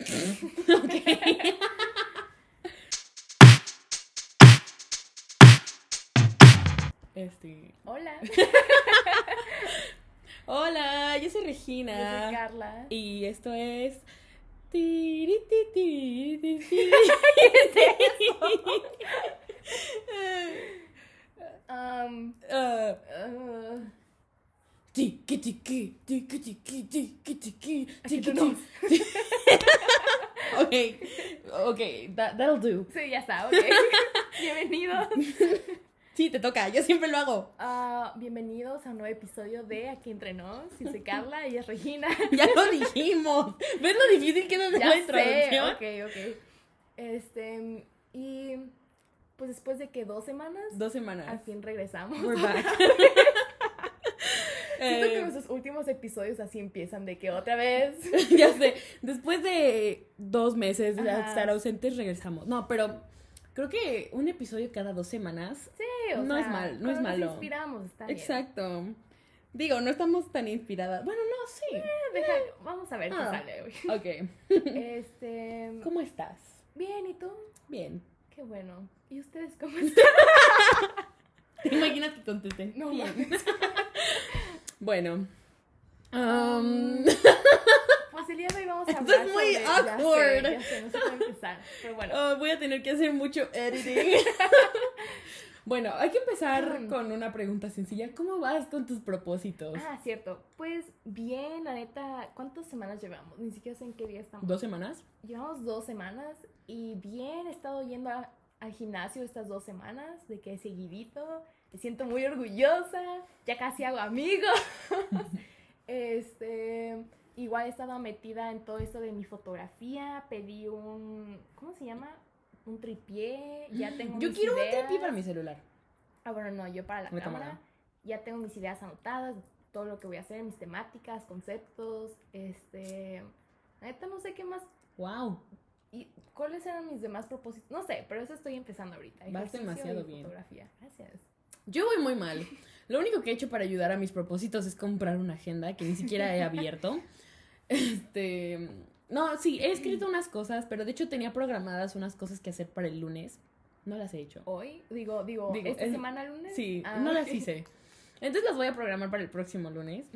ok. 0.00 0.94
Este. 7.14 7.74
Hola, 7.84 8.12
Hola, 10.46 11.18
yo 11.18 11.30
soy 11.30 11.42
yo 11.42 11.46
Regina. 11.48 12.24
soy 12.26 12.34
Carla. 12.34 12.86
Y 12.90 13.24
esto 13.26 13.52
es. 13.52 13.98
Tiri, 14.70 15.38
ti, 15.48 15.56
ti, 15.74 16.38
ti, 16.40 16.58
ti. 16.58 16.90
Um, 21.68 22.34
Ah, 22.50 22.94
uh, 23.00 23.80
tiki, 24.92 25.38
tiki, 25.38 25.94
tiki, 26.04 26.38
tiki, 26.38 26.84
tiki, 26.84 27.34
tiki, 27.34 27.86
Aquí 28.04 28.20
tiki, 28.20 28.20
tenemos. 28.20 28.58
tiki. 28.88 29.04
Ok, 30.58 30.74
ok, 31.66 31.80
that, 32.14 32.36
that'll 32.36 32.60
do. 32.60 32.86
sí, 32.92 33.08
ya 33.10 33.18
está, 33.20 33.46
ok. 33.46 33.54
Bienvenidos. 34.40 35.08
Sí, 36.14 36.28
te 36.28 36.38
toca, 36.40 36.68
yo 36.68 36.82
siempre 36.82 37.08
lo 37.08 37.16
hago. 37.16 37.54
Ah, 37.58 38.12
bienvenidos 38.16 38.84
a 38.86 38.90
un 38.90 38.98
nuevo 38.98 39.12
episodio 39.16 39.62
de 39.62 39.88
Aquí 39.88 40.10
Entre 40.10 40.34
Nos. 40.34 40.78
Yo 40.78 40.90
soy 40.90 41.00
Carla 41.00 41.48
y 41.48 41.56
es 41.56 41.66
Regina. 41.66 42.08
Ya 42.32 42.46
lo 42.54 42.66
dijimos. 42.70 43.54
¿Ves 43.80 43.96
lo 43.96 44.18
difícil 44.18 44.46
que 44.46 44.54
es 44.56 44.72
la 44.72 44.90
sé, 44.92 44.98
introducción? 44.98 45.70
ok, 45.70 45.82
ok. 46.10 46.36
Este, 46.98 47.86
y 48.12 48.56
pues 49.36 49.48
después 49.48 49.78
de 49.78 49.88
que 49.88 50.04
dos 50.04 50.24
semanas, 50.26 50.62
Dos 50.72 50.92
semanas. 50.92 51.26
al 51.28 51.40
fin 51.40 51.62
regresamos. 51.62 52.18
We're 52.22 52.40
back. 52.40 52.64
Siento 54.88 55.06
que 55.08 55.18
Eh, 55.18 55.22
nuestros 55.22 55.48
últimos 55.50 55.88
episodios 55.88 56.40
así 56.40 56.58
empiezan 56.58 57.04
de 57.06 57.18
que 57.18 57.30
otra 57.30 57.56
vez. 57.56 57.96
ya 58.30 58.52
sé, 58.52 58.74
después 59.02 59.42
de 59.42 60.08
dos 60.18 60.56
meses 60.56 60.96
de 60.96 61.10
Ajá. 61.10 61.28
estar 61.28 61.50
ausentes 61.50 61.96
regresamos. 61.96 62.46
No, 62.46 62.66
pero 62.68 63.00
creo 63.54 63.68
que 63.68 64.08
un 64.12 64.28
episodio 64.28 64.70
cada 64.72 64.92
dos 64.92 65.06
semanas. 65.08 65.70
Sí, 65.76 66.14
o 66.14 66.22
No 66.22 66.36
es 66.36 66.44
sea, 66.44 66.52
mal, 66.52 66.82
no 66.82 66.90
es 66.90 67.00
malo. 67.00 67.24
Nos 67.26 67.32
inspiramos, 67.34 67.84
está 67.86 68.06
bien. 68.06 68.18
Exacto. 68.18 68.84
Digo, 69.54 69.80
no 69.82 69.90
estamos 69.90 70.32
tan 70.32 70.48
inspiradas. 70.48 71.04
Bueno, 71.04 71.20
no, 71.22 71.46
sí. 71.46 71.82
Deja, 72.14 72.32
vamos 72.64 72.90
a 72.90 72.96
ver 72.96 73.10
qué 73.10 73.16
Ah. 73.18 73.30
sale 73.30 73.62
hoy. 73.62 73.72
Ok. 73.88 74.28
Este, 74.76 75.78
¿Cómo 75.84 76.00
estás? 76.00 76.38
bien, 76.74 77.06
¿y 77.06 77.14
tú? 77.14 77.30
Bien. 77.68 78.02
Qué 78.34 78.42
bueno. 78.42 78.88
¿Y 79.10 79.20
ustedes 79.20 79.52
cómo 79.60 79.76
están? 79.76 80.04
¿Te 81.62 81.74
imaginas 81.74 82.12
que 82.14 82.22
contesté? 82.24 82.72
No 82.76 82.94
mames. 82.94 83.44
Bueno. 84.82 85.28
um, 86.12 87.04
Pues 88.10 88.28
el 88.28 88.36
día 88.36 88.48
de 88.48 88.56
hoy 88.58 88.66
vamos 88.66 88.88
a 88.88 88.90
Esto 88.90 89.02
hablar 89.02 89.26
es 89.26 89.32
muy 89.32 89.54
sobre... 89.54 89.62
ya 89.62 89.82
sé, 89.82 89.90
awkward. 89.90 90.42
Ya 90.42 90.60
sé, 90.60 90.82
no 90.82 90.90
sé 90.90 90.98
cómo 91.00 91.12
empezar. 91.24 91.58
Pero 91.82 91.94
bueno. 91.94 92.14
oh, 92.16 92.36
voy 92.38 92.50
a 92.50 92.58
tener 92.58 92.82
que 92.82 92.90
hacer 92.90 93.12
mucho 93.12 93.48
editing. 93.52 94.18
bueno, 95.64 95.92
hay 95.94 96.10
que 96.10 96.18
empezar 96.18 96.80
Mm. 96.80 96.88
con 96.88 97.12
una 97.12 97.32
pregunta 97.32 97.70
sencilla. 97.70 98.12
¿Cómo 98.14 98.38
vas 98.40 98.66
con 98.66 98.86
tus 98.86 98.98
propósitos? 99.00 99.78
Ah, 99.88 99.98
cierto. 100.02 100.42
Pues 100.56 100.84
bien, 101.04 101.62
la 101.64 101.74
neta, 101.74 102.30
¿cuántas 102.34 102.66
semanas 102.66 103.00
llevamos? 103.00 103.38
Ni 103.38 103.52
siquiera 103.52 103.78
sé 103.78 103.84
en 103.84 103.92
qué 103.94 104.06
día 104.08 104.20
estamos. 104.20 104.46
¿Dos 104.48 104.60
semanas? 104.60 105.04
Llevamos 105.22 105.64
dos 105.64 105.86
semanas 105.86 106.36
y 106.66 106.96
bien, 106.96 107.46
he 107.46 107.50
estado 107.50 107.86
yendo 107.88 108.10
a- 108.10 108.30
al 108.62 108.72
gimnasio 108.72 109.24
estas 109.24 109.48
dos 109.48 109.64
semanas, 109.64 110.28
de 110.28 110.40
que 110.40 110.56
seguidito. 110.56 111.44
Me 111.72 111.78
siento 111.80 112.04
muy 112.04 112.24
orgullosa, 112.24 113.02
ya 113.44 113.58
casi 113.58 113.82
hago 113.82 113.98
amigos. 113.98 114.50
este, 115.88 117.04
igual 117.34 117.66
he 117.66 117.70
estado 117.70 117.98
metida 117.98 118.52
en 118.52 118.64
todo 118.64 118.78
esto 118.78 119.00
de 119.00 119.10
mi 119.10 119.24
fotografía, 119.24 120.26
pedí 120.30 120.68
un, 120.68 121.40
¿cómo 121.56 121.74
se 121.74 121.86
llama? 121.86 122.14
Un 122.64 122.80
tripié, 122.80 123.66
ya 123.72 123.90
tengo 123.96 124.20
Yo 124.20 124.28
mis 124.28 124.38
quiero 124.38 124.54
un 124.54 124.60
tripié 124.60 125.00
para 125.00 125.12
mi 125.12 125.24
celular. 125.24 125.56
Ah, 126.22 126.30
bueno, 126.30 126.52
no, 126.52 126.68
yo 126.68 126.86
para 126.86 127.10
la 127.10 127.20
cámara. 127.20 127.58
Ya 128.04 128.22
tengo 128.22 128.38
mis 128.38 128.56
ideas 128.56 128.80
anotadas, 128.80 129.34
todo 129.72 129.86
lo 129.86 129.98
que 129.98 130.06
voy 130.06 130.18
a 130.18 130.20
hacer, 130.20 130.40
mis 130.44 130.56
temáticas, 130.56 131.24
conceptos, 131.24 132.12
este... 132.32 133.24
Neta 133.80 134.06
no 134.06 134.20
sé 134.20 134.34
qué 134.34 134.44
más 134.44 134.62
Wow. 134.96 135.40
¿Y 135.92 136.08
cuáles 136.34 136.64
eran 136.66 136.88
mis 136.88 137.00
demás 137.02 137.26
propósitos? 137.26 137.70
No 137.70 137.84
sé, 137.86 138.04
pero 138.08 138.22
eso 138.22 138.34
estoy 138.34 138.54
empezando 138.56 138.96
ahorita. 138.96 139.24
Vas 139.30 139.52
demasiado 139.52 140.02
bien. 140.04 140.22
Fotografía. 140.22 140.68
Gracias. 140.80 141.10
Yo 141.66 141.84
voy 141.86 142.02
muy 142.02 142.14
mal. 142.16 142.44
Lo 142.88 142.98
único 142.98 143.22
que 143.22 143.30
he 143.30 143.34
hecho 143.34 143.48
para 143.48 143.62
ayudar 143.64 143.92
a 143.92 143.96
mis 143.96 144.10
propósitos 144.10 144.66
es 144.66 144.74
comprar 144.74 145.16
una 145.18 145.34
agenda 145.34 145.76
que 145.76 145.84
ni 145.84 145.94
siquiera 145.94 146.34
he 146.36 146.42
abierto. 146.42 146.98
Este. 147.68 148.68
No, 149.08 149.38
sí, 149.38 149.60
he 149.60 149.70
escrito 149.72 150.06
unas 150.08 150.28
cosas, 150.28 150.66
pero 150.66 150.84
de 150.84 150.90
hecho 150.90 151.08
tenía 151.08 151.32
programadas 151.32 151.96
unas 151.96 152.16
cosas 152.16 152.40
que 152.40 152.50
hacer 152.50 152.68
para 152.68 152.88
el 152.88 153.00
lunes. 153.00 153.38
No 153.84 153.96
las 153.96 154.12
he 154.14 154.20
hecho. 154.20 154.42
Hoy, 154.44 154.82
digo, 154.90 155.24
digo, 155.24 155.50
Digo, 155.52 155.68
esta 155.68 155.84
es- 155.84 155.92
semana 155.92 156.24
lunes. 156.24 156.54
Sí, 156.54 156.82
Ah, 156.84 156.98
no 156.98 157.12
las 157.12 157.32
hice. 157.32 157.64
Entonces 158.20 158.44
las 158.44 158.56
voy 158.56 158.66
a 158.68 158.74
programar 158.74 159.10
para 159.10 159.22
el 159.22 159.30
próximo 159.30 159.70
lunes. 159.70 160.06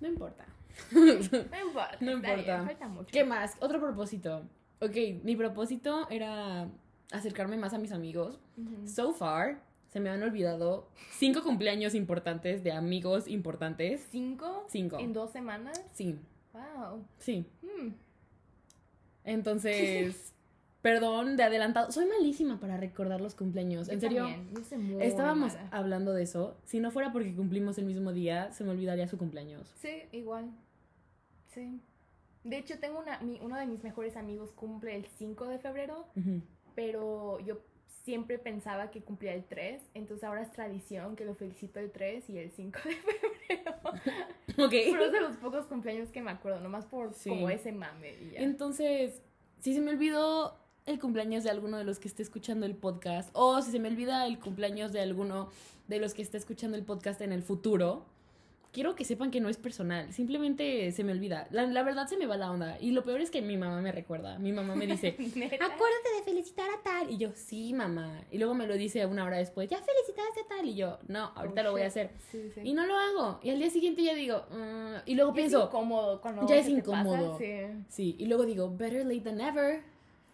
No 0.00 0.08
importa. 0.08 0.46
No 0.90 1.06
importa. 1.12 1.96
No 2.00 2.06
bien, 2.20 2.30
importa. 2.30 2.64
falta 2.64 2.88
mucho. 2.88 3.08
¿Qué 3.12 3.24
más? 3.24 3.56
Otro 3.60 3.80
propósito. 3.80 4.42
Ok, 4.82 5.22
mi 5.24 5.36
propósito 5.36 6.08
era 6.10 6.68
acercarme 7.12 7.56
más 7.56 7.72
a 7.72 7.78
mis 7.78 7.92
amigos. 7.92 8.38
So 8.84 9.12
far, 9.12 9.62
se 9.90 10.00
me 10.00 10.10
han 10.10 10.22
olvidado 10.22 10.88
cinco 11.12 11.42
cumpleaños 11.42 11.94
importantes 11.94 12.64
de 12.64 12.72
amigos 12.72 13.28
importantes. 13.28 14.06
¿Cinco? 14.10 14.64
Cinco. 14.68 14.98
¿En 14.98 15.12
dos 15.12 15.30
semanas? 15.30 15.80
Sí, 15.92 16.18
Wow. 16.52 17.04
sí. 17.18 17.46
Hmm. 17.62 17.92
Entonces, 19.24 20.34
perdón 20.82 21.36
de 21.36 21.44
adelantado. 21.44 21.92
Soy 21.92 22.06
malísima 22.06 22.58
para 22.58 22.76
recordar 22.76 23.20
los 23.20 23.34
cumpleaños. 23.34 23.86
Yo 23.86 23.92
En 23.94 24.00
serio, 24.00 24.26
yo 24.88 25.00
estábamos 25.00 25.54
mala. 25.54 25.68
hablando 25.70 26.12
de 26.12 26.24
eso. 26.24 26.56
Si 26.64 26.80
no 26.80 26.90
fuera 26.90 27.12
porque 27.12 27.34
cumplimos 27.34 27.78
el 27.78 27.84
mismo 27.86 28.12
día, 28.12 28.50
se 28.52 28.64
me 28.64 28.70
olvidaría 28.70 29.06
su 29.08 29.16
cumpleaños. 29.18 29.72
Sí, 29.78 30.02
igual. 30.12 30.50
Sí. 31.54 31.80
De 32.44 32.58
hecho, 32.58 32.78
tengo 32.78 32.98
una, 32.98 33.18
mi- 33.20 33.38
uno 33.40 33.56
de 33.56 33.66
mis 33.66 33.82
mejores 33.84 34.16
amigos 34.16 34.50
cumple 34.52 34.96
el 34.96 35.06
5 35.06 35.46
de 35.48 35.58
febrero, 35.58 36.06
pero 36.74 37.38
yo 37.40 37.58
siempre 38.04 38.38
pensaba 38.38 38.90
que 38.90 39.02
cumplía 39.02 39.32
el 39.34 39.44
3, 39.44 39.90
entonces 39.94 40.24
ahora 40.24 40.42
es 40.42 40.50
tradición 40.50 41.14
que 41.14 41.24
lo 41.24 41.34
felicito 41.34 41.78
el 41.78 41.90
3 41.92 42.28
y 42.30 42.38
el 42.38 42.50
5 42.50 42.78
de 42.84 42.94
febrero. 42.96 43.72
Ok. 44.58 44.70
Pero 44.70 45.04
es 45.06 45.12
de 45.12 45.20
los 45.20 45.36
pocos 45.38 45.66
cumpleaños 45.66 46.10
que 46.10 46.20
me 46.20 46.30
acuerdo, 46.30 46.60
nomás 46.60 46.84
por 46.84 47.14
Sí. 47.14 47.30
como 47.30 47.48
ese 47.48 47.72
mame 47.72 48.14
y 48.20 48.30
ya. 48.32 48.40
Entonces, 48.40 49.22
si 49.60 49.72
se 49.72 49.80
me 49.80 49.92
olvidó 49.92 50.58
el 50.84 50.98
cumpleaños 50.98 51.42
de 51.44 51.50
alguno 51.50 51.78
de 51.78 51.84
los 51.84 51.98
que 51.98 52.08
esté 52.08 52.22
escuchando 52.22 52.66
el 52.66 52.74
podcast, 52.76 53.30
o 53.32 53.62
si 53.62 53.70
se 53.70 53.78
me 53.78 53.88
olvida 53.88 54.26
el 54.26 54.38
cumpleaños 54.38 54.92
de 54.92 55.00
alguno 55.00 55.48
de 55.88 56.00
los 56.00 56.12
que 56.12 56.20
esté 56.22 56.36
escuchando 56.36 56.76
el 56.76 56.84
podcast 56.84 57.20
en 57.22 57.32
el 57.32 57.42
futuro, 57.42 58.04
quiero 58.72 58.94
que 58.94 59.04
sepan 59.04 59.30
que 59.30 59.40
no 59.40 59.48
es 59.50 59.58
personal, 59.58 60.12
simplemente 60.12 60.90
se 60.92 61.04
me 61.04 61.12
olvida. 61.12 61.46
La, 61.50 61.66
la 61.66 61.82
verdad 61.82 62.06
se 62.08 62.16
me 62.16 62.26
va 62.26 62.36
la 62.38 62.50
onda. 62.50 62.78
Y 62.80 62.92
lo 62.92 63.02
peor 63.04 63.20
es 63.20 63.30
que 63.30 63.42
mi 63.42 63.56
mamá 63.58 63.80
me 63.82 63.92
recuerda. 63.92 64.38
Mi 64.38 64.50
mamá 64.50 64.74
me 64.74 64.86
dice, 64.86 65.08
acuérdate 65.18 66.08
de 66.18 66.22
felicitar 66.24 66.70
a 66.70 66.82
tal. 66.82 67.10
Y 67.10 67.18
yo, 67.18 67.32
sí, 67.34 67.74
mamá. 67.74 68.22
Y 68.30 68.38
luego 68.38 68.54
me 68.54 68.66
lo 68.66 68.74
dice 68.74 69.04
una 69.04 69.24
hora 69.24 69.36
después, 69.36 69.68
ya 69.68 69.76
felicitaste 69.78 70.40
a 70.40 70.48
tal. 70.56 70.66
Y 70.66 70.74
yo, 70.74 70.98
no, 71.08 71.32
ahorita 71.34 71.60
Oh, 71.60 71.64
lo 71.64 71.72
voy 71.72 71.82
a 71.82 71.88
hacer. 71.88 72.10
Sí, 72.30 72.50
sí. 72.54 72.60
Y 72.64 72.72
no 72.72 72.86
lo 72.86 72.96
hago. 72.96 73.40
Y 73.42 73.50
al 73.50 73.58
día 73.58 73.68
siguiente 73.68 74.02
ya 74.02 74.14
digo, 74.14 74.44
"Mm", 74.50 74.94
y 75.04 75.14
luego 75.16 75.32
Y 75.32 75.34
pienso, 75.34 75.58
es 75.60 75.64
incómodo 75.66 76.20
cuando 76.22 76.48
ya 76.48 76.56
es 76.56 76.62
pasa, 76.64 76.76
incómodo. 76.78 77.38
sí. 77.38 77.52
Sí, 77.88 78.16
y 78.18 78.24
luego 78.26 78.46
digo, 78.46 78.74
better 78.74 79.04
late 79.04 79.20
than 79.20 79.36
never. 79.36 79.82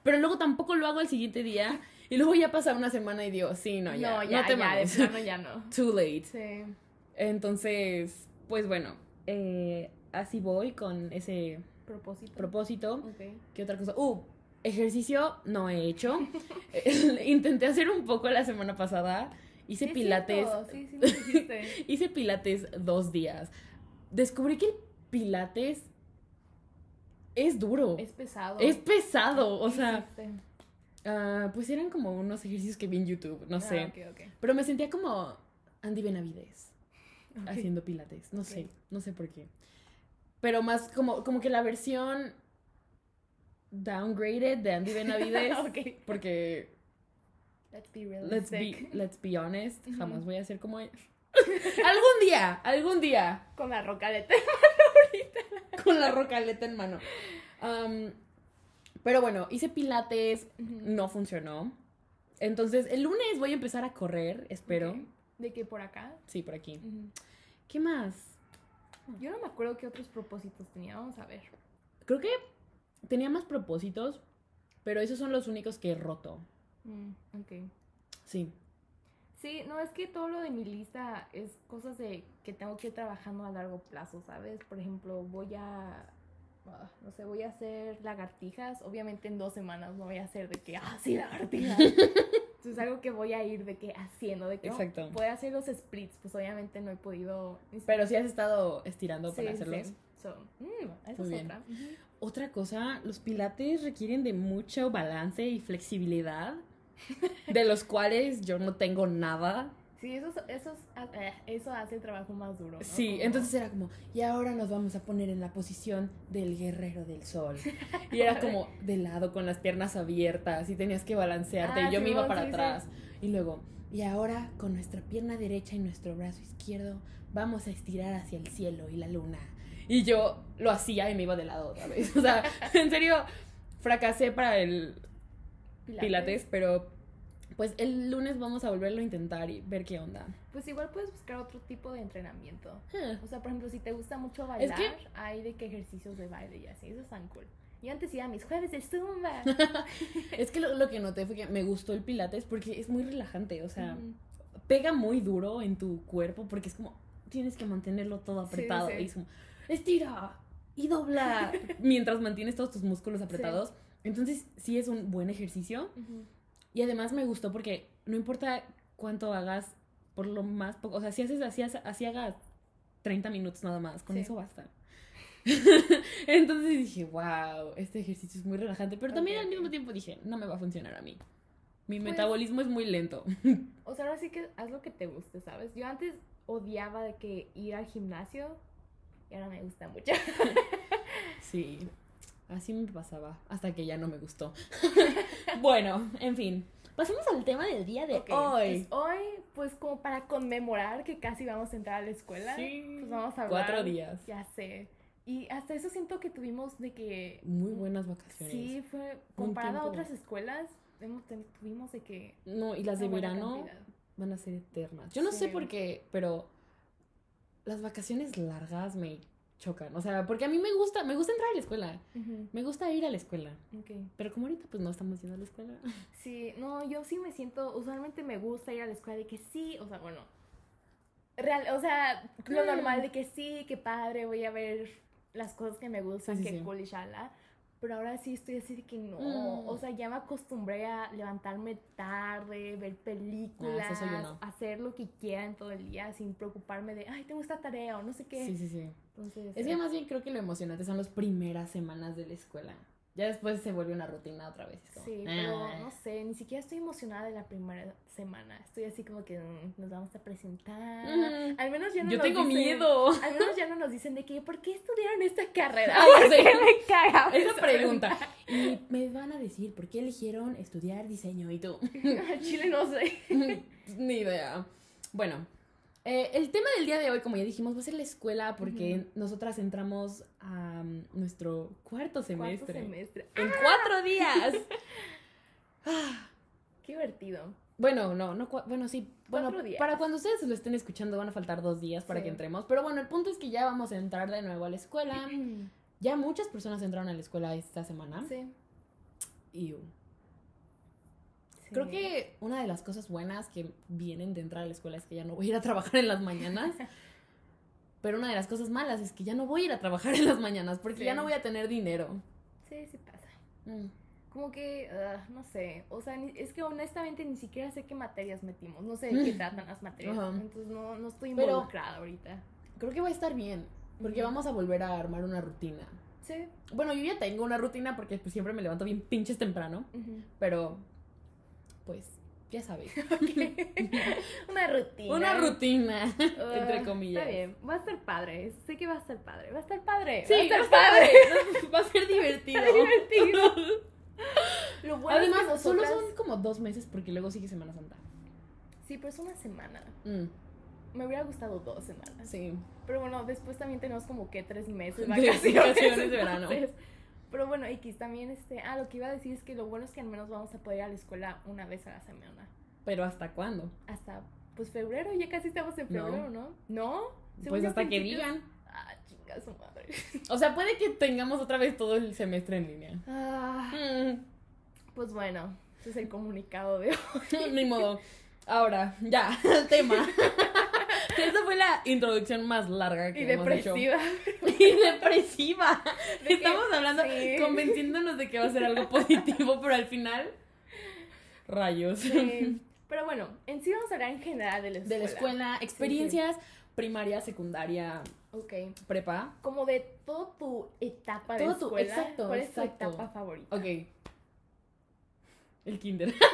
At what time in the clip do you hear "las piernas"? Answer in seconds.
119.45-119.97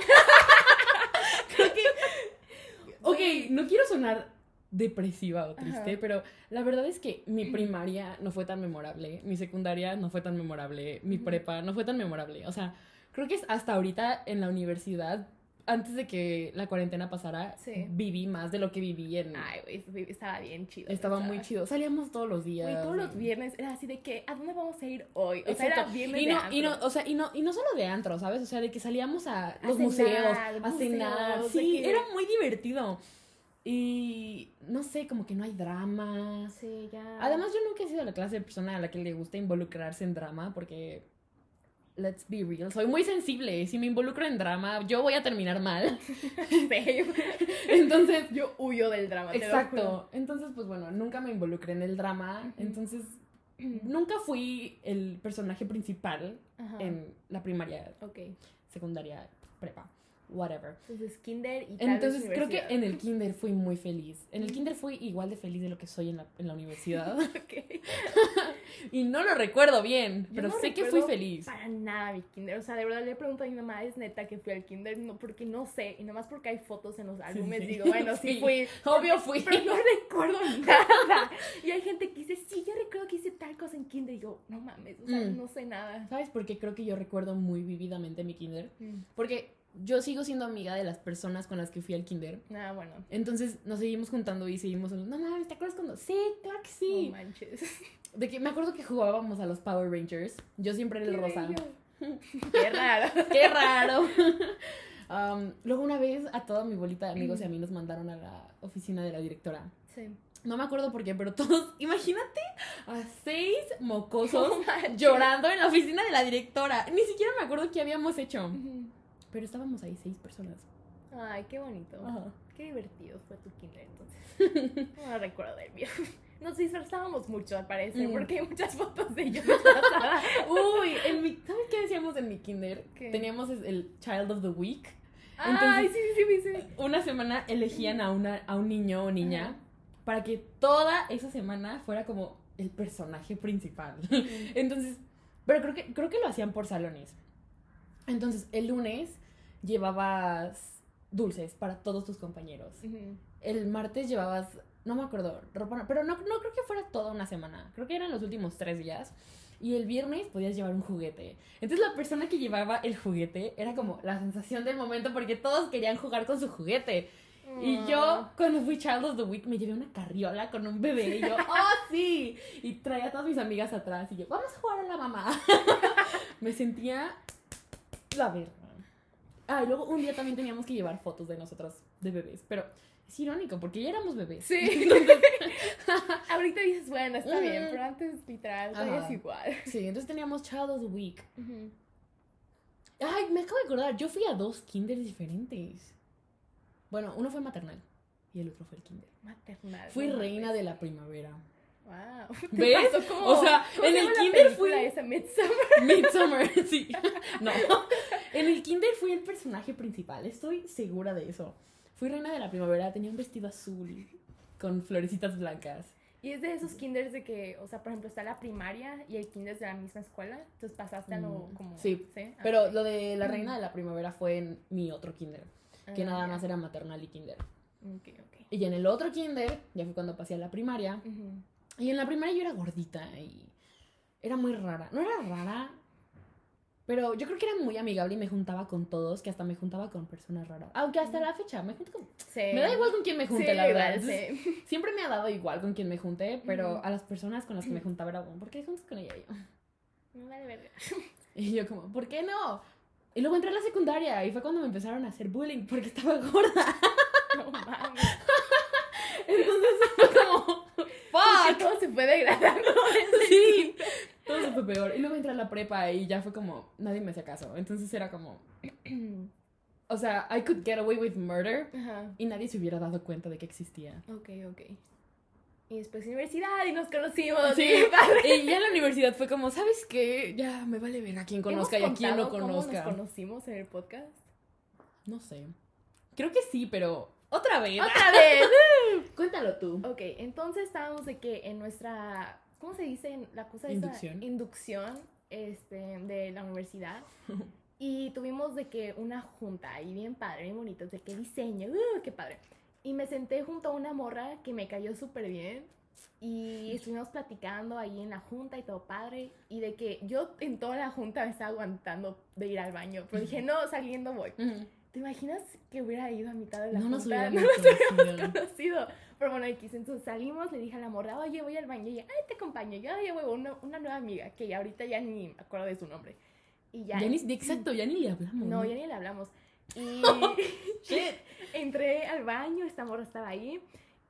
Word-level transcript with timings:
Ok, 3.07 3.19
no 3.51 3.67
quiero 3.67 3.87
sonar 3.87 4.29
depresiva 4.77 5.47
o 5.47 5.55
triste, 5.55 5.91
Ajá. 5.93 5.99
pero 6.01 6.23
la 6.51 6.63
verdad 6.63 6.85
es 6.87 6.99
que 6.99 7.23
mi 7.27 7.47
primaria 7.47 8.17
no 8.21 8.33
fue 8.33 8.45
tan 8.45 8.61
memorable, 8.61 9.21
mi 9.25 9.37
secundaria 9.37 9.97
no 9.97 10.11
fue 10.11 10.21
tan 10.21 10.37
memorable, 10.37 11.01
mi 11.05 11.19
prepa 11.19 11.63
no 11.63 11.73
fue 11.75 11.85
tan 11.85 11.97
memorable. 11.97 12.47
O 12.47 12.53
sea, 12.53 12.75
creo 13.13 13.29
que 13.29 13.35
es 13.37 13.43
hasta 13.49 13.75
ahorita 13.75 14.23
en 14.27 14.41
la 14.41 14.49
universidad, 14.49 15.29
antes 15.67 15.95
de 15.95 16.07
que 16.07 16.51
la 16.55 16.67
cuarentena 16.67 17.09
pasara, 17.09 17.57
Sí. 17.57 17.87
viví 17.89 18.27
más 18.27 18.51
de 18.53 18.59
lo 18.59 18.71
que 18.71 18.81
viví 18.81 19.17
en... 19.17 19.35
Ay, 19.37 19.61
güey, 19.87 20.07
estaba 20.11 20.41
bien 20.41 20.67
chido. 20.67 20.91
estaba 20.93 21.21
muy 21.21 21.41
chido. 21.41 21.65
Salíamos 21.67 22.11
todos 22.13 22.29
los 22.29 22.45
días. 22.45 22.69
Güey, 22.71 22.83
todos 22.83 22.97
los 22.97 23.17
viernes 23.17 23.55
era 23.57 23.73
así 23.73 23.87
de 23.87 24.01
que, 24.01 24.25
¿a 24.27 24.35
dónde 24.35 24.53
vamos 24.53 24.83
a 24.83 24.87
ir 24.87 25.07
hoy? 25.15 25.43
O 25.47 25.55
sea, 25.55 25.67
era 25.67 25.85
viernes 25.87 26.21
y 26.21 26.27
de 26.27 26.33
no, 26.35 26.41
y 26.53 26.61
no, 26.61 26.73
antro. 26.73 26.87
o 26.87 26.91
sea, 26.91 27.07
y 27.09 27.15
no, 27.15 27.31
y 27.33 27.41
no 27.43 27.53
solo 27.55 27.69
de 27.77 27.87
antro, 27.87 28.19
¿sabes? 28.19 28.43
O 28.43 28.47
sea, 28.47 28.61
de 28.61 28.71
que 28.71 28.79
salíamos 28.81 29.27
a 29.27 29.51
A 29.53 29.67
los 29.69 29.77
cenar, 29.77 29.79
museos, 29.79 30.37
a 30.65 30.73
cenar. 30.73 31.43
Sí, 31.51 31.81
que- 31.83 31.89
era 31.91 32.01
muy 32.13 32.27
divertido. 32.27 32.99
Y 33.67 34.53
no 34.69 34.83
sé, 34.83 35.07
como 35.07 35.25
que 35.25 35.35
no 35.35 35.43
hay 35.45 35.53
drama. 35.53 36.51
Sí, 36.51 36.91
ya. 36.93 37.19
Además, 37.21 37.49
yo 37.55 37.59
nunca 37.67 37.83
he 37.83 37.89
sido 37.89 38.05
la 38.05 38.13
clase 38.13 38.37
de 38.37 38.41
persona 38.43 38.77
a 38.77 38.81
la 38.81 38.91
que 38.91 38.99
le 38.99 39.15
gusta 39.15 39.39
involucrarse 39.39 40.05
en 40.05 40.13
drama 40.13 40.53
porque, 40.53 41.03
let's 41.97 42.27
be 42.29 42.45
real, 42.45 42.71
soy 42.73 42.87
muy 42.87 43.05
sensible. 43.05 43.67
Si 43.67 43.79
me 43.79 43.87
involucro 43.87 44.27
en 44.27 44.37
drama, 44.37 44.87
yo 44.87 45.01
voy 45.01 45.15
a 45.15 45.23
terminar 45.23 45.61
mal. 45.61 45.99
Entonces, 47.69 48.27
Yo 48.33 48.55
huyo 48.59 48.91
del 48.91 49.09
drama, 49.09 49.35
exacto. 49.35 50.11
Entonces, 50.13 50.49
pues 50.55 50.67
bueno, 50.67 50.91
nunca 50.91 51.23
me 51.23 51.31
involucré 51.31 51.73
en 51.73 51.83
el 51.83 51.97
drama. 51.97 52.53
Entonces, 52.59 53.03
nunca 53.59 54.17
fui 54.27 54.79
el 54.83 55.19
personaje 55.23 55.65
principal 55.65 56.39
en 56.81 57.15
la 57.31 57.43
primaria, 57.43 57.95
Ok. 58.03 58.19
secundaria, 58.69 59.27
prepa, 59.59 59.89
whatever. 60.29 60.77
Entonces, 60.89 61.19
kinder 61.19 61.63
y 61.65 61.77
tal 61.77 61.89
Entonces 61.89 62.25
creo 62.27 62.49
que 62.49 62.63
en 62.69 62.83
el 62.85 62.99
kinder 62.99 63.35
fui 63.35 63.53
muy 63.53 63.77
feliz. 63.77 64.27
En 64.33 64.43
el 64.43 64.53
kinder 64.53 64.75
fui 64.75 64.97
igual 64.97 65.31
de 65.31 65.37
feliz 65.37 65.63
de 65.63 65.69
lo 65.69 65.79
que 65.79 65.87
soy 65.87 66.09
en 66.11 66.17
la, 66.19 66.27
en 66.39 66.47
la 66.49 66.55
universidad. 66.55 67.17
Y 68.93 69.05
no 69.05 69.23
lo 69.23 69.35
recuerdo 69.35 69.83
bien, 69.83 70.25
Yo 70.29 70.35
pero 70.35 70.49
no 70.49 70.59
sé 70.61 70.75
que 70.75 70.85
fui 70.87 71.01
feliz. 71.03 71.47
Para 71.47 71.69
nada 71.69 72.13
mi 72.13 72.23
kinder. 72.23 72.59
O 72.59 72.63
sea, 72.63 72.75
de 72.77 72.85
verdad 72.85 73.05
le 73.05 73.17
pregunto 73.17 73.45
a 73.45 73.47
mi 73.47 73.55
mamá, 73.55 73.83
es 73.85 73.97
neta 73.97 74.27
que 74.27 74.37
fui 74.39 74.53
al 74.53 74.65
kinder, 74.65 74.99
no, 74.99 75.17
porque 75.17 75.47
no 75.47 75.67
sé. 75.67 75.97
Y 75.99 76.05
nomás 76.05 76.27
porque 76.27 76.51
hay 76.51 76.59
fotos 76.59 76.99
en 76.99 77.07
los 77.07 77.21
álbumes, 77.21 77.61
sí. 77.61 77.67
digo, 77.67 77.87
bueno, 77.87 78.15
sí 78.21 78.41
Fui. 78.41 78.67
fui. 78.67 78.69
Obvio 78.85 79.19
fui. 79.21 79.41
Pero 79.41 79.65
no 79.65 79.73
recuerdo 80.03 80.39
nada. 80.67 81.31
Y 81.63 81.71
hay 81.71 81.81
gente 81.81 82.09
que 82.11 82.15
dice, 82.17 82.37
sí, 82.37 82.65
yo 82.67 82.75
recuerdo 82.75 83.07
que 83.09 83.17
hice 83.17 83.31
tal 83.31 83.57
cosa 83.57 83.77
en 83.77 83.87
kinder. 83.87 84.15
Y 84.17 84.19
yo, 84.21 84.43
no 84.49 84.61
mames, 84.61 85.01
o 85.01 85.07
sea, 85.07 85.21
Mm. 85.21 85.37
no 85.37 85.49
sé 85.49 85.65
nada. 85.65 86.07
¿Sabes 86.09 86.29
por 86.29 86.45
qué 86.45 86.59
creo 86.59 86.75
que 86.75 86.85
yo 86.85 86.97
recuerdo 86.97 87.35
muy 87.35 87.63
vividamente 87.63 88.23
mi 88.25 88.35
kinder? 88.35 88.71
Mm. 88.81 89.03
Porque 89.15 89.55
yo 89.83 90.01
sigo 90.03 90.25
siendo 90.25 90.45
amiga 90.45 90.75
de 90.75 90.85
las 90.85 90.99
personas 90.99 91.47
con 91.47 91.59
las 91.59 91.71
que 91.71 91.83
fui 91.83 91.95
al 91.95 92.05
kinder. 92.05 92.41
Ah, 92.55 92.73
bueno. 92.75 92.93
Entonces 93.11 93.59
nos 93.65 93.81
seguimos 93.81 94.11
juntando 94.11 94.49
y 94.49 94.59
seguimos. 94.59 94.93
No 94.93 95.19
mames, 95.19 95.49
¿te 95.49 95.55
acuerdas 95.55 95.75
cuando? 95.75 95.97
Sí, 95.97 96.17
claro 96.43 96.61
que 96.63 96.69
No 96.71 96.77
sí. 96.79 97.09
manches. 97.11 97.61
de 98.15 98.29
que 98.29 98.39
me 98.41 98.51
acuerdo 98.51 98.73
que 98.73 98.85
jugábamos 98.85 99.41
a 99.41 99.47
los 99.47 99.61
Power 99.61 99.91
Rangers. 99.91 100.35
Yo 100.57 100.75
siempre 100.75 101.01
era 101.03 101.11
el 101.11 101.17
rosa. 101.17 101.49
Qué 102.53 102.71
raro. 102.71 103.13
¡Qué 103.33 103.49
raro! 103.49 104.09
Um, 105.07 105.53
luego 105.65 105.83
una 105.83 105.99
vez 105.99 106.25
a 106.33 106.47
toda 106.47 106.65
mi 106.65 106.75
bolita 106.77 107.05
de 107.07 107.13
amigos 107.13 107.39
y 107.41 107.45
a 107.45 107.49
mí 107.51 107.59
nos 107.59 107.71
mandaron 107.71 108.09
a 108.09 108.17
la 108.17 108.49
oficina 108.63 109.05
de 109.05 109.13
la 109.13 109.19
directora. 109.19 109.71
Sí. 109.95 110.09
No 110.45 110.57
me 110.57 110.65
acuerdo 110.65 110.91
por 110.91 111.05
qué, 111.05 111.15
pero 111.15 111.35
todos, 111.35 111.75
imagínate 111.79 112.41
a 112.87 113.03
seis 113.23 113.59
mocosos 113.81 114.49
No 114.67 114.97
llorando 114.97 115.51
en 115.51 115.59
la 115.59 115.67
oficina 115.67 116.03
de 116.05 116.11
la 116.11 116.25
directora. 116.25 116.87
Ni 116.91 117.03
siquiera 117.03 117.33
me 117.39 117.45
acuerdo 117.45 117.71
qué 117.71 117.83
habíamos 117.83 118.17
hecho. 118.17 118.51
Pero 119.35 119.47
estábamos 119.47 119.83
ahí 119.83 119.97
seis 120.01 120.17
personas. 120.17 120.59
Ay, 121.13 121.45
qué 121.49 121.59
bonito. 121.59 121.97
Ajá. 122.07 122.33
Qué 122.57 122.67
divertido 122.67 123.19
fue 123.27 123.37
tu 123.39 123.51
kinder 123.59 123.85
entonces. 123.91 124.89
No 124.97 125.19
recuerdo 125.19 125.57
del 125.57 125.73
mío. 125.73 125.89
Nos 126.41 126.57
disfrazábamos 126.57 127.29
mucho 127.29 127.59
al 127.59 127.67
parecer, 127.67 128.07
Mm. 128.09 128.13
porque 128.13 128.39
hay 128.39 128.47
muchas 128.47 128.77
fotos 128.77 129.13
de 129.17 129.23
ellos. 129.23 129.45
Uy, 130.49 130.95
en 131.05 131.21
mi, 131.21 131.35
¿sabes 131.45 131.63
qué 131.69 131.81
decíamos 131.83 132.17
en 132.17 132.29
mi 132.29 132.39
kinder? 132.39 132.85
¿Qué? 132.95 133.11
Teníamos 133.11 133.51
el 133.51 133.91
Child 133.99 134.31
of 134.31 134.43
the 134.43 134.51
Week. 134.51 134.87
Ay, 135.37 135.89
sí, 135.89 135.99
sí, 136.15 136.23
sí, 136.43 136.53
sí. 136.61 136.67
Una 136.77 137.03
semana 137.03 137.45
elegían 137.49 138.01
a, 138.01 138.13
una, 138.13 138.37
a 138.47 138.55
un 138.55 138.69
niño 138.69 139.03
o 139.03 139.11
niña 139.11 139.43
Ajá. 139.47 139.57
para 140.05 140.23
que 140.23 140.39
toda 140.39 141.07
esa 141.09 141.29
semana 141.33 141.81
fuera 141.85 142.05
como 142.07 142.39
el 142.57 142.71
personaje 142.71 143.35
principal. 143.37 143.97
Entonces, 144.55 144.97
pero 145.45 145.61
creo 145.61 145.75
que, 145.75 145.93
creo 145.93 146.09
que 146.09 146.21
lo 146.21 146.29
hacían 146.29 146.53
por 146.53 146.69
salones. 146.69 147.17
Entonces, 148.07 148.47
el 148.53 148.69
lunes 148.69 149.19
llevabas 149.65 150.83
dulces 151.11 151.55
para 151.55 151.77
todos 151.83 152.05
tus 152.05 152.17
compañeros. 152.19 152.73
Ujú. 152.85 153.17
El 153.41 153.67
martes 153.67 154.09
llevabas, 154.09 154.49
no 154.85 154.95
me 154.95 155.03
acuerdo, 155.03 155.41
ropa, 155.53 155.85
pero 155.87 156.03
no, 156.05 156.17
no 156.17 156.39
creo 156.41 156.53
que 156.53 156.63
fuera 156.67 156.83
toda 156.91 157.13
una 157.13 157.27
semana. 157.27 157.71
Creo 157.75 157.87
que 157.87 157.97
eran 157.97 158.11
los 158.11 158.23
últimos 158.23 158.57
tres 158.57 158.79
días. 158.79 159.13
Y 159.61 159.77
el 159.77 159.87
viernes 159.87 160.27
podías 160.27 160.57
llevar 160.57 160.73
un 160.75 160.83
juguete. 160.83 161.37
Entonces 161.61 161.87
la 161.87 161.95
persona 161.95 162.29
que 162.29 162.39
llevaba 162.39 162.77
el 162.79 162.97
juguete 162.97 163.55
era 163.57 163.75
como 163.75 164.01
la 164.03 164.19
sensación 164.19 164.65
del 164.65 164.77
momento 164.77 165.13
porque 165.13 165.37
todos 165.37 165.71
querían 165.71 165.97
jugar 165.97 166.27
con 166.27 166.39
su 166.41 166.49
juguete. 166.49 167.09
Y 167.63 167.77
yo, 167.87 168.01
Ah. 168.03 168.33
cuando 168.37 168.61
fui 168.63 168.79
Child 168.79 169.05
of 169.05 169.17
the 169.17 169.23
Week, 169.23 169.47
me 169.47 169.57
llevé 169.59 169.73
una 169.75 169.91
carriola 169.93 170.51
con 170.51 170.67
un 170.67 170.81
bebé. 170.83 171.19
Y 171.19 171.21
yo, 171.21 171.37
¡oh, 171.49 171.89
sí! 171.91 172.37
Y 172.63 172.73
traía 172.77 173.07
a 173.07 173.11
todas 173.13 173.27
mis 173.27 173.39
amigas 173.39 173.73
atrás. 173.73 174.11
Y 174.11 174.17
yo, 174.17 174.27
vamos 174.29 174.53
a 174.55 174.61
jugar 174.61 174.81
a 174.81 174.83
la 174.89 174.97
mamá. 174.97 175.41
me 176.41 176.53
sentía 176.53 177.15
la 178.17 178.29
verga. 178.31 178.51
Ah, 179.47 179.63
y 179.63 179.67
luego 179.67 179.87
un 179.87 180.01
día 180.01 180.15
también 180.15 180.37
teníamos 180.37 180.65
que 180.67 180.75
llevar 180.75 181.01
fotos 181.01 181.29
de 181.29 181.37
nosotros 181.37 181.75
de 182.01 182.11
bebés. 182.11 182.45
Pero 182.49 182.65
es 183.07 183.21
irónico 183.21 183.61
porque 183.61 183.83
ya 183.83 183.91
éramos 183.91 184.17
bebés. 184.17 184.45
Sí. 184.45 184.89
Ahorita 186.31 186.61
dices, 186.61 186.89
bueno, 186.89 187.19
está 187.19 187.41
bien, 187.41 187.69
pero 187.71 187.83
antes 187.83 188.27
literal 188.27 189.05
es 189.05 189.11
igual. 189.11 189.55
Sí, 189.67 189.79
entonces 189.79 190.07
teníamos 190.07 190.43
Child 190.43 190.71
of 190.71 190.81
the 190.81 190.87
Week. 190.87 191.23
Ujú. 191.37 191.71
Ay, 193.01 193.27
me 193.33 193.41
acabo 193.41 193.59
de 193.59 193.65
acordar, 193.67 193.97
yo 193.97 194.09
fui 194.09 194.23
a 194.25 194.35
dos 194.35 194.63
kinders 194.63 195.05
diferentes. 195.05 195.95
Bueno, 196.91 197.13
uno 197.17 197.31
fue 197.31 197.41
maternal 197.41 197.81
y 198.33 198.41
el 198.41 198.49
otro 198.49 198.65
fue 198.65 198.79
el 198.79 198.85
kinder. 198.85 199.09
Maternal. 199.23 199.91
Fui 199.91 200.07
no 200.07 200.17
reina 200.17 200.53
de 200.53 200.63
la 200.63 200.79
primavera. 200.79 201.37
Wow. 201.85 201.95
¿Ves? 202.53 202.89
Pasó 202.93 203.07
como- 203.07 203.27
O 203.27 203.41
sea, 203.43 203.65
¿cómo 203.77 203.89
en 203.89 203.97
el 203.97 204.13
kinder 204.15 204.51
fui- 204.57 204.73
esa 204.73 205.03
Midsommar? 205.03 205.83
Midsummer, 205.83 206.49
sí. 206.69 206.89
No. 207.41 207.51
En 208.33 208.47
el 208.47 208.63
kinder 208.63 208.91
fui 208.99 209.13
el 209.13 209.21
personaje 209.21 209.75
principal, 209.75 210.27
estoy 210.27 210.67
segura 210.69 211.15
de 211.15 211.29
eso. 211.29 211.55
Fui 211.97 212.09
reina 212.09 212.33
de 212.33 212.39
la 212.41 212.51
primavera, 212.51 212.93
tenía 212.93 213.11
un 213.11 213.17
vestido 213.17 213.49
azul 213.49 214.09
con 214.59 214.83
florecitas 214.83 215.39
blancas. 215.39 215.95
Y 216.23 216.33
es 216.33 216.41
de 216.41 216.55
esos 216.55 216.73
kinders 216.73 217.13
de 217.13 217.23
que, 217.23 217.59
o 217.61 217.69
sea, 217.69 217.83
por 217.83 217.93
ejemplo, 217.93 218.09
está 218.09 218.23
la 218.23 218.41
primaria 218.41 219.05
y 219.11 219.19
el 219.19 219.29
kinder 219.29 219.53
es 219.55 219.61
de 219.61 219.67
la 219.67 219.75
misma 219.75 220.01
escuela. 220.01 220.39
Entonces 220.55 220.77
pasaste 220.77 221.15
a 221.15 221.21
lo 221.21 221.29
Mm, 221.51 221.55
como. 221.55 221.79
sí, 221.79 222.09
Ah, 222.17 222.41
Pero 222.43 222.73
lo 222.73 222.83
de 222.83 223.15
la 223.17 223.29
reina 223.29 223.55
de 223.57 223.61
la 223.61 223.73
primavera 223.75 224.11
fue 224.11 224.39
en 224.39 224.59
mi 224.71 224.91
otro 224.91 225.15
kinder, 225.15 225.45
que 225.95 226.03
ah, 226.03 226.07
nada 226.07 226.27
más 226.27 226.43
era 226.43 226.57
maternal 226.57 227.03
y 227.05 227.09
kinder. 227.09 227.37
Ok, 227.83 228.09
ok. 228.19 228.47
Y 228.49 228.65
en 228.65 228.73
el 228.73 228.87
otro 228.87 229.13
kinder, 229.13 229.61
ya 229.75 229.85
fue 229.85 229.93
cuando 229.93 230.17
pasé 230.17 230.33
a 230.35 230.39
la 230.39 230.51
primaria, 230.51 230.95
Ujú. 231.05 231.35
Y 231.79 231.91
en 231.91 231.97
la 231.97 232.07
primaria 232.07 232.35
yo 232.35 232.41
era 232.43 232.53
gordita 232.53 233.03
y 233.19 233.49
era 234.23 234.37
muy 234.37 234.55
rara. 234.55 234.89
No 234.93 235.01
era 235.01 235.21
rara, 235.29 235.71
pero 236.87 237.15
yo 237.15 237.27
creo 237.27 237.39
que 237.39 237.47
era 237.47 237.57
muy 237.65 237.77
amigable 237.79 238.15
y 238.15 238.17
me 238.19 238.29
juntaba 238.29 238.69
con 238.69 238.87
todos, 238.87 239.23
que 239.23 239.31
hasta 239.31 239.43
me 239.43 239.55
juntaba 239.55 239.91
con 239.91 240.07
personas 240.07 240.47
raras. 240.49 240.71
Aunque 240.75 241.01
hasta 241.01 241.19
la 241.19 241.33
fecha 241.35 241.63
me 241.63 241.75
junto 241.75 241.93
con... 241.93 242.03
Sí. 242.29 242.41
Me 242.55 242.61
da 242.61 242.73
igual 242.73 242.93
con 242.93 243.03
quién 243.03 243.17
me 243.17 243.27
junte, 243.27 243.51
Sí, 243.51 243.57
la 243.57 243.67
verdad. 243.67 243.95
igual, 243.97 244.11
Entonces, 244.11 244.41
sí. 244.45 244.63
Siempre 244.67 244.93
me 244.93 245.03
ha 245.03 245.09
dado 245.09 245.29
igual 245.29 245.61
con 245.61 245.73
quién 245.73 245.89
me 245.89 245.97
junte, 245.99 246.43
pero 246.47 246.83
a 246.85 246.91
las 246.91 247.03
personas 247.03 247.45
con 247.47 247.57
las 247.57 247.65
que 247.65 247.71
me 247.71 247.81
juntaba 247.81 248.11
era 248.11 248.21
bueno, 248.21 248.39
¿por 248.39 248.51
qué 248.51 248.63
juntas 248.65 248.85
con 248.87 248.99
ella 248.99 249.15
y 249.17 249.21
yo? 249.21 250.21
Me 250.21 250.29
vale 250.31 250.47
verga. 250.47 250.71
Y 251.37 251.53
yo 251.53 251.67
como, 251.67 251.93
¿por 251.93 252.07
qué 252.07 252.23
no? 252.23 252.63
Y 253.13 253.21
luego 253.21 253.35
entré 253.35 253.51
a 253.51 253.55
la 253.55 253.61
secundaria 253.61 254.25
y 254.25 254.31
fue 254.31 254.41
cuando 254.41 254.61
me 254.61 254.69
empezaron 254.69 255.05
a 255.05 255.09
hacer 255.09 255.27
bullying 255.29 255.67
porque 255.67 255.89
estaba 255.89 256.17
gorda. 256.19 256.65
No 257.37 257.51
mames. 257.51 258.05
Entonces 259.27 259.71
¡fuck! 261.49 261.59
todo 261.59 261.81
se 261.81 261.89
fue 261.89 262.07
degradando. 262.07 262.69
Sí, 263.29 263.77
todo 264.27 264.41
se 264.41 264.53
fue 264.53 264.67
peor. 264.67 264.93
Y 264.97 265.01
luego 265.01 265.17
entré 265.17 265.31
a 265.31 265.35
la 265.35 265.49
prepa 265.49 265.91
y 265.91 266.07
ya 266.07 266.23
fue 266.23 266.33
como, 266.33 266.73
nadie 266.79 267.01
me 267.01 267.11
hacía 267.11 267.25
caso. 267.25 267.57
Entonces 267.57 267.93
era 267.93 268.11
como, 268.11 268.39
o 269.89 269.97
sea, 269.97 270.29
I 270.31 270.43
could 270.43 270.65
get 270.65 270.79
away 270.79 270.97
with 270.97 271.15
murder 271.15 271.69
Ajá. 271.75 272.13
y 272.19 272.27
nadie 272.27 272.49
se 272.49 272.59
hubiera 272.59 272.79
dado 272.79 273.03
cuenta 273.03 273.29
de 273.29 273.39
que 273.39 273.47
existía. 273.47 274.03
Ok, 274.09 274.31
ok. 274.51 274.61
Y 275.71 275.79
después 275.79 276.07
universidad 276.07 276.67
y 276.69 276.73
nos 276.73 276.89
conocimos. 276.89 277.41
Sí, 277.57 277.63
y 277.63 278.45
ya 278.45 278.57
en 278.57 278.63
la 278.63 278.71
universidad 278.71 279.17
fue 279.17 279.27
como, 279.29 279.51
¿sabes 279.51 279.87
qué? 279.89 280.35
Ya 280.37 280.67
me 280.67 280.79
vale 280.79 281.01
ver 281.01 281.19
a 281.19 281.25
quien 281.25 281.41
conozca 281.41 281.79
y 281.79 281.83
a 281.83 281.87
¿Hemos 281.87 281.99
quien 281.99 282.17
no 282.17 282.29
conozca. 282.29 282.85
¿Cómo 282.85 282.97
nos 282.97 282.97
conocimos 282.97 283.49
en 283.49 283.55
el 283.55 283.67
podcast? 283.67 284.13
No 285.07 285.21
sé. 285.21 285.47
Creo 286.17 286.31
que 286.33 286.41
sí, 286.53 286.67
pero 286.67 287.11
otra 287.35 287.61
vez. 287.61 287.81
¡Otra 287.81 288.11
vez! 288.11 289.11
Cuéntalo 289.17 289.57
tú. 289.57 289.83
ok, 289.85 290.01
entonces 290.19 290.65
estábamos 290.65 291.05
de 291.05 291.19
que 291.19 291.43
en 291.45 291.59
nuestra. 291.59 292.41
¿Cómo 292.59 292.75
se 292.75 292.83
dice 292.83 293.27
la 293.35 293.49
cosa 293.49 293.69
esa? 293.69 293.87
Inducción. 293.87 294.23
Inducción 294.23 295.01
este, 295.31 295.77
de 295.99 296.31
la 296.33 296.45
universidad. 296.45 297.03
Y 297.77 298.11
tuvimos 298.11 298.55
de 298.55 298.69
que 298.69 298.95
una 298.97 299.21
junta 299.21 299.75
ahí 299.75 299.93
bien 299.93 300.15
padre, 300.15 300.45
bien 300.45 300.57
bonito, 300.57 300.87
de 300.87 301.01
qué 301.01 301.17
diseño, 301.17 301.69
¡uh, 301.69 302.03
qué 302.03 302.13
padre. 302.13 302.39
Y 302.85 302.95
me 302.95 303.07
senté 303.07 303.43
junto 303.43 303.69
a 303.69 303.73
una 303.73 303.93
morra 303.93 304.39
que 304.43 304.53
me 304.53 304.69
cayó 304.69 304.95
súper 304.95 305.29
bien. 305.29 305.67
Y 306.21 306.73
estuvimos 306.75 307.09
platicando 307.09 307.77
ahí 307.77 308.01
en 308.01 308.11
la 308.11 308.21
junta 308.21 308.57
y 308.57 308.63
todo 308.63 308.85
padre. 308.85 309.33
Y 309.49 309.61
de 309.61 309.75
que 309.75 309.99
yo 310.03 310.31
en 310.41 310.59
toda 310.59 310.77
la 310.77 310.91
junta 310.91 311.25
me 311.25 311.33
estaba 311.33 311.51
aguantando 311.51 312.17
de 312.37 312.47
ir 312.47 312.61
al 312.61 312.73
baño. 312.73 313.05
Pero 313.11 313.23
dije, 313.23 313.43
no, 313.43 313.55
saliendo 313.69 314.13
voy. 314.13 314.33
Ujú. 314.39 314.67
¿Te 314.95 315.01
imaginas 315.01 315.43
que 315.73 315.83
hubiera 315.83 316.09
ido 316.13 316.31
a 316.31 316.35
mitad 316.35 316.63
de 316.63 316.73
la 316.73 316.79
No 316.79 316.89
nos 316.89 317.03
junta? 317.03 317.29
hubiéramos 317.29 317.43
No 317.43 317.49
nos 317.49 318.07
hubiéramos 318.07 318.33
conocido. 318.33 318.87
Pero 319.19 319.31
bueno, 319.33 319.47
X, 319.47 319.75
entonces 319.75 320.05
salimos, 320.05 320.53
le 320.53 320.59
dije 320.59 320.77
a 320.77 320.79
la 320.79 320.89
morra, 320.89 321.19
oye, 321.19 321.43
voy 321.43 321.57
al 321.57 321.67
baño. 321.67 321.89
Y 321.89 321.95
ella, 321.95 322.07
ay, 322.09 322.25
te 322.29 322.35
acompaño. 322.35 322.79
Yo, 322.79 322.95
oye, 322.97 323.11
huevo, 323.11 323.33
una, 323.33 323.55
una 323.63 323.81
nueva 323.81 323.97
amiga, 323.97 324.31
que 324.31 324.47
ya 324.47 324.59
ahorita 324.59 324.85
ya 324.85 325.01
ni 325.01 325.35
me 325.35 325.35
acuerdo 325.37 325.67
de 325.67 325.75
su 325.75 325.89
nombre. 325.89 326.15
Y 326.71 326.85
ya. 326.85 327.01
Ya 327.01 327.09
ni, 327.09 327.17
exacto, 327.33 327.73
ya 327.73 327.87
ni 327.87 327.97
le 327.97 328.13
hablamos. 328.13 328.47
No, 328.47 328.65
ya 328.65 328.77
ni 328.77 328.87
le 328.87 328.93
hablamos. 328.95 329.29
Y 329.75 330.01
entré 331.55 332.07
al 332.07 332.23
baño, 332.23 332.65
esta 332.65 332.85
morra 332.85 333.03
estaba 333.03 333.27
ahí. 333.27 333.61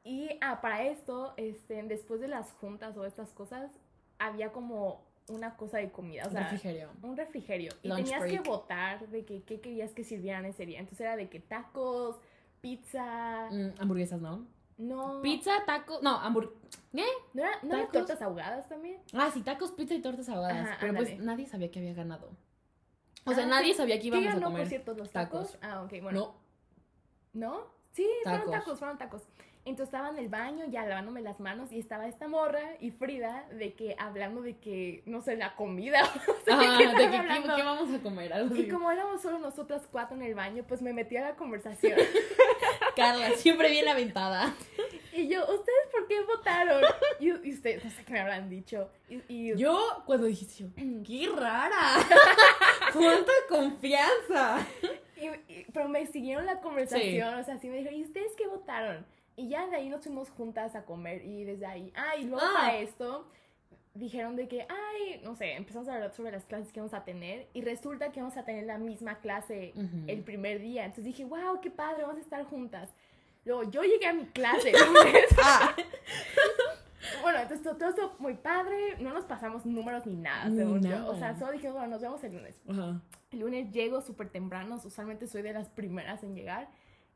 Y 0.04 0.28
ah, 0.42 0.60
para 0.60 0.84
esto, 0.84 1.32
este, 1.38 1.82
después 1.84 2.20
de 2.20 2.28
las 2.28 2.52
juntas 2.52 2.94
o 2.98 3.06
estas 3.06 3.30
cosas, 3.32 3.70
había 4.18 4.52
como 4.52 5.02
una 5.28 5.56
cosa 5.56 5.78
de 5.78 5.90
comida. 5.90 6.24
O 6.26 6.30
sea, 6.30 6.42
Refrigerio. 6.42 6.90
un 7.02 7.16
refrigerio. 7.16 7.72
Y 7.82 7.88
Lunch 7.88 8.02
tenías 8.04 8.20
break. 8.20 8.42
que 8.42 8.48
votar 8.48 9.08
de 9.08 9.24
que 9.24 9.42
qué 9.42 9.60
querías 9.60 9.92
que 9.92 10.04
sirvieran 10.04 10.44
ese 10.44 10.66
día. 10.66 10.78
Entonces 10.80 11.00
era 11.00 11.16
de 11.16 11.28
que 11.28 11.40
tacos, 11.40 12.16
pizza, 12.60 13.48
Mm, 13.50 13.80
hamburguesas, 13.80 14.20
¿no? 14.20 14.46
no. 14.78 15.20
Pizza, 15.22 15.52
taco. 15.66 16.00
No, 16.02 16.16
hamburguesas. 16.20 16.58
¿Qué? 16.92 17.04
¿No 17.32 17.42
era, 17.42 17.52
no 17.62 17.74
era 17.74 17.86
tacos. 17.86 17.92
tortas 17.92 18.22
ahogadas 18.22 18.68
también? 18.68 18.98
Ah, 19.12 19.30
sí, 19.32 19.42
tacos, 19.42 19.72
pizza 19.72 19.94
y 19.94 20.02
tortas 20.02 20.28
ahogadas. 20.28 20.68
Ajá, 20.68 20.76
pero 20.80 20.94
pues 20.94 21.18
nadie 21.18 21.46
sabía 21.46 21.70
que 21.70 21.78
había 21.80 21.94
ganado. 21.94 22.30
O 23.26 23.32
sea, 23.32 23.44
Ah, 23.44 23.48
nadie 23.48 23.72
sí. 23.72 23.78
sabía 23.78 23.96
que 23.96 24.02
¿Qué 24.02 24.06
íbamos 24.08 24.26
a 24.28 24.34
ganó, 24.34 24.46
comer. 24.46 24.60
por 24.62 24.68
cierto, 24.68 24.94
los 24.94 25.10
tacos? 25.10 25.52
tacos. 25.52 25.58
Ah, 25.62 25.82
ok, 25.82 26.02
bueno. 26.02 26.20
No, 26.20 26.44
¿No? 27.32 27.66
Sí, 27.92 28.06
fueron 28.22 28.40
Tacos. 28.40 28.52
tacos, 28.52 28.78
fueron 28.78 28.98
tacos. 28.98 29.22
Entonces 29.66 29.94
estaba 29.94 30.10
en 30.10 30.18
el 30.18 30.28
baño 30.28 30.66
ya 30.70 30.84
lavándome 30.84 31.22
las 31.22 31.40
manos 31.40 31.72
y 31.72 31.78
estaba 31.78 32.06
esta 32.06 32.28
morra 32.28 32.76
y 32.80 32.90
Frida 32.90 33.46
de 33.50 33.72
que 33.72 33.96
hablando 33.98 34.42
de 34.42 34.58
que, 34.58 35.02
no 35.06 35.22
sé, 35.22 35.36
la 35.36 35.56
comida. 35.56 36.02
o 36.28 36.44
sea, 36.44 36.60
Ajá, 36.60 36.76
¿qué 36.78 36.84
de 36.84 36.90
estaban 37.04 37.42
que 37.42 37.54
¿qué, 37.56 37.62
vamos 37.62 37.94
a 37.94 38.02
comer. 38.02 38.32
Algo 38.34 38.54
Y 38.56 38.68
como 38.68 38.90
éramos 38.90 39.22
solo 39.22 39.38
nosotras 39.38 39.88
cuatro 39.90 40.16
en 40.16 40.22
el 40.22 40.34
baño, 40.34 40.64
pues 40.68 40.82
me 40.82 40.92
metí 40.92 41.16
a 41.16 41.22
la 41.22 41.36
conversación. 41.36 41.98
Carla, 42.96 43.30
siempre 43.36 43.70
bien 43.70 43.88
aventada. 43.88 44.54
y 45.14 45.28
yo, 45.28 45.40
¿ustedes 45.44 45.88
por 45.90 46.06
qué 46.08 46.20
votaron? 46.22 46.82
Y, 47.18 47.28
y 47.48 47.54
ustedes, 47.54 47.82
no 47.84 47.90
sé 47.90 48.04
qué 48.04 48.12
me 48.12 48.20
habrán 48.20 48.50
dicho. 48.50 48.90
Y, 49.08 49.22
y- 49.28 49.56
Yo, 49.56 49.80
cuando 50.04 50.26
dijiste, 50.26 50.66
qué 51.06 51.30
rara. 51.34 52.04
Cuánta 52.92 53.32
confianza. 53.48 54.66
pero 55.72 55.88
me 55.88 56.06
siguieron 56.06 56.44
la 56.44 56.60
conversación, 56.60 57.34
o 57.34 57.42
sea, 57.44 57.56
sí 57.58 57.68
me 57.68 57.78
dijeron, 57.78 57.98
¿y 57.98 58.02
ustedes 58.04 58.32
qué 58.36 58.46
votaron? 58.46 59.06
Y 59.36 59.48
ya 59.48 59.66
de 59.66 59.76
ahí 59.76 59.88
nos 59.88 60.02
fuimos 60.02 60.30
juntas 60.30 60.74
a 60.76 60.84
comer 60.84 61.24
y 61.24 61.44
desde 61.44 61.66
ahí, 61.66 61.92
ah, 61.96 62.16
y 62.16 62.24
luego 62.24 62.44
Ah. 62.44 62.52
para 62.54 62.76
esto 62.78 63.26
dijeron 63.94 64.34
de 64.36 64.48
que, 64.48 64.62
ay, 64.68 65.20
no 65.24 65.34
sé, 65.36 65.52
empezamos 65.54 65.88
a 65.88 65.94
hablar 65.94 66.12
sobre 66.14 66.32
las 66.32 66.44
clases 66.44 66.72
que 66.72 66.80
vamos 66.80 66.94
a 66.94 67.04
tener 67.04 67.48
y 67.52 67.62
resulta 67.62 68.10
que 68.12 68.20
vamos 68.20 68.36
a 68.36 68.44
tener 68.44 68.64
la 68.64 68.78
misma 68.78 69.18
clase 69.20 69.72
Ujú. 69.76 70.04
el 70.08 70.20
primer 70.22 70.60
día. 70.60 70.84
Entonces 70.84 71.04
dije, 71.04 71.24
wow, 71.24 71.60
qué 71.60 71.70
padre, 71.70 72.02
vamos 72.02 72.18
a 72.18 72.20
estar 72.20 72.44
juntas. 72.44 72.90
Luego 73.44 73.62
yo 73.70 73.82
llegué 73.82 74.06
a 74.06 74.12
mi 74.12 74.26
clase. 74.26 74.72
lunes. 74.72 75.26
Ah, 75.42 77.20
bueno, 77.22 77.38
entonces 77.40 77.62
todo, 77.62 77.76
todo 77.76 77.88
esto 77.90 78.14
muy 78.18 78.34
padre, 78.34 78.96
no 78.98 79.12
nos 79.12 79.24
pasamos 79.26 79.66
números 79.66 80.06
ni 80.06 80.16
nada, 80.16 80.50
según 80.50 80.82
yo. 80.82 80.88
nada. 80.90 81.10
O 81.10 81.16
sea, 81.18 81.38
solo 81.38 81.52
dijimos, 81.52 81.74
bueno, 81.76 81.88
nos 81.90 82.00
vemos 82.00 82.24
el 82.24 82.34
lunes. 82.34 82.54
Ajá. 82.68 83.00
El 83.30 83.40
lunes 83.40 83.70
llego 83.72 84.00
súper 84.00 84.30
temprano, 84.30 84.80
usualmente 84.82 85.26
soy 85.26 85.42
de 85.42 85.52
las 85.52 85.68
primeras 85.68 86.22
en 86.22 86.34
llegar. 86.34 86.68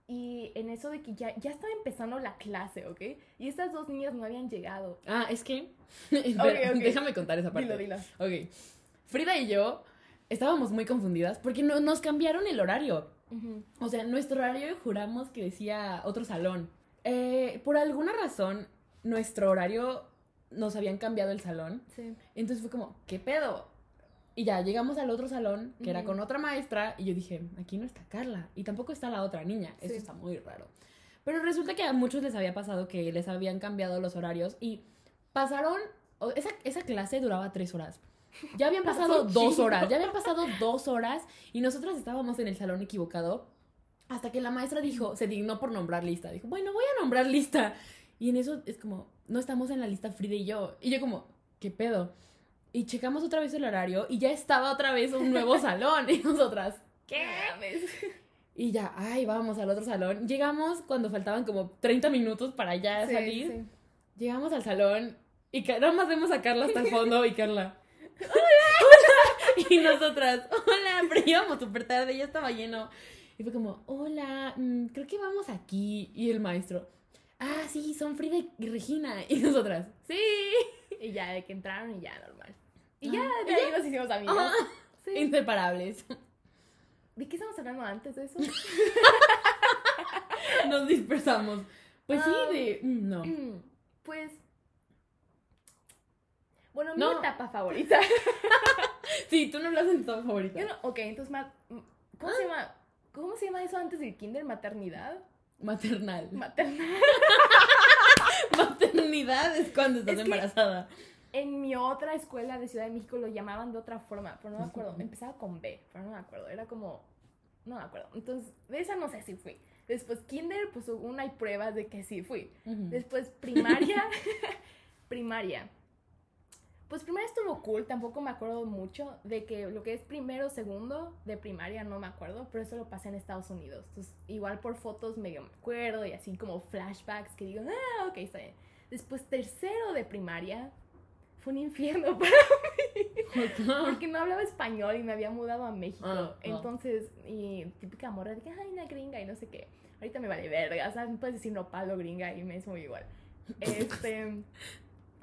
Y 0.08 0.52
en 0.54 0.70
eso 0.70 0.88
de 0.88 1.02
que 1.02 1.14
ya, 1.14 1.36
ya 1.36 1.50
estaba 1.50 1.70
empezando 1.74 2.18
la 2.18 2.38
clase, 2.38 2.86
¿ok? 2.86 3.00
Y 3.38 3.46
estas 3.46 3.74
dos 3.74 3.90
niñas 3.90 4.14
no 4.14 4.24
habían 4.24 4.48
llegado. 4.48 4.98
Ah, 5.06 5.26
es 5.28 5.44
que. 5.44 5.70
Déjame 6.10 7.12
contar 7.12 7.38
esa 7.38 7.52
parte. 7.52 7.76
Dilo, 7.76 7.96
dilo. 7.96 7.96
Ok. 8.18 8.48
Frida 9.06 9.36
y 9.36 9.48
yo 9.48 9.84
estábamos 10.30 10.70
muy 10.70 10.86
confundidas 10.86 11.38
porque 11.38 11.62
no, 11.62 11.78
nos 11.80 12.00
cambiaron 12.00 12.46
el 12.46 12.58
horario. 12.58 13.10
O 13.78 13.90
sea, 13.90 14.04
nuestro 14.04 14.38
horario 14.38 14.74
juramos 14.82 15.28
que 15.28 15.42
decía 15.42 16.00
otro 16.06 16.24
salón. 16.24 16.70
Eh, 17.04 17.60
por 17.62 17.76
alguna 17.76 18.12
razón, 18.14 18.66
nuestro 19.02 19.50
horario 19.50 20.04
nos 20.50 20.74
habían 20.76 20.96
cambiado 20.96 21.32
el 21.32 21.40
salón. 21.40 21.82
Sí. 21.94 22.14
Entonces 22.34 22.62
fue 22.62 22.70
como, 22.70 22.96
¿qué 23.06 23.18
pedo? 23.18 23.68
Y 24.38 24.44
ya 24.44 24.60
llegamos 24.60 24.98
al 24.98 25.10
otro 25.10 25.26
salón, 25.26 25.74
que 25.82 25.90
era 25.90 26.04
con 26.04 26.20
otra 26.20 26.38
maestra, 26.38 26.94
y 26.96 27.06
yo 27.06 27.12
dije, 27.12 27.42
aquí 27.58 27.76
no 27.76 27.84
está 27.84 28.04
Carla. 28.08 28.48
Y 28.54 28.62
tampoco 28.62 28.92
está 28.92 29.10
la 29.10 29.24
otra 29.24 29.42
niña. 29.42 29.74
Eso 29.80 29.94
está 29.94 30.12
muy 30.12 30.38
raro. 30.38 30.68
Pero 31.24 31.42
resulta 31.42 31.74
que 31.74 31.82
a 31.82 31.92
muchos 31.92 32.22
les 32.22 32.36
había 32.36 32.54
pasado 32.54 32.86
que 32.86 33.10
les 33.12 33.26
habían 33.26 33.58
cambiado 33.58 34.00
los 34.00 34.14
horarios 34.14 34.56
y 34.60 34.82
pasaron. 35.32 35.80
Esa, 36.36 36.50
esa 36.62 36.82
clase 36.82 37.18
duraba 37.18 37.50
tres 37.50 37.74
horas. 37.74 37.98
Ya 38.56 38.68
habían 38.68 38.84
pasado 38.84 39.24
dos 39.34 39.58
horas, 39.58 39.88
ya 39.88 39.96
habían 39.96 40.12
pasado 40.12 40.46
dos 40.60 40.86
horas 40.86 41.24
y 41.52 41.60
nosotras 41.60 41.96
estábamos 41.96 42.38
en 42.38 42.46
el 42.46 42.56
salón 42.56 42.80
equivocado 42.80 43.48
hasta 44.08 44.30
que 44.30 44.40
la 44.40 44.52
maestra 44.52 44.80
dijo, 44.80 45.16
se 45.16 45.26
dignó 45.26 45.58
por 45.58 45.72
nombrar 45.72 46.04
lista. 46.04 46.30
Dijo, 46.30 46.46
bueno, 46.46 46.72
voy 46.72 46.84
a 46.96 47.00
nombrar 47.00 47.26
lista. 47.26 47.74
Y 48.20 48.28
en 48.28 48.36
eso 48.36 48.62
es 48.66 48.78
como, 48.78 49.08
no 49.26 49.40
estamos 49.40 49.70
en 49.70 49.80
la 49.80 49.88
lista 49.88 50.12
Frida 50.12 50.36
y 50.36 50.44
yo. 50.44 50.76
Y 50.80 50.90
yo 50.90 51.00
como, 51.00 51.26
¿qué 51.58 51.72
pedo? 51.72 52.14
Y 52.72 52.84
checamos 52.86 53.22
otra 53.24 53.40
vez 53.40 53.52
el 53.54 53.64
horario 53.64 54.06
y 54.08 54.18
ya 54.18 54.30
estaba 54.30 54.72
otra 54.72 54.92
vez 54.92 55.12
un 55.12 55.30
nuevo 55.32 55.58
salón. 55.60 56.08
Y 56.10 56.18
nosotras, 56.18 56.76
¿Qué? 57.06 57.24
y 58.54 58.72
ya, 58.72 58.92
ay, 58.96 59.24
vamos 59.24 59.58
al 59.58 59.70
otro 59.70 59.84
salón. 59.84 60.26
Llegamos 60.28 60.82
cuando 60.82 61.10
faltaban 61.10 61.44
como 61.44 61.70
30 61.80 62.10
minutos 62.10 62.54
para 62.54 62.76
ya 62.76 63.06
Sí, 63.06 63.14
salir. 63.14 63.46
sí. 63.48 63.64
Llegamos 64.16 64.52
al 64.52 64.62
salón 64.64 65.16
y 65.52 65.62
nada 65.62 65.92
más 65.92 66.08
vemos 66.08 66.30
a 66.30 66.42
Carla 66.42 66.66
hasta 66.66 66.80
el 66.80 66.88
fondo 66.88 67.24
y 67.24 67.32
Carla. 67.32 67.78
¡Hola! 68.20 68.34
Y 69.70 69.78
nosotras, 69.78 70.48
hola, 70.52 71.02
pero 71.08 71.22
íbamos 71.26 71.58
súper 71.58 71.84
tarde, 71.84 72.16
ya 72.16 72.24
estaba 72.24 72.50
lleno. 72.52 72.88
Y 73.38 73.42
fue 73.42 73.52
como, 73.52 73.82
hola, 73.86 74.54
mm, 74.56 74.86
creo 74.88 75.06
que 75.06 75.18
vamos 75.18 75.48
aquí. 75.48 76.12
Y 76.14 76.30
el 76.30 76.38
maestro, 76.38 76.88
ah, 77.40 77.62
sí, 77.68 77.92
son 77.94 78.16
Frida 78.16 78.36
y 78.36 78.66
Regina. 78.68 79.14
Y 79.28 79.36
nosotras, 79.36 79.86
sí. 80.06 80.20
Y 81.00 81.10
ya, 81.12 81.32
de 81.32 81.44
que 81.44 81.52
entraron 81.52 81.96
y 81.96 82.00
ya, 82.00 82.16
normal. 82.20 82.54
Y 83.00 83.08
Ah, 83.08 83.12
ya, 83.12 83.44
de 83.46 83.54
ahí 83.54 83.70
nos 83.70 83.86
hicimos 83.86 84.10
amigos. 84.10 84.36
Ajá. 84.38 84.52
Sí. 85.04 85.12
Inseparables. 85.16 86.04
¿De 87.16 87.28
qué 87.28 87.36
estamos 87.36 87.58
hablando 87.58 87.82
antes 87.82 88.16
de 88.16 88.24
eso? 88.24 88.38
Nos 90.68 90.86
dispersamos. 90.88 91.60
Pues 92.06 92.22
sí, 92.24 92.30
Ah. 92.34 92.48
de. 92.52 92.80
mm, 92.82 93.08
No. 93.08 93.22
Pues. 94.02 94.32
Bueno, 96.72 96.94
mi 96.96 97.04
etapa 97.04 97.48
favorita. 97.48 98.00
Sí, 99.30 99.50
tú 99.50 99.58
no 99.58 99.68
hablas 99.68 99.86
en 99.86 100.04
tu 100.04 100.12
favorita. 100.12 100.60
Yo 100.60 100.66
no, 100.68 100.74
ok, 100.82 100.98
entonces, 101.00 101.30
ma- 101.30 101.52
¿cómo 102.18 102.32
se 102.32 102.42
llama? 102.44 102.74
¿Cómo 103.12 103.36
se 103.36 103.46
llama 103.46 103.62
eso 103.62 103.76
antes 103.76 104.00
del 104.00 104.16
kinder? 104.16 104.44
¿Maternidad? 104.44 105.18
Maternal. 105.60 106.28
Maternal. 106.32 106.86
Maternidad 108.56 109.56
es 109.56 109.70
cuando 109.72 110.00
estás 110.00 110.14
Es 110.14 110.18
que- 110.20 110.24
embarazada. 110.24 110.88
En 111.32 111.60
mi 111.60 111.74
otra 111.76 112.14
escuela 112.14 112.58
de 112.58 112.68
Ciudad 112.68 112.86
de 112.86 112.92
México 112.92 113.18
lo 113.18 113.28
llamaban 113.28 113.72
de 113.72 113.78
otra 113.78 113.98
forma, 113.98 114.38
pero 114.40 114.54
no 114.54 114.60
me 114.60 114.64
acuerdo. 114.66 114.96
Empezaba 114.98 115.34
con 115.34 115.60
B, 115.60 115.82
pero 115.92 116.04
no 116.04 116.12
me 116.12 116.18
acuerdo. 116.18 116.48
Era 116.48 116.66
como. 116.66 117.04
No 117.64 117.76
me 117.76 117.82
acuerdo. 117.82 118.08
Entonces, 118.14 118.52
de 118.68 118.80
esa 118.80 118.96
no 118.96 119.08
sé 119.08 119.22
si 119.22 119.36
fui. 119.36 119.58
Después, 119.86 120.20
kinder, 120.20 120.70
pues 120.72 120.88
una 120.88 121.24
hay 121.24 121.30
pruebas 121.30 121.74
de 121.74 121.86
que 121.86 122.02
sí 122.02 122.22
fui. 122.22 122.52
Ujú. 122.64 122.88
Después, 122.88 123.28
primaria. 123.28 124.04
primaria. 125.08 125.68
Pues 126.88 127.02
primero 127.02 127.26
estuvo 127.26 127.62
cool, 127.62 127.86
tampoco 127.86 128.22
me 128.22 128.30
acuerdo 128.30 128.64
mucho 128.64 129.18
de 129.22 129.44
que 129.44 129.66
lo 129.66 129.82
que 129.82 129.92
es 129.92 130.00
primero, 130.00 130.48
segundo 130.48 131.14
de 131.26 131.36
primaria 131.36 131.84
no 131.84 132.00
me 132.00 132.06
acuerdo, 132.06 132.48
pero 132.50 132.64
eso 132.64 132.76
lo 132.76 132.88
pasé 132.88 133.10
en 133.10 133.14
Estados 133.14 133.50
Unidos. 133.50 133.84
Entonces, 133.90 134.16
igual 134.26 134.60
por 134.60 134.74
fotos 134.74 135.18
medio 135.18 135.42
me 135.42 135.48
acuerdo 135.48 136.06
y 136.06 136.12
así 136.12 136.38
como 136.38 136.60
flashbacks 136.60 137.34
que 137.34 137.44
digo, 137.44 137.62
ah, 137.68 138.06
ok, 138.08 138.16
está 138.16 138.38
bien. 138.38 138.54
Después 138.90 139.22
tercero 139.26 139.92
de 139.92 140.06
primaria 140.06 140.72
fue 141.48 141.52
un 141.54 141.58
infierno 141.58 142.18
para 142.18 142.30
mí, 142.94 143.46
porque 143.86 144.06
no 144.06 144.18
hablaba 144.18 144.42
español 144.42 144.96
y 144.96 145.02
me 145.02 145.12
había 145.12 145.30
mudado 145.30 145.64
a 145.64 145.72
México. 145.72 146.06
Ah, 146.06 146.34
ah. 146.34 146.38
Entonces, 146.42 147.10
y 147.26 147.64
típica 147.80 148.10
morra 148.10 148.34
de 148.34 148.42
que, 148.42 148.50
ay, 148.50 148.68
una 148.70 148.84
gringa 148.84 149.18
y 149.18 149.24
no 149.24 149.34
sé 149.34 149.48
qué. 149.48 149.68
Ahorita 150.00 150.20
me 150.20 150.28
vale 150.28 150.46
verga, 150.48 150.86
o 150.88 150.92
sea, 150.92 151.06
me 151.06 151.16
puedes 151.16 151.36
decir 151.36 151.52
no 151.52 151.68
palo 151.68 151.96
gringa 151.96 152.34
y 152.34 152.44
me 152.44 152.56
es 152.56 152.66
muy 152.66 152.82
igual. 152.82 153.04
Este... 153.60 154.42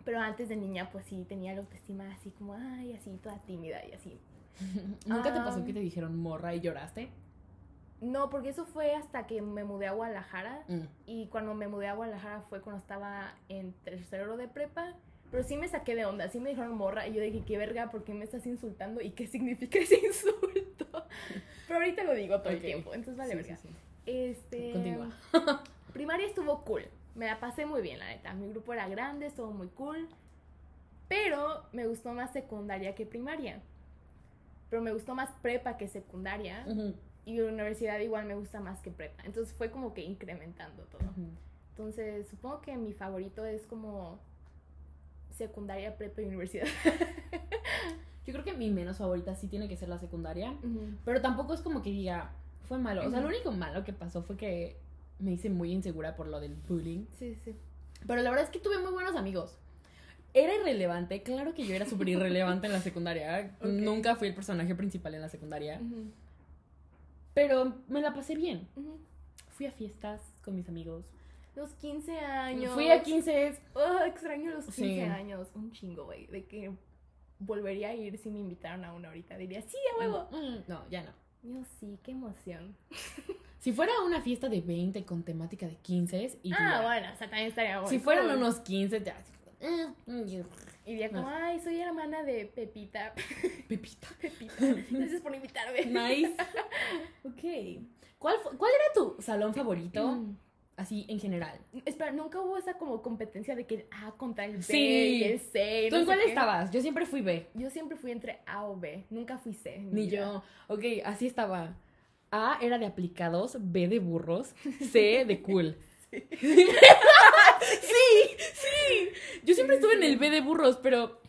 Pero 0.04 0.20
antes 0.20 0.50
de 0.50 0.56
niña, 0.56 0.90
pues 0.92 1.06
sí, 1.06 1.26
tenía 1.28 1.54
la 1.54 1.62
autoestima 1.62 2.12
así 2.12 2.30
como, 2.32 2.54
ay, 2.54 2.94
así, 2.94 3.18
toda 3.24 3.40
tímida 3.40 3.84
y 3.86 3.94
así. 3.94 4.20
¿Nunca 5.06 5.34
te 5.34 5.40
pasó 5.40 5.64
que 5.64 5.74
te 5.74 5.80
dijeron 5.80 6.16
morra 6.16 6.54
y 6.54 6.62
lloraste? 6.62 7.10
No, 8.02 8.30
porque 8.30 8.50
eso 8.50 8.66
fue 8.66 8.94
hasta 8.94 9.26
que 9.26 9.42
me 9.42 9.64
mudé 9.64 9.88
a 9.88 9.94
Guadalajara. 9.94 10.64
Mm. 10.68 10.82
Y 11.06 11.28
cuando 11.28 11.56
me 11.56 11.68
mudé 11.68 11.88
a 11.88 11.96
Guadalajara 11.96 12.42
fue 12.42 12.62
cuando 12.62 12.80
estaba 12.80 13.34
en 13.50 13.74
tercero 13.84 14.38
de 14.38 14.48
prepa. 14.48 14.94
Pero 15.32 15.44
sí 15.44 15.58
me 15.58 15.68
saqué 15.68 15.96
de 15.96 16.06
onda, 16.06 16.30
sí 16.30 16.40
me 16.40 16.50
dijeron 16.52 16.76
morra. 16.78 17.08
Y 17.08 17.14
yo 17.14 17.22
dije, 17.22 17.44
qué 17.46 17.58
verga, 17.58 17.92
¿por 17.92 18.04
qué 18.04 18.14
me 18.14 18.24
estás 18.24 18.46
insultando? 18.46 19.02
¿Y 19.02 19.12
qué 19.12 19.28
significa 19.28 19.80
ese 19.80 19.98
insulto? 20.06 20.88
Pero 21.68 21.80
ahorita 21.80 22.04
lo 22.04 22.14
digo 22.14 22.40
todo 22.42 22.52
el 22.54 22.62
tiempo, 22.62 22.94
entonces 22.94 23.18
vale 23.18 23.32
Sí, 23.32 23.36
verga. 23.38 23.58
sí, 23.58 23.68
sí. 23.68 23.74
Este. 24.06 24.72
Continúa. 24.72 25.12
primaria 25.94 26.28
estuvo 26.28 26.62
cool. 26.64 26.84
Me 27.16 27.26
la 27.28 27.40
pasé 27.40 27.66
muy 27.66 27.82
bien, 27.82 28.00
la 28.00 28.08
neta. 28.08 28.34
Mi 28.34 28.50
grupo 28.50 28.74
era 28.74 28.88
grande, 28.88 29.26
estuvo 29.28 29.52
muy 29.52 29.68
cool. 29.70 30.08
Pero 31.08 31.64
me 31.72 31.88
gustó 31.88 32.12
más 32.14 32.32
secundaria 32.34 32.96
que 32.96 33.06
primaria. 33.06 33.62
Pero 34.70 34.82
me 34.82 34.92
gustó 34.94 35.16
más 35.16 35.30
prepa 35.42 35.78
que 35.78 35.88
secundaria. 35.88 36.66
Ujú, 36.68 36.94
Y 37.26 37.40
universidad 37.40 38.00
igual 38.00 38.26
me 38.26 38.36
gusta 38.36 38.60
más 38.60 38.80
que 38.82 38.92
prepa. 38.92 39.24
Entonces 39.24 39.54
fue 39.54 39.70
como 39.72 39.94
que 39.94 40.02
incrementando 40.02 40.84
todo. 40.84 41.02
Entonces 41.72 42.28
supongo 42.30 42.62
que 42.62 42.76
mi 42.78 42.94
favorito 42.94 43.46
es 43.46 43.66
como 43.68 44.20
secundaria, 45.36 45.98
prepa 45.98 46.21
y 46.21 46.26
universidad. 46.26 46.67
Yo 48.26 48.34
creo 48.34 48.43
que 48.43 48.54
mi 48.54 48.71
menos 48.71 48.98
favorita 48.98 49.36
sí 49.36 49.48
tiene 49.48 49.67
que 49.67 49.78
ser 49.78 49.88
la 49.89 50.00
secundaria. 50.00 50.56
Pero 51.04 51.21
tampoco 51.21 51.54
es 51.54 51.62
como 51.62 51.82
que 51.84 51.91
diga, 51.91 52.32
fue 52.67 52.78
malo. 52.80 53.02
O 53.06 53.10
sea, 53.12 53.19
lo 53.19 53.28
Ujú. 53.28 53.36
único 53.36 53.52
malo 53.52 53.84
que 53.84 53.93
pasó 53.93 54.24
fue 54.24 54.36
que 54.36 54.78
me 55.19 55.32
hice 55.34 55.50
muy 55.50 55.71
insegura 55.71 56.15
por 56.15 56.28
lo 56.28 56.39
del 56.39 56.56
bullying. 56.67 57.06
Sí, 57.19 57.36
sí. 57.45 57.56
Pero 58.08 58.21
la 58.21 58.30
verdad 58.32 58.45
es 58.45 58.52
que 58.52 58.60
tuve 58.60 58.80
muy 58.80 58.91
buenos 58.91 59.15
amigos. 59.15 59.58
Era 60.34 60.54
irrelevante, 60.56 61.21
claro 61.24 61.54
que 61.54 61.65
yo 61.65 61.76
era 61.76 61.86
súper 61.86 62.10
irrelevante 62.10 62.67
en 62.67 62.74
la 62.74 62.82
secundaria. 62.82 63.56
Nunca 63.63 64.15
fui 64.15 64.28
el 64.28 64.36
personaje 64.36 64.74
principal 64.76 65.13
en 65.15 65.21
la 65.21 65.30
secundaria. 65.30 65.80
Ujú. 65.82 66.06
Pero 67.34 67.76
me 67.88 68.02
la 68.02 68.13
pasé 68.13 68.36
bien. 68.36 68.67
Fui 69.50 69.65
a 69.65 69.71
fiestas 69.71 70.21
con 70.43 70.56
mis 70.56 70.67
amigos. 70.67 71.06
Los 71.56 71.74
15 71.74 72.20
años. 72.20 72.74
Fui 72.74 72.89
a 72.91 73.02
15. 73.02 73.58
Oh, 73.74 74.00
extraño 74.06 74.52
los 74.52 74.65
15 74.65 74.82
Sí. 74.84 75.00
años. 75.02 75.48
Un 75.56 75.72
chingo, 75.72 76.06
güey. 76.06 76.28
De 76.28 76.46
que 76.46 76.72
volvería 77.39 77.89
a 77.89 77.94
ir 77.94 78.18
si 78.18 78.30
me 78.30 78.39
invitaran 78.39 78.84
a 78.86 78.94
una 78.94 79.08
ahorita. 79.10 79.38
Diría, 79.38 79.62
sí, 79.62 79.78
a 79.96 80.00
huevo. 80.00 80.28
Mm, 80.32 80.70
No, 80.70 80.89
ya 80.89 81.04
no. 81.04 81.12
Yo 81.44 81.63
sí, 81.80 82.00
qué 82.04 82.12
emoción. 82.12 82.76
Si 83.60 83.74
fuera 83.74 83.91
una 84.06 84.22
fiesta 84.22 84.48
de 84.48 84.62
20 84.62 85.04
con 85.06 85.24
temática 85.24 85.65
de 85.65 85.76
15, 85.78 86.38
iría. 86.44 86.58
Ah, 86.80 86.82
bueno, 86.84 87.08
o 87.12 87.18
sea, 87.18 87.28
también 87.28 87.48
estaría 87.50 87.78
bueno. 87.80 87.89
Si 87.89 87.98
fueran 87.98 88.30
unos 88.38 88.60
15, 88.60 89.02
ya. 89.04 89.18
eh, 89.60 89.88
mm, 90.06 90.22
Iría 90.86 91.10
como, 91.10 91.28
ay, 91.28 91.60
soy 91.60 91.80
hermana 91.82 92.22
de 92.22 92.46
Pepita. 92.46 93.15
Pepita. 93.68 94.08
Pepita. 94.22 94.54
Gracias 94.91 95.20
por 95.20 95.34
invitarme. 95.34 95.84
Nice. 95.86 96.36
ok. 97.24 97.84
¿Cuál, 98.20 98.36
¿Cuál 98.56 98.72
era 98.72 98.94
tu 98.94 99.20
salón 99.20 99.56
favorito? 99.56 100.10
Mm. 100.10 100.38
Así 100.78 101.06
en 101.08 101.20
general. 101.22 101.58
Espera, 101.86 102.12
nunca 102.12 102.42
hubo 102.42 102.58
esa 102.58 102.78
como 102.78 103.02
competencia 103.02 103.56
de 103.56 103.66
que 103.66 103.88
A 103.92 104.12
contra 104.18 104.44
el 104.46 104.58
B 104.58 104.64
Sí. 104.64 104.78
y 105.20 105.24
el 105.24 105.40
C. 105.40 105.88
¿Tú 105.90 105.96
no 105.96 106.02
en 106.02 106.08
sé 106.08 106.14
cuál 106.14 106.20
estabas? 106.28 106.72
Yo 106.72 106.82
siempre 106.82 107.06
fui 107.06 107.22
B. 107.22 107.48
Yo 107.54 107.70
siempre 107.70 107.98
fui 107.98 108.12
entre 108.12 108.40
A 108.46 108.66
o 108.66 108.76
B. 108.78 109.06
Nunca 109.10 109.38
fui 109.38 109.54
C. 109.54 109.78
Ni 109.80 110.10
yo. 110.10 110.44
Ok, 110.68 110.84
así 111.06 111.28
estaba. 111.28 111.78
A 112.32 112.58
era 112.62 112.78
de 112.78 112.86
aplicados, 112.88 113.56
B 113.60 113.88
de 113.88 114.00
burros, 114.00 114.54
C 114.92 115.24
de 115.26 115.42
cool. 115.42 115.78
Sí, 117.62 118.36
sí. 118.38 119.10
Yo 119.44 119.54
siempre 119.56 119.78
estuve 119.78 119.94
en 119.96 120.04
el 120.04 120.18
B 120.18 120.30
de 120.30 120.42
burros, 120.42 120.78
pero. 120.82 121.22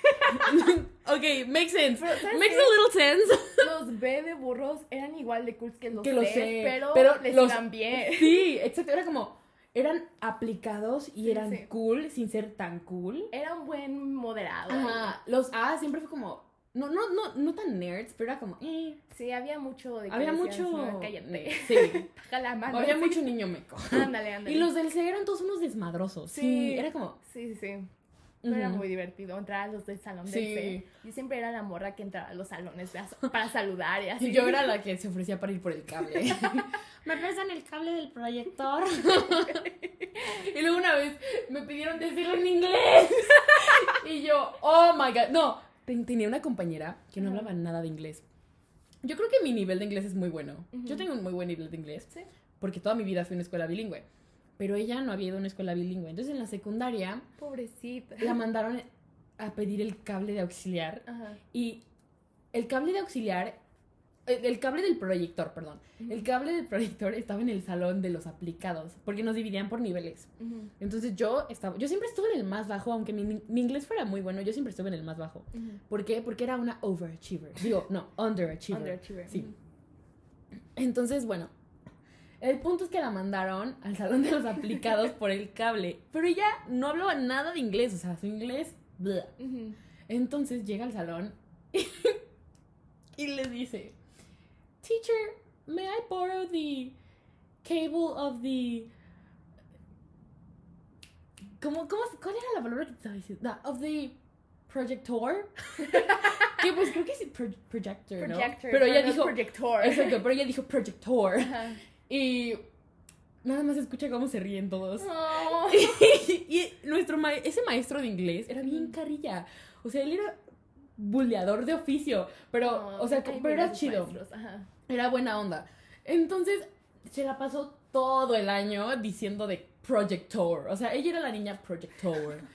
ok, 1.06 1.46
makes 1.48 1.70
sense. 1.70 2.00
Pero, 2.04 2.18
¿sabes 2.20 2.38
Makes 2.38 2.54
qué? 2.54 2.60
a 2.60 2.68
little 2.70 2.92
sense. 2.92 3.34
Los 3.86 4.00
B 4.00 4.22
de 4.22 4.34
burros 4.34 4.80
eran 4.90 5.16
igual 5.18 5.46
de 5.46 5.56
cool 5.56 5.72
que 5.78 5.90
los 5.90 6.02
Que 6.02 6.12
los 6.12 6.26
C, 6.26 6.32
C, 6.34 6.60
pero, 6.64 6.90
pero 6.94 7.20
les 7.22 7.34
los-. 7.34 7.50
Sí, 8.18 8.58
exacto. 8.62 8.92
Era 8.92 9.04
como. 9.04 9.38
Eran 9.72 10.04
aplicados 10.20 11.08
y 11.14 11.24
Sí, 11.24 11.30
eran 11.30 11.50
sí. 11.50 11.66
cool 11.68 12.10
sin 12.10 12.28
ser 12.28 12.54
tan 12.54 12.80
cool. 12.80 13.24
Era 13.32 13.54
un 13.54 13.66
buen 13.66 14.14
moderado. 14.14 14.70
Ajá. 14.72 15.22
Los 15.26 15.50
A 15.52 15.78
siempre 15.78 16.00
fue 16.00 16.10
como. 16.10 16.48
No, 16.72 16.88
no, 16.88 17.08
no, 17.12 17.34
no 17.34 17.54
tan 17.54 17.78
nerds, 17.78 18.14
pero 18.16 18.30
era 18.32 18.40
como. 18.40 18.56
Eh, 18.60 18.96
Sí, 19.16 19.30
había 19.32 19.58
mucho 19.58 19.98
de 19.98 20.10
había 20.10 20.32
mucho. 20.32 20.62
"No, 20.70 21.00
cállate. 21.00 21.50
Sí. 21.68 21.74
La 22.30 22.54
mano. 22.54 22.78
había 22.78 22.94
Sí. 22.94 23.00
mucho 23.00 23.22
niño 23.22 23.46
meco. 23.48 23.76
Ándale, 23.92 24.34
ándale. 24.34 24.56
Y 24.56 24.58
los 24.58 24.74
del 24.74 24.90
C 24.90 25.08
eran 25.08 25.24
todos 25.24 25.40
unos 25.40 25.60
desmadrosos. 25.60 26.30
Sí. 26.30 26.40
Sí. 26.42 26.78
Era 26.78 26.92
como. 26.92 27.18
Sí, 27.32 27.54
sí, 27.54 27.56
sí. 27.60 27.74
Pero 28.42 28.56
Era 28.56 28.68
ujú. 28.68 28.78
muy 28.78 28.88
divertido 28.88 29.36
entrar 29.36 29.68
a 29.68 29.72
los 29.72 29.84
del 29.84 29.98
salón 29.98 30.24
del 30.24 30.32
Sí. 30.34 30.54
C. 30.54 30.86
Yo 31.04 31.12
siempre 31.12 31.36
era 31.38 31.52
la 31.52 31.62
morra 31.62 31.94
que 31.94 32.02
entraba 32.02 32.28
a 32.28 32.34
los 32.34 32.48
salones 32.48 32.90
para, 33.30 33.48
saludar 33.50 34.02
y 34.02 34.08
así. 34.08 34.28
Y 34.28 34.32
yo 34.32 34.48
era 34.48 34.66
la 34.66 34.80
que 34.82 34.96
se 34.96 35.08
ofrecía 35.08 35.38
para 35.38 35.52
ir 35.52 35.60
por 35.60 35.72
el 35.72 35.84
cable. 35.84 36.10
¿Me 37.04 37.16
prestan 37.18 37.50
el 37.50 37.62
cable 37.64 37.92
del 37.92 38.10
proyector? 38.12 38.84
y 40.56 40.60
luego 40.62 40.78
una 40.78 40.94
vez 40.94 41.16
me 41.50 41.62
pidieron 41.62 41.98
decirlo 41.98 42.34
en 42.34 42.46
inglés. 42.46 43.10
y 44.06 44.22
yo, 44.22 44.52
oh 44.62 44.92
my 44.94 45.12
god. 45.12 45.28
No, 45.30 45.60
ten- 45.84 46.06
tenía 46.06 46.28
una 46.28 46.40
compañera 46.42 46.96
que 47.12 47.20
no 47.20 47.28
Ajá. 47.30 47.38
hablaba 47.38 47.54
nada 47.54 47.82
de 47.82 47.88
inglés. 47.88 48.22
Yo 49.02 49.16
creo 49.16 49.28
que 49.30 49.42
mi 49.42 49.52
nivel 49.52 49.78
de 49.78 49.84
inglés 49.86 50.04
es 50.04 50.14
muy 50.14 50.28
bueno. 50.28 50.64
Yo 50.72 50.78
Ujú. 50.94 50.96
tengo 50.96 51.12
un 51.12 51.22
muy 51.22 51.32
buen 51.32 51.48
nivel 51.48 51.70
de 51.70 51.76
inglés. 51.76 52.06
Sí. 52.12 52.20
Porque 52.58 52.80
toda 52.80 52.94
mi 52.94 53.04
vida 53.04 53.24
fui 53.24 53.34
a 53.34 53.36
una 53.36 53.42
escuela 53.42 53.66
bilingüe. 53.66 54.02
Pero 54.60 54.74
ella 54.74 55.00
no 55.00 55.10
había 55.10 55.28
ido 55.28 55.36
a 55.36 55.38
una 55.38 55.46
escuela 55.46 55.72
bilingüe. 55.72 56.10
Entonces 56.10 56.34
en 56.34 56.38
la 56.38 56.46
secundaria 56.46 57.22
Pobrecita. 57.38 58.14
la 58.22 58.34
mandaron 58.34 58.82
a 59.38 59.54
pedir 59.54 59.80
el 59.80 60.02
cable 60.02 60.34
de 60.34 60.40
auxiliar. 60.40 61.02
Ajá. 61.06 61.38
Y 61.54 61.82
el 62.52 62.66
cable 62.66 62.92
de 62.92 62.98
auxiliar, 62.98 63.58
el, 64.26 64.44
el 64.44 64.58
cable 64.60 64.82
del 64.82 64.98
proyector, 64.98 65.54
perdón. 65.54 65.78
El 66.10 66.22
cable 66.22 66.52
del 66.52 66.66
proyector 66.66 67.14
estaba 67.14 67.40
en 67.40 67.48
el 67.48 67.62
salón 67.62 68.02
de 68.02 68.10
los 68.10 68.26
aplicados, 68.26 68.92
porque 69.06 69.22
nos 69.22 69.34
dividían 69.34 69.70
por 69.70 69.80
niveles. 69.80 70.28
Ujú, 70.40 70.68
Entonces 70.78 71.16
yo 71.16 71.46
estaba, 71.48 71.78
yo 71.78 71.88
siempre 71.88 72.10
estuve 72.10 72.30
en 72.34 72.40
el 72.40 72.44
más 72.46 72.68
bajo, 72.68 72.92
aunque 72.92 73.14
mi, 73.14 73.24
mi 73.24 73.60
inglés 73.62 73.86
fuera 73.86 74.04
muy 74.04 74.20
bueno, 74.20 74.42
yo 74.42 74.52
siempre 74.52 74.72
estuve 74.72 74.88
en 74.88 74.94
el 74.94 75.04
más 75.04 75.16
bajo. 75.16 75.38
ujú. 75.54 75.70
¿Por 75.88 76.04
qué? 76.04 76.20
Porque 76.20 76.44
era 76.44 76.56
una 76.58 76.76
overachiever. 76.82 77.54
Digo, 77.62 77.86
no, 77.88 78.08
underachiever. 78.18 78.82
Underachiever. 78.82 79.26
Sí. 79.30 79.46
Entonces, 80.76 81.24
bueno, 81.24 81.48
el 82.40 82.58
punto 82.60 82.84
es 82.84 82.90
que 82.90 83.00
la 83.00 83.10
mandaron 83.10 83.76
al 83.82 83.96
salón 83.96 84.22
de 84.22 84.30
los 84.30 84.44
aplicados 84.46 85.10
por 85.10 85.30
el 85.30 85.52
cable, 85.52 86.00
pero 86.12 86.26
ella 86.26 86.46
no 86.68 86.88
hablaba 86.88 87.14
nada 87.14 87.52
de 87.52 87.60
inglés, 87.60 87.94
o 87.94 87.98
sea, 87.98 88.16
su 88.16 88.26
inglés... 88.26 88.74
Ujú. 89.38 89.74
Entonces 90.08 90.64
llega 90.64 90.84
al 90.84 90.92
salón 90.92 91.32
y 93.16 93.26
le 93.28 93.44
dice, 93.44 93.92
Teacher, 94.80 95.36
may 95.66 95.84
I 95.86 96.02
borrow 96.08 96.46
the 96.48 96.92
cable 97.62 98.12
of 98.16 98.42
the... 98.42 98.88
¿Cómo, 101.62 101.86
cómo, 101.88 102.02
¿Cuál 102.22 102.34
era 102.36 102.44
la 102.56 102.62
palabra 102.62 102.84
que 102.86 102.92
te 102.92 102.96
estaba 102.96 103.14
diciendo? 103.14 103.48
No, 103.62 103.70
of 103.70 103.80
the 103.80 104.10
projector. 104.72 105.50
que 106.62 106.72
pues 106.72 106.90
creo 106.90 107.04
que 107.04 107.12
es 107.12 107.24
pro- 107.32 107.50
projector, 107.68 108.28
¿no? 108.28 108.36
Projector. 108.36 108.70
Pero 108.70 108.84
ella 108.86 109.02
dijo... 109.02 109.22
Projector. 109.24 109.84
Exacto, 109.84 110.16
pero 110.22 110.30
ella 110.30 110.44
dijo 110.44 110.62
projector. 110.64 111.38
Ajá. 111.38 111.72
Y 112.10 112.54
nada 113.44 113.62
más 113.62 113.78
escucha 113.78 114.10
cómo 114.10 114.28
se 114.28 114.38
ríen 114.40 114.68
todos. 114.68 115.00
Oh. 115.08 115.68
y 116.28 116.74
nuestro 116.84 117.16
ma- 117.16 117.32
ese 117.32 117.62
maestro 117.62 118.00
de 118.02 118.08
inglés 118.08 118.46
era 118.50 118.60
bien 118.60 118.84
Ujú. 118.84 118.92
carilla. 118.92 119.46
O 119.82 119.88
sea, 119.90 120.02
él 120.02 120.12
era 120.12 120.36
buleador 120.98 121.64
de 121.64 121.72
oficio, 121.72 122.26
pero, 122.50 122.98
Oh, 122.98 123.04
o 123.04 123.08
sea, 123.08 123.22
pero 123.24 123.48
era 123.48 123.72
chido. 123.72 124.06
Era 124.88 125.08
buena 125.08 125.38
onda. 125.40 125.66
Entonces, 126.04 126.66
se 127.10 127.24
la 127.24 127.38
pasó 127.38 127.74
todo 127.92 128.34
el 128.34 128.48
año 128.50 128.96
diciendo 128.96 129.46
de 129.46 129.64
projector. 129.86 130.66
O 130.68 130.76
sea, 130.76 130.92
ella 130.92 131.10
era 131.12 131.20
la 131.20 131.30
niña 131.32 131.60
projector. 131.62 132.40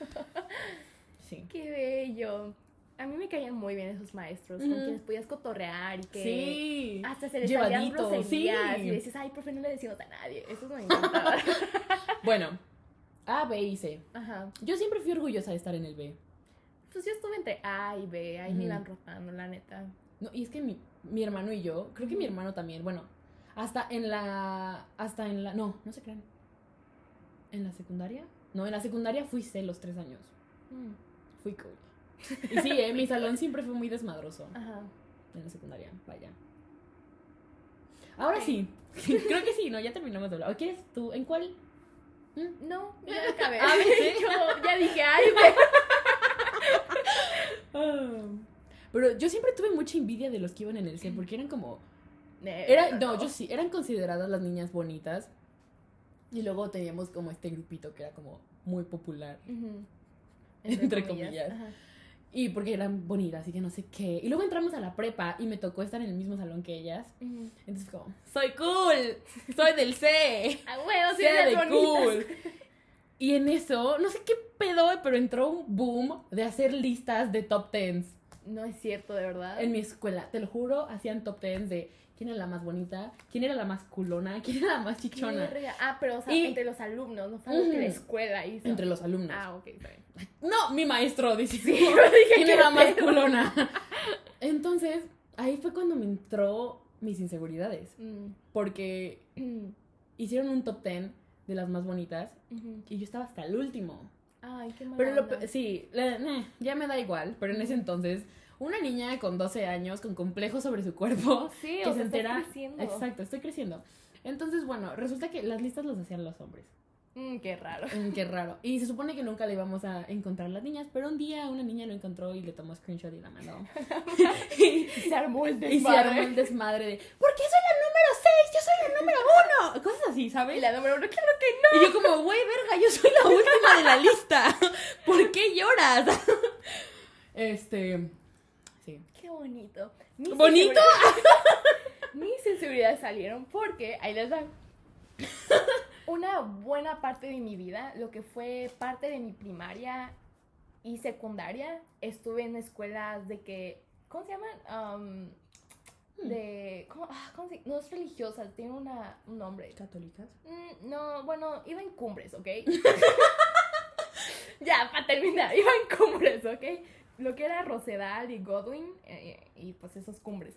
Sí. 1.27 1.43
Qué 1.49 1.71
bello. 1.71 2.53
A 2.97 3.05
mí 3.05 3.17
me 3.17 3.27
caían 3.27 3.53
muy 3.53 3.75
bien 3.75 3.89
esos 3.89 4.13
maestros, 4.13 4.61
con 4.61 4.69
quienes 4.71 5.01
podías 5.01 5.25
cotorrear 5.25 5.99
y 5.99 6.03
que 6.05 6.23
Sí. 6.23 7.01
hasta 7.05 7.27
se 7.27 7.39
les 7.41 7.51
salían 7.51 7.89
groserías 7.91 8.77
sí. 8.77 8.81
y 8.87 8.89
decías, 8.89 9.15
ay, 9.17 9.29
profe, 9.31 9.51
no 9.51 9.61
le 9.61 9.69
decimos 9.69 9.99
a 9.99 10.05
nadie. 10.05 10.45
Eso 10.49 10.67
me 10.69 10.83
encantaba. 10.83 11.35
Bueno, 12.23 12.57
A, 13.25 13.45
B 13.45 13.61
y 13.61 13.75
C. 13.77 14.01
Ajá. 14.13 14.49
Yo 14.61 14.77
siempre 14.77 15.01
fui 15.01 15.11
orgullosa 15.11 15.51
de 15.51 15.57
estar 15.57 15.75
en 15.75 15.85
el 15.85 15.93
B. 15.95 16.15
Pues 16.93 17.03
yo 17.05 17.11
estuve 17.11 17.35
entre 17.35 17.59
A 17.63 17.97
y 17.97 18.05
B, 18.07 18.39
ahí 18.39 18.53
me 18.53 18.59
Ujú. 18.59 18.67
iban 18.67 18.85
rotando, 18.85 19.31
la 19.33 19.47
neta. 19.47 19.85
No, 20.21 20.29
y 20.33 20.43
es 20.43 20.49
que 20.49 20.61
mi, 20.61 20.79
mi 21.03 21.21
hermano 21.23 21.51
y 21.51 21.61
yo, 21.61 21.91
creo 21.93 22.07
que 22.07 22.15
mi 22.15 22.23
hermano 22.25 22.53
también, 22.53 22.83
bueno, 22.83 23.03
hasta 23.55 23.85
en 23.89 24.09
la, 24.09 24.85
hasta 24.97 25.27
en 25.27 25.43
la, 25.43 25.53
no, 25.53 25.75
no 25.83 25.91
se 25.91 26.01
crean. 26.01 26.21
¿En 27.51 27.63
la 27.65 27.71
secundaria? 27.73 28.23
No, 28.53 28.65
en 28.65 28.71
la 28.71 28.79
secundaria 28.79 29.25
fui 29.25 29.43
C 29.43 29.61
los 29.63 29.79
tres 29.81 29.97
años. 29.97 30.19
Mm, 30.71 30.93
Fui 31.43 31.53
cool. 31.53 31.73
Y 32.51 32.57
sí, 32.61 32.71
eh, 32.71 32.93
mi 32.93 33.07
salón 33.07 33.37
siempre 33.37 33.63
fue 33.63 33.73
muy 33.73 33.89
desmadroso 33.89 34.47
Ajá. 34.53 34.81
en 35.33 35.43
la 35.43 35.49
secundaria, 35.49 35.91
vaya. 36.07 36.29
Ahora 38.17 38.41
sí, 38.41 38.67
creo 39.05 39.43
que 39.43 39.53
sí, 39.53 39.69
no, 39.69 39.79
ya 39.79 39.93
terminamos 39.93 40.29
de 40.29 40.35
hablar. 40.35 40.51
¿O 40.51 40.57
quieres 40.57 40.79
tú? 40.93 41.11
¿En 41.13 41.25
cuál? 41.25 41.53
¿Mm? 42.35 42.67
No, 42.67 42.95
ya 43.07 43.29
acabé. 43.29 43.59
Ah, 43.59 43.73
¿sí? 43.83 44.21
yo 44.21 44.63
ya 44.63 44.77
dije, 44.77 45.01
ay. 45.01 45.23
Ah. 47.73 48.21
Pero 48.91 49.17
yo 49.17 49.29
siempre 49.29 49.51
tuve 49.51 49.71
mucha 49.71 49.97
envidia 49.97 50.29
de 50.29 50.39
los 50.39 50.53
que 50.53 50.63
iban 50.63 50.77
en 50.77 50.87
el 50.87 50.99
C, 50.99 51.11
porque 51.11 51.35
eran 51.35 51.49
como... 51.49 51.79
Eh, 52.45 52.65
Era, 52.69 52.97
no, 52.97 53.19
yo 53.19 53.27
sí, 53.27 53.47
eran 53.51 53.69
consideradas 53.69 54.29
las 54.29 54.39
niñas 54.41 54.71
bonitas. 54.71 55.29
Y 56.31 56.41
luego 56.41 56.69
teníamos 56.69 57.09
como 57.09 57.31
este 57.31 57.49
grupito 57.49 57.93
que 57.93 58.03
era 58.03 58.13
como 58.13 58.39
muy 58.63 58.83
popular. 58.83 59.37
Entre 60.63 61.05
comillas. 61.05 61.51
Ajá. 61.51 61.67
Y 62.31 62.49
porque 62.49 62.73
eran 62.73 63.07
bonitas 63.07 63.47
y 63.47 63.53
que 63.53 63.61
no 63.61 63.69
sé 63.69 63.85
qué. 63.85 64.19
Y 64.21 64.27
luego 64.27 64.43
entramos 64.43 64.73
a 64.73 64.79
la 64.81 64.93
prepa 64.95 65.37
y 65.39 65.45
me 65.45 65.57
tocó 65.57 65.83
estar 65.83 66.01
en 66.01 66.09
el 66.09 66.15
mismo 66.15 66.35
salón 66.35 66.63
que 66.63 66.75
ellas. 66.75 67.07
Entonces 67.21 67.89
como, 67.89 68.13
soy 68.33 68.51
cool, 68.51 69.17
soy 69.55 69.73
del 69.75 69.93
C. 69.93 70.59
Ah, 70.67 70.77
huevo, 70.85 71.17
eres 71.17 71.57
de 71.59 71.69
cool. 71.69 72.25
Y 73.17 73.35
en 73.35 73.47
eso, 73.47 73.97
no 73.99 74.09
sé 74.09 74.19
qué 74.25 74.33
pedo, 74.57 74.87
pero 75.01 75.15
entró 75.15 75.49
un 75.49 75.75
boom 75.75 76.23
de 76.31 76.43
hacer 76.43 76.73
listas 76.73 77.31
de 77.31 77.43
top 77.43 77.71
tens 77.71 78.07
No 78.45 78.65
es 78.65 78.77
cierto, 78.81 79.13
de 79.13 79.23
verdad. 79.23 79.61
en 79.61 79.71
mi 79.71 79.79
escuela. 79.79 80.29
Te 80.31 80.41
lo 80.41 80.47
juro, 80.47 80.89
hacían 80.89 81.23
top 81.23 81.39
tens 81.39 81.69
de 81.69 81.89
quién 82.17 82.29
era 82.29 82.37
la 82.37 82.47
más 82.47 82.63
bonita, 82.63 83.11
quién 83.31 83.43
era 83.43 83.53
la 83.55 83.65
más 83.65 83.83
culona, 83.83 84.41
quién 84.43 84.57
era 84.57 84.77
la 84.77 84.79
más 84.79 84.97
chichona. 85.01 85.49
Ah, 85.79 85.97
pero 85.99 86.19
o 86.19 86.21
sea, 86.21 86.33
Y- 86.33 86.45
entre 86.45 86.63
los 86.65 86.79
alumnos, 86.79 87.31
no 87.31 87.39
fue 87.39 87.53
algo 87.53 87.71
que 87.71 87.77
la 87.77 87.83
Ujú. 87.85 87.91
escuela 87.93 88.45
hizo. 88.45 88.67
Entre 88.67 88.85
los 88.85 89.01
alumnos. 89.01 89.31
Ah, 89.33 89.53
ok, 89.55 89.67
está 89.67 89.89
bien. 89.89 90.01
No, 90.41 90.73
mi 90.73 90.85
maestro 90.85 91.35
dice 91.35 91.57
Sí, 91.57 91.71
dije, 91.71 91.89
quién 92.35 92.47
¿qué 92.47 92.53
era 92.53 92.69
más 92.69 92.85
pedo? 92.93 93.05
culona. 93.07 93.53
Entonces, 94.39 95.03
ahí 95.37 95.57
fue 95.57 95.73
cuando 95.73 95.95
me 95.95 96.05
entró 96.05 96.81
mis 97.01 97.19
inseguridades. 97.19 97.89
Mm. 97.97 98.27
Porque 98.53 99.21
hicieron 100.17 100.49
un 100.49 100.63
top 100.63 100.83
10 100.83 101.11
de 101.47 101.55
las 101.55 101.69
más 101.69 101.83
bonitas 101.83 102.31
y 102.89 102.97
yo 102.97 103.03
estaba 103.03 103.25
hasta 103.25 103.43
el 103.45 103.55
último. 103.55 104.09
Ay, 104.41 104.73
qué 104.77 104.85
mala 104.85 104.97
Pero 104.97 105.15
lo, 105.15 105.21
onda. 105.23 105.47
sí, 105.47 105.89
la- 105.91 106.15
eh, 106.15 106.45
ya 106.59 106.75
me 106.75 106.87
da 106.87 106.97
igual, 106.99 107.35
pero 107.39 107.53
en 107.53 107.61
ese 107.61 107.73
entonces, 107.73 108.23
una 108.59 108.79
niña 108.79 109.17
con 109.19 109.37
12 109.37 109.65
años, 109.65 110.01
con 110.01 110.15
complejos 110.15 110.63
sobre 110.63 110.83
su 110.83 110.95
cuerpo, 110.95 111.49
Sí, 111.61 111.81
que 111.83 111.89
o 111.89 111.93
se 111.93 112.01
entera. 112.01 112.41
creciendo. 112.43 112.83
Exacto, 112.83 113.23
estoy 113.23 113.39
creciendo. 113.39 113.83
Entonces, 114.23 114.65
bueno, 114.65 114.95
resulta 114.95 115.29
que 115.29 115.43
las 115.43 115.61
listas 115.61 115.85
las 115.85 115.97
hacían 115.97 116.23
los 116.23 116.39
hombres. 116.41 116.65
Mm, 117.13 117.37
qué 117.37 117.55
raro. 117.55 117.87
Mm, 117.87 118.11
qué 118.11 118.25
raro. 118.25 118.57
Y 118.61 118.79
se 118.79 118.87
supone 118.87 119.15
que 119.15 119.23
nunca 119.23 119.45
le 119.45 119.53
íbamos 119.53 119.85
a 119.85 120.03
encontrar 120.09 120.49
las 120.49 120.63
niñas, 120.63 120.87
pero 120.91 121.07
un 121.07 121.17
día 121.17 121.47
una 121.47 121.63
niña 121.63 121.85
lo 121.85 121.93
encontró 121.93 122.35
y 122.35 122.41
le 122.41 122.51
tomó 122.51 122.75
screenshot 122.75 123.13
y 123.13 123.21
la 123.21 123.29
mandó. 123.29 123.65
y, 124.57 124.87
Se 124.87 125.15
armó 125.15 125.45
el 125.47 125.63
y 125.63 125.79
se 125.79 125.87
armó 125.87 126.19
el 126.21 126.35
desmadre 126.35 126.85
de, 126.85 126.97
¿por 126.97 127.29
qué 127.35 127.43
soy 127.43 127.61
la 127.63 127.75
número 127.85 128.11
6? 128.21 128.53
Yo 128.53 128.59
soy 128.59 128.93
la 128.93 128.99
número 128.99 129.17
1. 129.73 129.83
Cosas 129.83 130.01
así, 130.09 130.29
¿sabes? 130.29 130.57
Y 130.57 130.59
la 130.59 130.73
número 130.73 130.95
uno, 130.97 131.07
claro 131.07 131.27
que 131.39 131.77
Y 131.77 131.81
yo 131.85 131.93
como, 131.93 132.23
güey, 132.23 132.39
verga, 132.39 132.83
yo 132.83 132.91
soy 132.91 133.11
la 133.23 133.29
última 133.29 133.77
de 133.77 133.83
la 133.83 133.97
lista. 133.97 134.57
¿Por 135.05 135.31
qué 135.31 135.55
lloras? 135.55 136.19
Este, 137.33 137.97
no. 137.97 138.09
Qué 139.25 139.31
bonito. 139.31 139.91
Mis 140.19 140.35
¿Bonito? 140.37 140.79
inseguridades- 140.79 141.23
Mis 142.13 142.45
inseguridades 142.45 142.99
salieron 142.99 143.45
porque, 143.45 143.97
ahí 143.99 144.13
les 144.13 144.29
dan. 144.29 144.45
Una 146.05 146.41
buena 146.41 147.01
parte 147.01 147.25
de 147.25 147.37
mi 147.37 147.55
vida, 147.55 147.91
lo 147.97 148.11
que 148.11 148.21
fue 148.21 148.69
parte 148.77 149.09
de 149.09 149.17
mi 149.17 149.31
primaria 149.33 150.13
y 150.83 150.99
secundaria, 150.99 151.81
estuve 152.01 152.43
en 152.43 152.55
escuelas 152.55 153.27
de 153.27 153.41
que, 153.41 153.81
¿cómo 154.09 154.25
se 154.25 154.33
llaman? 154.33 155.31
Um, 156.21 156.27
de, 156.29 156.85
¿cómo, 156.91 157.07
ah, 157.09 157.31
cómo 157.35 157.49
se- 157.49 157.63
No 157.65 157.79
es 157.79 157.89
religiosas, 157.89 158.53
tiene 158.55 158.73
una, 158.73 159.17
un 159.25 159.39
nombre. 159.39 159.73
¿Católicas? 159.73 160.27
Mm, 160.43 160.87
no, 160.87 161.23
bueno, 161.23 161.63
iba 161.65 161.81
en 161.81 161.89
cumbres, 161.95 162.31
¿ok? 162.35 162.45
ya, 164.59 164.87
para 164.91 165.07
terminar, 165.07 165.57
iba 165.57 165.71
en 165.81 165.97
cumbres, 165.97 166.45
¿ok? 166.45 166.63
Lo 167.17 167.35
que 167.35 167.45
era 167.45 167.61
Rosedal 167.63 168.31
y 168.31 168.39
Godwin, 168.39 168.85
eh, 169.05 169.39
y 169.55 169.73
pues 169.73 169.95
esos 169.95 170.19
cumbres. 170.19 170.55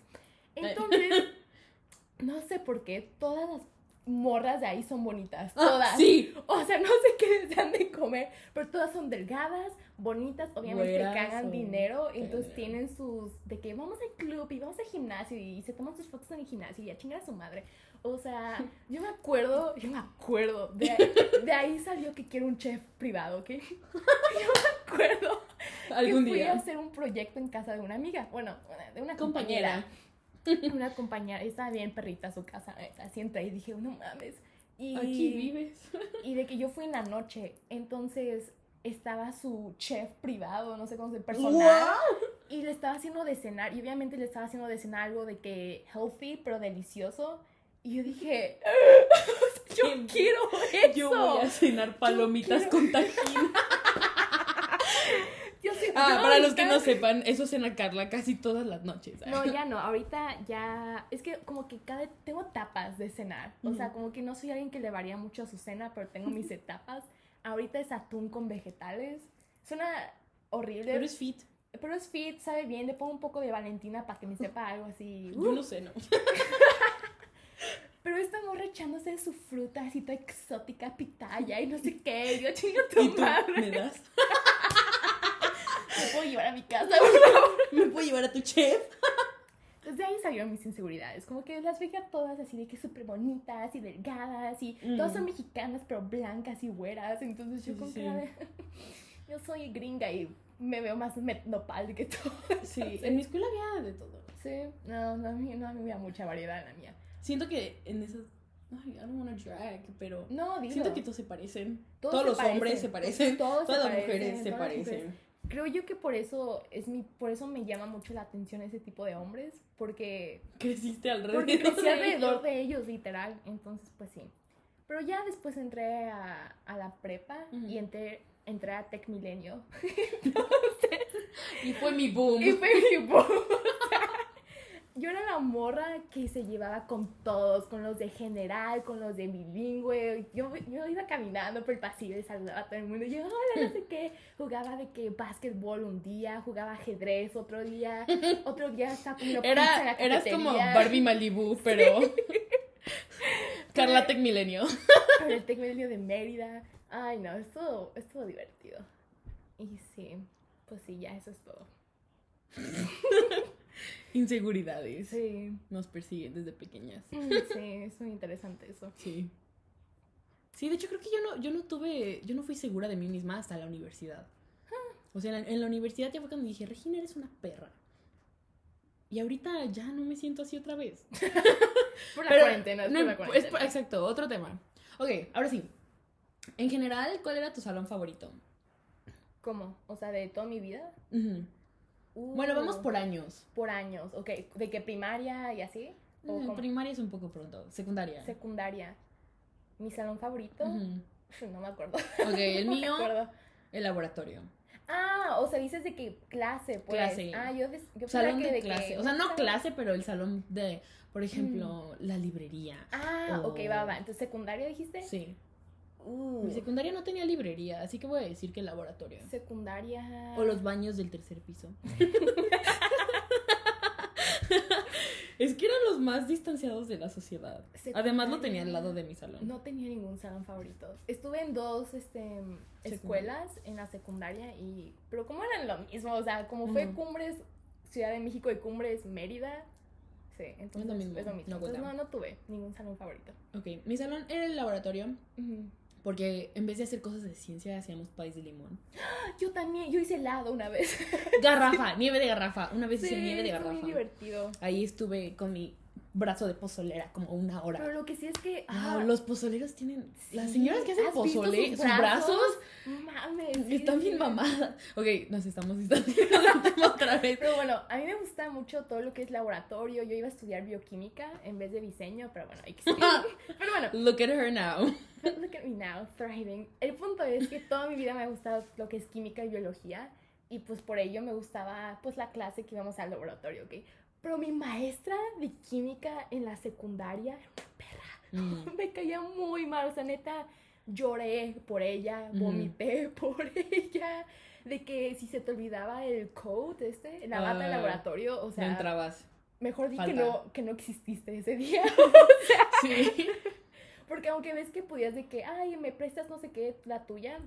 Entonces, 0.55 1.25
no 2.19 2.41
sé 2.41 2.59
por 2.59 2.83
qué, 2.83 3.13
todas 3.19 3.49
las 3.49 3.61
morras 4.05 4.59
de 4.59 4.67
ahí 4.67 4.83
son 4.83 5.03
bonitas, 5.03 5.53
todas. 5.53 5.93
Ah, 5.93 5.97
sí. 5.97 6.33
O 6.47 6.65
sea, 6.65 6.79
no 6.79 6.87
sé 6.87 7.15
qué 7.17 7.27
les 7.27 7.55
dan 7.55 7.71
de 7.71 7.91
comer, 7.91 8.29
pero 8.53 8.67
todas 8.67 8.91
son 8.91 9.09
delgadas, 9.09 9.71
bonitas, 9.97 10.49
obviamente 10.55 10.93
Güeras 10.93 11.15
cagan 11.15 11.51
dinero, 11.51 12.09
entonces 12.13 12.53
tienen 12.55 12.95
sus, 12.95 13.31
de 13.45 13.59
que 13.59 13.73
vamos 13.73 13.99
al 14.01 14.25
club 14.25 14.51
y 14.51 14.59
vamos 14.59 14.79
al 14.79 14.85
gimnasio 14.85 15.37
y 15.37 15.61
se 15.61 15.73
toman 15.73 15.95
sus 15.95 16.07
fotos 16.07 16.31
en 16.31 16.39
el 16.39 16.45
gimnasio 16.45 16.83
y 16.83 16.89
a 16.89 16.97
chingar 16.97 17.21
a 17.21 17.25
su 17.25 17.31
madre. 17.31 17.65
O 18.01 18.17
sea, 18.17 18.63
yo 18.89 19.01
me 19.01 19.09
acuerdo, 19.09 19.75
yo 19.75 19.91
me 19.91 19.99
acuerdo, 19.99 20.69
de, 20.69 21.13
de 21.43 21.51
ahí 21.51 21.79
salió 21.79 22.15
que 22.15 22.27
quiero 22.27 22.47
un 22.47 22.57
chef 22.57 22.81
privado, 22.97 23.39
¿ok? 23.39 23.49
Yo 23.89 24.47
me 24.47 24.93
acuerdo 24.93 25.41
Algún 25.93 26.23
que 26.25 26.29
fui 26.31 26.39
día. 26.39 26.51
a 26.53 26.55
hacer 26.55 26.77
un 26.77 26.91
proyecto 26.91 27.39
en 27.39 27.47
casa 27.47 27.73
de 27.73 27.81
una 27.81 27.95
amiga, 27.95 28.27
bueno, 28.31 28.55
de 28.95 29.01
una 29.01 29.15
compañera. 29.17 29.83
Compañera. 30.45 30.73
Una 30.73 30.95
compañera, 30.95 31.43
estaba 31.43 31.69
bien 31.69 31.93
perrita 31.93 32.31
su 32.31 32.43
casa, 32.45 32.75
así 32.99 33.19
entré 33.19 33.43
y 33.43 33.49
dije, 33.51 33.73
no 33.75 33.91
mames. 33.91 34.35
Y, 34.77 34.95
Aquí 34.95 35.33
vives. 35.33 35.73
y 36.23 36.33
de 36.35 36.45
que 36.45 36.57
yo 36.57 36.69
fui 36.69 36.85
en 36.85 36.91
la 36.93 37.03
noche, 37.03 37.53
entonces 37.69 38.51
estaba 38.83 39.33
su 39.33 39.75
chef 39.77 40.09
privado, 40.21 40.77
no 40.77 40.87
sé 40.87 40.95
cómo 40.95 41.13
se 41.13 41.19
personal, 41.19 41.87
y 42.47 42.61
le 42.61 42.71
estaba 42.71 42.95
haciendo 42.95 43.25
de 43.25 43.35
cenar, 43.35 43.75
y 43.75 43.81
obviamente 43.81 44.15
le 44.17 44.23
estaba 44.25 44.45
haciendo 44.45 44.67
de 44.69 44.77
cenar 44.77 45.03
algo 45.09 45.25
de 45.25 45.37
que 45.39 45.85
healthy, 45.93 46.37
pero 46.37 46.59
delicioso. 46.59 47.43
Y 47.83 47.95
yo 47.97 48.03
dije, 48.03 48.59
yo 49.77 49.83
Qué- 49.93 50.05
quiero 50.07 50.39
eso. 50.71 50.93
Yo 50.95 51.09
voy 51.09 51.41
a 51.45 51.49
cenar 51.49 51.97
palomitas 51.99 52.65
con 52.67 52.91
tajín. 52.91 53.51
Ah, 55.99 56.19
para 56.21 56.39
los 56.39 56.53
que 56.53 56.65
no 56.65 56.79
sepan, 56.79 57.23
eso 57.25 57.45
cena 57.47 57.75
Carla 57.75 58.09
casi 58.09 58.35
todas 58.35 58.65
las 58.65 58.83
noches. 58.83 59.25
No, 59.27 59.45
ya 59.51 59.65
no, 59.65 59.79
ahorita 59.79 60.39
ya, 60.47 61.05
es 61.11 61.21
que 61.21 61.37
como 61.39 61.67
que 61.67 61.79
cada, 61.79 62.07
tengo 62.23 62.41
etapas 62.41 62.97
de 62.97 63.09
cenar, 63.09 63.53
o 63.63 63.73
sea, 63.73 63.91
como 63.91 64.11
que 64.11 64.21
no 64.21 64.35
soy 64.35 64.51
alguien 64.51 64.69
que 64.69 64.79
le 64.79 64.91
varía 64.91 65.17
mucho 65.17 65.43
a 65.43 65.47
su 65.47 65.57
cena, 65.57 65.91
pero 65.93 66.07
tengo 66.07 66.29
mis 66.29 66.49
etapas. 66.51 67.03
Ahorita 67.43 67.79
es 67.79 67.91
atún 67.91 68.29
con 68.29 68.47
vegetales, 68.47 69.21
suena 69.63 69.85
horrible, 70.49 70.91
Pero 70.91 71.05
es 71.05 71.17
fit. 71.17 71.43
pero 71.79 71.93
es 71.93 72.09
fit, 72.09 72.39
sabe 72.41 72.65
bien, 72.65 72.85
le 72.87 72.93
pongo 72.93 73.13
un 73.13 73.19
poco 73.19 73.39
de 73.39 73.51
Valentina 73.51 74.05
para 74.05 74.19
que 74.19 74.27
me 74.27 74.35
sepa 74.35 74.67
algo 74.67 74.85
así. 74.85 75.31
Yo 75.33 75.51
uh, 75.51 75.53
no 75.53 75.63
sé, 75.63 75.81
¿no? 75.81 75.91
Pero 78.01 78.15
esta 78.17 78.41
morra 78.45 78.63
echándose 78.63 79.17
su 79.17 79.33
fruta 79.33 79.81
así 79.85 80.01
toda 80.01 80.13
exótica, 80.17 80.95
pitaya 80.95 81.59
y 81.59 81.67
no 81.67 81.77
sé 81.77 81.99
qué, 82.01 82.39
yo 82.39 82.49
chingo 82.53 82.79
tu 82.89 83.01
¿Y 83.01 83.09
tú 83.09 83.21
madre, 83.21 83.53
me 83.59 83.71
das? 83.71 84.01
Me 86.05 86.11
puedo 86.11 86.23
llevar 86.29 86.47
a 86.47 86.51
mi 86.53 86.63
casa. 86.63 86.95
¿Me 87.71 87.85
puedo 87.87 88.05
llevar 88.05 88.23
a 88.25 88.31
tu 88.31 88.39
chef? 88.41 88.81
Desde 89.83 90.03
ahí 90.05 90.15
salieron 90.21 90.51
mis 90.51 90.65
inseguridades. 90.65 91.25
Como 91.25 91.43
que 91.43 91.61
las 91.61 91.79
veía 91.79 92.05
todas 92.11 92.39
así 92.39 92.57
de 92.57 92.67
que 92.67 92.77
súper 92.77 93.05
bonitas 93.05 93.73
y 93.75 93.79
delgadas 93.79 94.61
y 94.61 94.77
Mm. 94.83 94.97
todas 94.97 95.13
son 95.13 95.25
mexicanas 95.25 95.81
pero 95.87 96.01
blancas 96.01 96.63
y 96.63 96.67
güeras. 96.69 97.21
Entonces 97.21 97.65
yo 97.65 97.73
Sí, 97.87 97.93
cara 98.01 98.15
de... 98.15 98.29
yo 99.29 99.39
soy 99.39 99.71
gringa 99.71 100.11
y 100.11 100.29
me 100.59 100.81
veo 100.81 100.95
más 100.95 101.15
nopal 101.45 101.95
que 101.95 102.05
todo. 102.05 102.33
Sí, 102.63 102.81
en 103.03 103.15
mi 103.15 103.21
escuela 103.23 103.45
había 103.47 103.83
de 103.83 103.93
todo. 103.93 104.19
Sí, 104.43 104.51
no, 104.85 105.17
no, 105.17 105.29
a 105.29 105.31
mí, 105.31 105.55
no, 105.55 105.67
a 105.67 105.73
mí 105.73 105.81
me 105.83 105.89
da 105.89 105.97
mucha 105.97 106.25
variedad 106.25 106.59
en 106.59 106.65
la 106.65 106.73
mía. 106.75 106.93
Siento 107.21 107.47
que 107.49 107.81
en 107.85 108.03
esas. 108.03 108.21
Ay, 108.71 108.91
I 108.91 108.99
don't 108.99 109.17
wanna 109.17 109.35
drag, 109.35 109.81
pero. 109.97 110.25
No, 110.29 110.59
dilo. 110.61 110.73
Siento 110.73 110.93
que 110.93 111.01
todos 111.01 111.15
se 111.17 111.23
parecen. 111.23 111.83
Todos 111.99 112.11
Todos, 112.13 112.23
se 112.23 112.29
los 112.29 112.37
parecen. 112.37 112.53
hombres 112.57 112.79
se 112.81 112.89
parecen. 112.89 113.37
Todos 113.37 113.59
se 113.61 113.65
todas 113.65 113.79
las 113.83 113.91
parecen, 113.93 114.19
mujeres 114.19 114.43
se 114.43 114.51
todas 114.51 114.59
parecen. 114.59 115.15
Creo 115.47 115.65
yo 115.65 115.85
que 115.85 115.95
por 115.95 116.13
eso 116.13 116.63
es 116.69 116.87
mi, 116.87 117.01
por 117.03 117.31
eso 117.31 117.47
me 117.47 117.65
llama 117.65 117.85
mucho 117.87 118.13
la 118.13 118.21
atención 118.21 118.61
ese 118.61 118.79
tipo 118.79 119.05
de 119.05 119.15
hombres, 119.15 119.59
porque 119.77 120.41
Creciste 120.59 121.09
alrededor. 121.09 121.35
Porque 121.41 121.59
crecí 121.59 121.81
de 121.81 121.89
alrededor 121.89 122.29
ellos. 122.33 122.43
de 122.43 122.61
ellos, 122.61 122.87
literal. 122.87 123.39
Entonces, 123.45 123.89
pues 123.97 124.11
sí. 124.11 124.21
Pero 124.87 125.01
ya 125.01 125.23
después 125.25 125.57
entré 125.57 126.09
a, 126.09 126.55
a 126.65 126.77
la 126.77 126.95
prepa 127.01 127.37
y 127.51 127.77
entré, 127.77 128.21
entré 128.45 128.73
a 128.73 128.89
Tech 128.89 129.07
Milenio. 129.07 129.63
Y 131.63 131.73
fue 131.73 131.91
mi 131.91 132.09
boom. 132.09 132.41
y 132.41 132.51
fue 132.53 132.69
mi 132.91 133.05
boom. 133.05 133.25
Yo 134.95 135.09
era 135.09 135.23
la 135.23 135.39
morra 135.39 136.01
que 136.11 136.27
se 136.27 136.43
llevaba 136.43 136.85
con 136.87 137.13
todos, 137.23 137.65
con 137.67 137.83
los 137.83 137.99
de 137.99 138.09
general, 138.09 138.83
con 138.83 138.99
los 138.99 139.15
de 139.15 139.27
bilingüe. 139.27 140.25
Yo, 140.33 140.51
yo 140.67 140.87
iba 140.87 141.05
caminando 141.05 141.63
por 141.63 141.75
el 141.75 141.79
pasillo 141.79 142.17
y 142.17 142.23
saludaba 142.23 142.61
a 142.61 142.65
todo 142.65 142.79
el 142.79 142.85
mundo. 142.85 143.05
Yo, 143.05 143.25
hola, 143.25 143.67
no 143.67 143.69
sé 143.69 143.85
qué. 143.85 144.11
Jugaba 144.37 144.75
de 144.77 144.89
que 144.89 145.09
básquetbol 145.11 145.83
un 145.83 146.01
día, 146.01 146.41
jugaba 146.41 146.73
ajedrez 146.73 147.35
otro 147.35 147.63
día, 147.63 148.05
otro 148.45 148.71
día 148.71 148.91
estaba 148.91 149.17
comiendo 149.17 149.41
pizza 149.41 149.79
en 149.79 149.85
la 149.85 149.91
Era, 149.93 149.93
eras 149.93 150.23
como. 150.29 150.53
Barbie 150.53 151.01
Malibu, 151.01 151.57
pero. 151.63 151.99
Carla 153.73 154.07
Tech 154.07 154.17
Milenio. 154.17 154.65
Con 155.19 155.31
el 155.31 155.43
Tecmilenio 155.43 155.87
de 155.87 155.97
Mérida. 155.97 156.63
Ay, 156.89 157.19
no, 157.19 157.37
estuvo, 157.37 157.91
estuvo 157.95 158.25
divertido. 158.25 158.79
Y 159.59 159.77
sí, 159.95 160.17
pues 160.65 160.81
sí, 160.81 160.99
ya 160.99 161.15
eso 161.15 161.31
es 161.31 161.37
todo. 161.43 161.67
Inseguridades. 164.13 165.07
Sí, 165.09 165.57
Nos 165.69 165.87
persiguen 165.87 166.33
desde 166.33 166.51
pequeñas. 166.51 167.03
Mm, 167.11 167.29
sí, 167.53 167.59
es 167.83 167.99
muy 168.01 168.11
interesante 168.11 168.69
eso. 168.69 168.91
Sí. 168.97 169.29
Sí, 170.53 170.67
de 170.69 170.75
hecho 170.75 170.87
creo 170.87 170.99
que 170.99 171.09
yo 171.09 171.17
no, 171.23 171.41
yo 171.41 171.51
no 171.51 171.63
tuve, 171.63 172.21
yo 172.25 172.35
no 172.35 172.43
fui 172.43 172.55
segura 172.55 172.87
de 172.87 172.95
mí 172.97 173.07
misma 173.07 173.37
hasta 173.39 173.57
la 173.57 173.65
universidad. 173.67 174.27
O 175.13 175.19
sea, 175.21 175.35
en 175.37 175.43
la, 175.43 175.49
en 175.49 175.59
la 175.61 175.65
universidad 175.67 176.11
ya 176.13 176.19
fue 176.19 176.29
cuando 176.29 176.47
dije, 176.47 176.65
Regina, 176.65 176.97
eres 176.99 177.15
una 177.15 177.31
perra. 177.41 177.71
Y 179.09 179.19
ahorita 179.19 179.65
ya 179.65 179.87
no 179.87 180.03
me 180.05 180.15
siento 180.15 180.43
así 180.43 180.55
otra 180.57 180.75
vez. 180.75 181.05
Por 182.15 182.25
la 182.25 182.29
Pero 182.29 182.41
cuarentena, 182.43 182.85
es 182.85 182.91
no 182.91 182.99
por 182.99 183.05
la 183.07 183.11
imp- 183.11 183.13
es 183.13 183.17
cuarentena. 183.17 183.51
por- 183.51 183.61
exacto, 183.63 184.05
otro 184.05 184.27
tema. 184.27 184.59
Ok, 184.99 185.09
ahora 185.33 185.49
sí. 185.49 185.63
En 186.57 186.69
general, 186.69 187.19
¿cuál 187.23 187.37
era 187.37 187.51
tu 187.53 187.59
salón 187.61 187.87
favorito? 187.87 188.31
¿Cómo? 189.41 189.77
O 189.87 189.95
sea, 189.95 190.11
de 190.11 190.27
toda 190.29 190.45
mi 190.45 190.59
vida. 190.59 190.93
Ujú. 191.11 191.45
Uh, 192.19 192.35
Bueno, 192.35 192.53
vamos 192.53 192.75
por 192.77 192.97
años. 192.97 193.47
por 193.55 193.69
años, 193.69 194.13
ok. 194.13 194.29
¿De 194.55 194.69
qué 194.69 194.81
primaria 194.81 195.53
y 195.53 195.61
así? 195.61 195.95
¿O 196.23 196.39
cómo? 196.39 196.55
primaria 196.57 196.91
es 196.91 196.99
un 196.99 197.09
poco 197.09 197.29
pronto. 197.29 197.65
Secundaria. 197.71 198.21
Secundaria. 198.23 198.95
Mi 199.77 199.89
salón 199.89 200.19
favorito. 200.19 200.65
No 200.65 201.61
me 201.61 201.67
acuerdo. 201.67 201.97
Ok, 201.97 202.33
el 202.37 202.65
No 202.65 202.71
mío, 202.73 203.29
el 203.71 203.83
laboratorio. 203.83 204.41
Ah, 204.89 205.37
o 205.39 205.47
sea, 205.47 205.59
dices 205.59 205.83
de 205.83 205.95
que 205.95 206.17
clase, 206.27 206.79
pues. 206.79 206.97
Clase. 206.97 207.31
Ah, 207.35 207.51
yo, 207.53 207.69
des- 207.69 207.87
yo 207.95 208.07
Salón 208.09 208.41
que 208.41 208.51
de 208.51 208.59
clase. 208.61 208.97
O 208.97 209.03
sea, 209.03 209.13
no 209.13 209.19
salón- 209.25 209.35
clase, 209.37 209.71
pero 209.71 209.93
el 209.93 210.03
salón 210.03 210.43
de, 210.49 210.81
por 211.13 211.23
ejemplo, 211.23 211.95
la 211.99 212.17
librería. 212.17 212.85
Ah, 212.91 213.41
ok, 213.45 213.59
o- 213.65 213.69
va, 213.69 213.85
va. 213.85 213.97
Entonces, 213.97 214.17
secundaria 214.17 214.67
dijiste. 214.67 215.03
Sí. 215.03 215.37
Uh, 216.05 216.43
Mi 216.43 216.51
secundaria 216.51 216.91
no 216.91 217.03
tenía 217.03 217.25
librería, 217.25 217.81
así 217.81 217.99
que 217.99 218.07
voy 218.07 218.23
a 218.23 218.27
decir 218.27 218.51
que 218.53 218.61
el 218.61 218.65
laboratorio. 218.65 219.19
secundaria. 219.29 220.33
O 220.37 220.43
los 220.43 220.63
baños 220.63 220.97
del 220.97 221.11
tercer 221.11 221.39
piso. 221.39 221.69
es 225.39 225.55
que 225.55 225.65
eran 225.65 225.77
los 225.89 225.99
más 225.99 226.27
distanciados 226.27 226.87
de 226.87 226.97
la 226.97 227.09
sociedad. 227.09 227.65
Además 227.93 228.29
lo 228.29 228.39
tenía 228.39 228.63
al 228.63 228.73
lado 228.73 228.93
de 228.93 229.03
mi 229.03 229.15
salón. 229.15 229.47
No 229.47 229.61
tenía 229.61 229.89
ningún 229.89 230.17
salón 230.17 230.45
favorito. 230.45 230.87
Estuve 231.07 231.41
en 231.41 231.53
dos 231.53 231.93
este, 231.93 232.41
escuelas 232.83 233.59
en 233.65 233.75
la 233.75 233.87
secundaria 233.87 234.55
y... 234.55 234.95
Pero 235.09 235.25
como 235.25 235.43
eran 235.43 235.67
lo 235.67 235.79
mismo, 235.91 236.13
o 236.13 236.23
sea, 236.23 236.47
como 236.47 236.67
fue. 236.67 236.91
Cumbres 236.93 237.35
Ciudad 237.89 238.11
de 238.11 238.19
México 238.19 238.51
y 238.51 238.57
Cumbres 238.57 239.05
Mérida. 239.05 239.65
Sí, 240.37 240.45
entonces 240.57 240.85
lo 240.85 240.95
mismo, 240.95 241.17
es 241.17 241.25
lo 241.25 241.33
mismo. 241.33 241.49
no 241.49 241.55
Entonces, 241.57 241.81
no, 241.81 241.93
no 241.93 242.07
tuve 242.07 242.37
ningún 242.47 242.73
salón 242.73 242.97
favorito. 242.97 243.33
Ok, 243.53 243.85
mi 243.85 243.97
salón 243.97 244.25
era 244.29 244.45
el 244.45 244.55
laboratorio 244.55 245.15
porque 246.09 246.49
en 246.55 246.65
vez 246.65 246.79
de 246.79 246.85
hacer 246.85 247.01
cosas 247.01 247.21
de 247.21 247.35
ciencia 247.35 247.77
hacíamos 247.77 248.09
país 248.09 248.33
de 248.33 248.41
limón. 248.41 248.79
Yo 249.39 249.51
también, 249.51 249.91
yo 249.91 249.99
hice 249.99 250.15
helado 250.15 250.51
una 250.51 250.67
vez. 250.67 250.97
Garrafa, 251.39 251.93
nieve 251.97 252.17
de 252.17 252.25
garrafa. 252.25 252.71
Una 252.73 252.87
vez 252.87 253.03
hice 253.03 253.21
nieve 253.21 253.43
de 253.43 253.51
fue 253.51 253.59
muy 253.59 253.67
garrafa. 253.67 253.85
divertido. 253.85 254.51
Ahí 254.59 254.83
estuve 254.83 255.35
con 255.35 255.53
mi 255.53 255.75
brazo 256.13 256.47
de 256.47 256.53
pozolera 256.55 257.11
como 257.13 257.29
una 257.31 257.63
hora. 257.63 257.79
Pero 257.79 257.93
lo 257.93 258.05
que 258.05 258.15
sí 258.15 258.25
es 258.27 258.37
que... 258.39 258.65
Ah, 258.67 259.03
los 259.05 259.21
pozoleros 259.21 259.75
tienen. 259.75 260.11
las 260.31 260.47
sí, 260.47 260.53
señoras 260.53 260.83
que 260.83 260.93
hacen 260.93 261.07
¿has 261.07 261.13
visto 261.23 261.41
pozole, 261.41 261.77
sus 261.77 261.85
brazos, 261.85 262.59
Mames. 262.85 263.67
sí, 263.67 263.75
están 263.75 263.99
bien 263.99 264.13
sí. 264.13 264.19
mamadas. 264.19 264.75
Ok, 264.95 265.05
nos 265.29 265.45
estamos 265.45 265.77
distanciando 265.77 266.85
otra 266.87 267.17
vez. 267.17 267.37
Pero 267.37 267.55
bueno, 267.55 267.81
a 267.89 267.97
mí 267.97 268.05
me 268.05 268.15
gusta 268.15 268.49
mucho 268.49 268.83
todo 268.85 269.01
lo 269.01 269.13
que 269.13 269.21
es 269.21 269.29
laboratorio. 269.29 270.03
Yo 270.03 270.15
iba 270.15 270.27
a 270.27 270.31
estudiar 270.31 270.65
bioquímica 270.65 271.31
en 271.43 271.59
vez 271.59 271.71
de 271.71 271.81
diseño, 271.81 272.31
pero 272.33 272.47
bueno, 272.47 272.61
hay 272.65 272.73
que 272.73 272.83
Pero 273.59 273.71
bueno, 273.71 273.89
Look 273.93 274.21
at 274.21 274.29
her 274.29 274.51
now. 274.51 274.85
look 275.23 275.55
at 275.55 275.63
me 275.63 275.69
now, 275.75 276.07
thriving. 276.17 276.67
El 276.79 276.95
punto 276.95 277.23
es 277.23 277.47
que 277.47 277.59
toda 277.59 277.87
mi 277.87 277.95
vida 277.95 278.13
me 278.13 278.23
ha 278.23 278.27
gustado 278.27 278.65
lo 278.77 278.89
que 278.89 278.97
es 278.97 279.05
química 279.07 279.43
y 279.43 279.49
biología. 279.49 280.09
Y 280.49 280.59
pues 280.59 280.81
por 280.81 280.97
ello 280.97 281.21
me 281.21 281.33
gustaba 281.33 281.99
pues 282.01 282.17
la 282.17 282.31
clase 282.31 282.65
que 282.65 282.73
íbamos 282.73 282.97
al 282.97 283.11
laboratorio, 283.11 283.65
¿ok? 283.65 283.73
Pero 284.21 284.37
mi 284.37 284.51
maestra 284.51 285.15
de 285.39 285.51
química 285.69 286.27
en 286.31 286.45
la 286.45 286.55
secundaria 286.57 287.33
era 287.35 287.49
una 287.49 287.77
perra. 287.77 288.43
Mm. 288.43 288.75
Me 288.77 288.91
caía 288.91 289.21
muy 289.21 289.65
mal, 289.65 289.87
o 289.87 289.91
sea, 289.91 290.03
neta, 290.03 290.45
lloré 290.85 291.55
por 291.67 291.81
ella, 291.81 292.29
vomité 292.33 293.09
por 293.19 293.49
ella. 293.55 294.25
De 294.65 294.83
que 294.83 295.15
si 295.15 295.25
se 295.27 295.39
te 295.39 295.51
olvidaba 295.51 296.05
el 296.05 296.29
code, 296.31 296.89
este, 296.89 297.27
la 297.27 297.39
bata 297.39 297.59
de 297.59 297.65
Ah, 297.65 297.69
laboratorio, 297.69 298.41
o 298.41 298.47
no 298.47 298.51
sea, 298.51 298.67
entrabas. 298.67 299.25
mejor 299.61 299.89
di 299.89 299.97
que 299.97 300.13
no, 300.13 300.51
que 300.51 300.61
no 300.61 300.71
exististe 300.71 301.37
ese 301.37 301.55
día. 301.55 301.83
Sí. 302.81 303.27
Porque 304.07 304.29
aunque 304.29 304.53
ves 304.53 304.69
que 304.69 304.81
podías 304.83 305.13
de 305.15 305.27
que, 305.27 305.43
ay, 305.43 305.75
me 305.77 305.91
prestas 305.91 306.29
no 306.29 306.39
sé 306.39 306.49
qué, 306.51 306.75
la 306.85 307.05
tuya, 307.05 307.39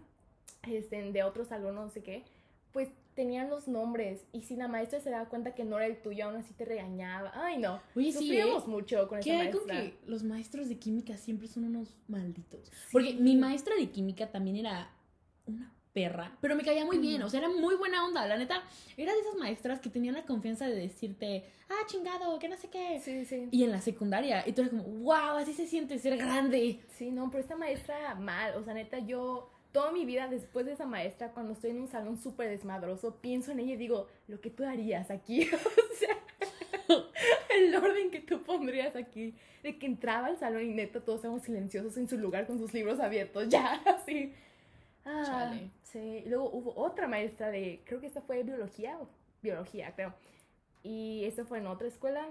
este, 0.69 1.11
de 1.11 1.23
otro 1.23 1.45
salón, 1.45 1.75
no 1.75 1.89
sé 1.91 2.03
qué, 2.03 2.23
pues 2.73 2.89
tenían 3.15 3.51
los 3.51 3.69
nombres. 3.69 4.25
Y 4.33 4.43
si 4.43 4.57
la 4.57 4.69
maestra 4.69 5.01
se 5.01 5.11
daba 5.11 5.29
cuenta 5.29 5.55
que 5.55 5.65
no 5.65 5.77
era 5.79 5.87
el 5.87 6.01
tuyo, 6.01 6.27
aún 6.27 6.37
así 6.37 6.53
te 6.55 6.65
regañaba. 6.65 7.33
Ay, 7.35 7.59
no. 7.59 7.81
Oye, 7.95 8.13
sí, 8.13 8.19
Sufríamos 8.19 8.65
¿eh? 8.65 8.69
mucho 8.69 9.09
con 9.09 9.21
¿Qué 9.21 9.35
esa 9.35 9.43
hay 9.43 9.51
con 9.51 9.67
maestra. 9.67 10.01
que 10.01 10.11
los 10.11 10.23
maestros 10.23 10.69
de 10.69 10.79
química 10.79 11.17
siempre 11.17 11.49
son 11.49 11.65
unos 11.65 11.95
malditos? 12.09 12.71
Porque 12.91 13.15
mi 13.15 13.37
maestra 13.37 13.75
de 13.77 13.91
química 13.91 14.31
también 14.31 14.57
era 14.57 14.91
una 15.47 15.73
perra, 15.93 16.37
pero 16.41 16.57
me 16.57 16.63
caía 16.65 16.87
muy 16.87 16.97
bien, 16.99 17.23
o 17.23 17.29
sea, 17.29 17.41
era 17.41 17.51
muy 17.51 17.75
buena 17.75 18.07
onda. 18.07 18.27
La 18.27 18.39
neta, 18.39 18.63
era 18.97 19.13
de 19.13 19.21
esas 19.21 19.35
maestras 19.37 19.79
que 19.81 19.91
tenían 19.91 20.15
la 20.15 20.25
confianza 20.25 20.67
de 20.67 20.75
decirte, 20.75 21.45
ah, 21.69 21.87
chingado, 21.87 22.39
que 22.39 22.49
no 22.49 22.57
sé 22.57 22.69
qué. 22.69 22.99
Sí, 23.05 23.27
sí. 23.27 23.49
Y 23.51 23.65
en 23.65 23.73
la 23.73 23.81
secundaria, 23.83 24.43
y 24.49 24.53
tú 24.53 24.63
eras 24.63 24.71
como, 24.71 24.85
wow, 24.85 25.37
así 25.37 25.53
se 25.53 25.67
siente 25.67 25.99
ser 25.99 26.17
grande. 26.17 26.81
Sí, 26.97 27.11
no, 27.11 27.31
pero 27.31 27.43
esta 27.43 27.57
maestra 27.57 28.15
mal, 28.15 28.57
o 28.57 28.65
sea, 28.65 28.73
neta, 28.73 29.01
yo 29.01 29.51
toda 29.73 29.91
mi 29.93 30.05
vida 30.05 30.29
después 30.29 30.67
de 30.67 30.73
esa 30.73 30.87
maestra, 30.87 31.31
cuando 31.33 31.53
estoy 31.55 31.71
en 31.71 31.81
un 31.81 31.89
salón 31.89 32.19
súper 32.19 32.49
desmadroso, 32.51 33.17
pienso 33.21 33.53
en 33.53 33.61
ella 33.61 33.73
y 33.73 33.77
digo, 33.77 34.09
lo 34.29 34.41
que 34.41 34.51
tú 34.51 34.65
harías 34.65 35.11
aquí, 35.11 35.49
o 35.53 35.97
sea, 35.97 36.17
el 37.57 37.75
orden 37.75 38.11
que 38.11 38.21
tú 38.21 38.43
pondrías 38.43 38.95
aquí, 38.97 39.35
de 39.63 39.79
que 39.79 39.87
entraba 39.87 40.27
al 40.29 40.39
salón 40.39 40.63
y 40.63 40.69
neta 40.75 41.01
todos 41.01 41.19
estábamos 41.19 41.43
silenciosos 41.43 41.97
en 41.97 42.09
su 42.09 42.19
lugar 42.19 42.47
con 42.47 42.59
sus 42.59 42.73
libros 42.75 43.01
abiertos, 43.01 43.49
ya, 43.49 43.75
así. 43.87 44.35
Ah, 45.05 45.23
Chale. 45.27 45.71
sí, 45.83 46.23
y 46.25 46.29
luego 46.29 46.49
hubo 46.51 46.75
otra 46.77 47.09
maestra 47.09 47.51
de, 47.51 47.81
creo 47.85 48.01
que 48.01 48.07
esta 48.07 48.23
fue 48.23 48.43
biología, 48.43 48.99
o 49.01 49.09
biología, 49.43 49.93
creo, 49.95 50.15
y 50.83 51.25
esta 51.25 51.45
fue 51.45 51.59
en 51.59 51.67
otra 51.67 51.89
escuela, 51.89 52.29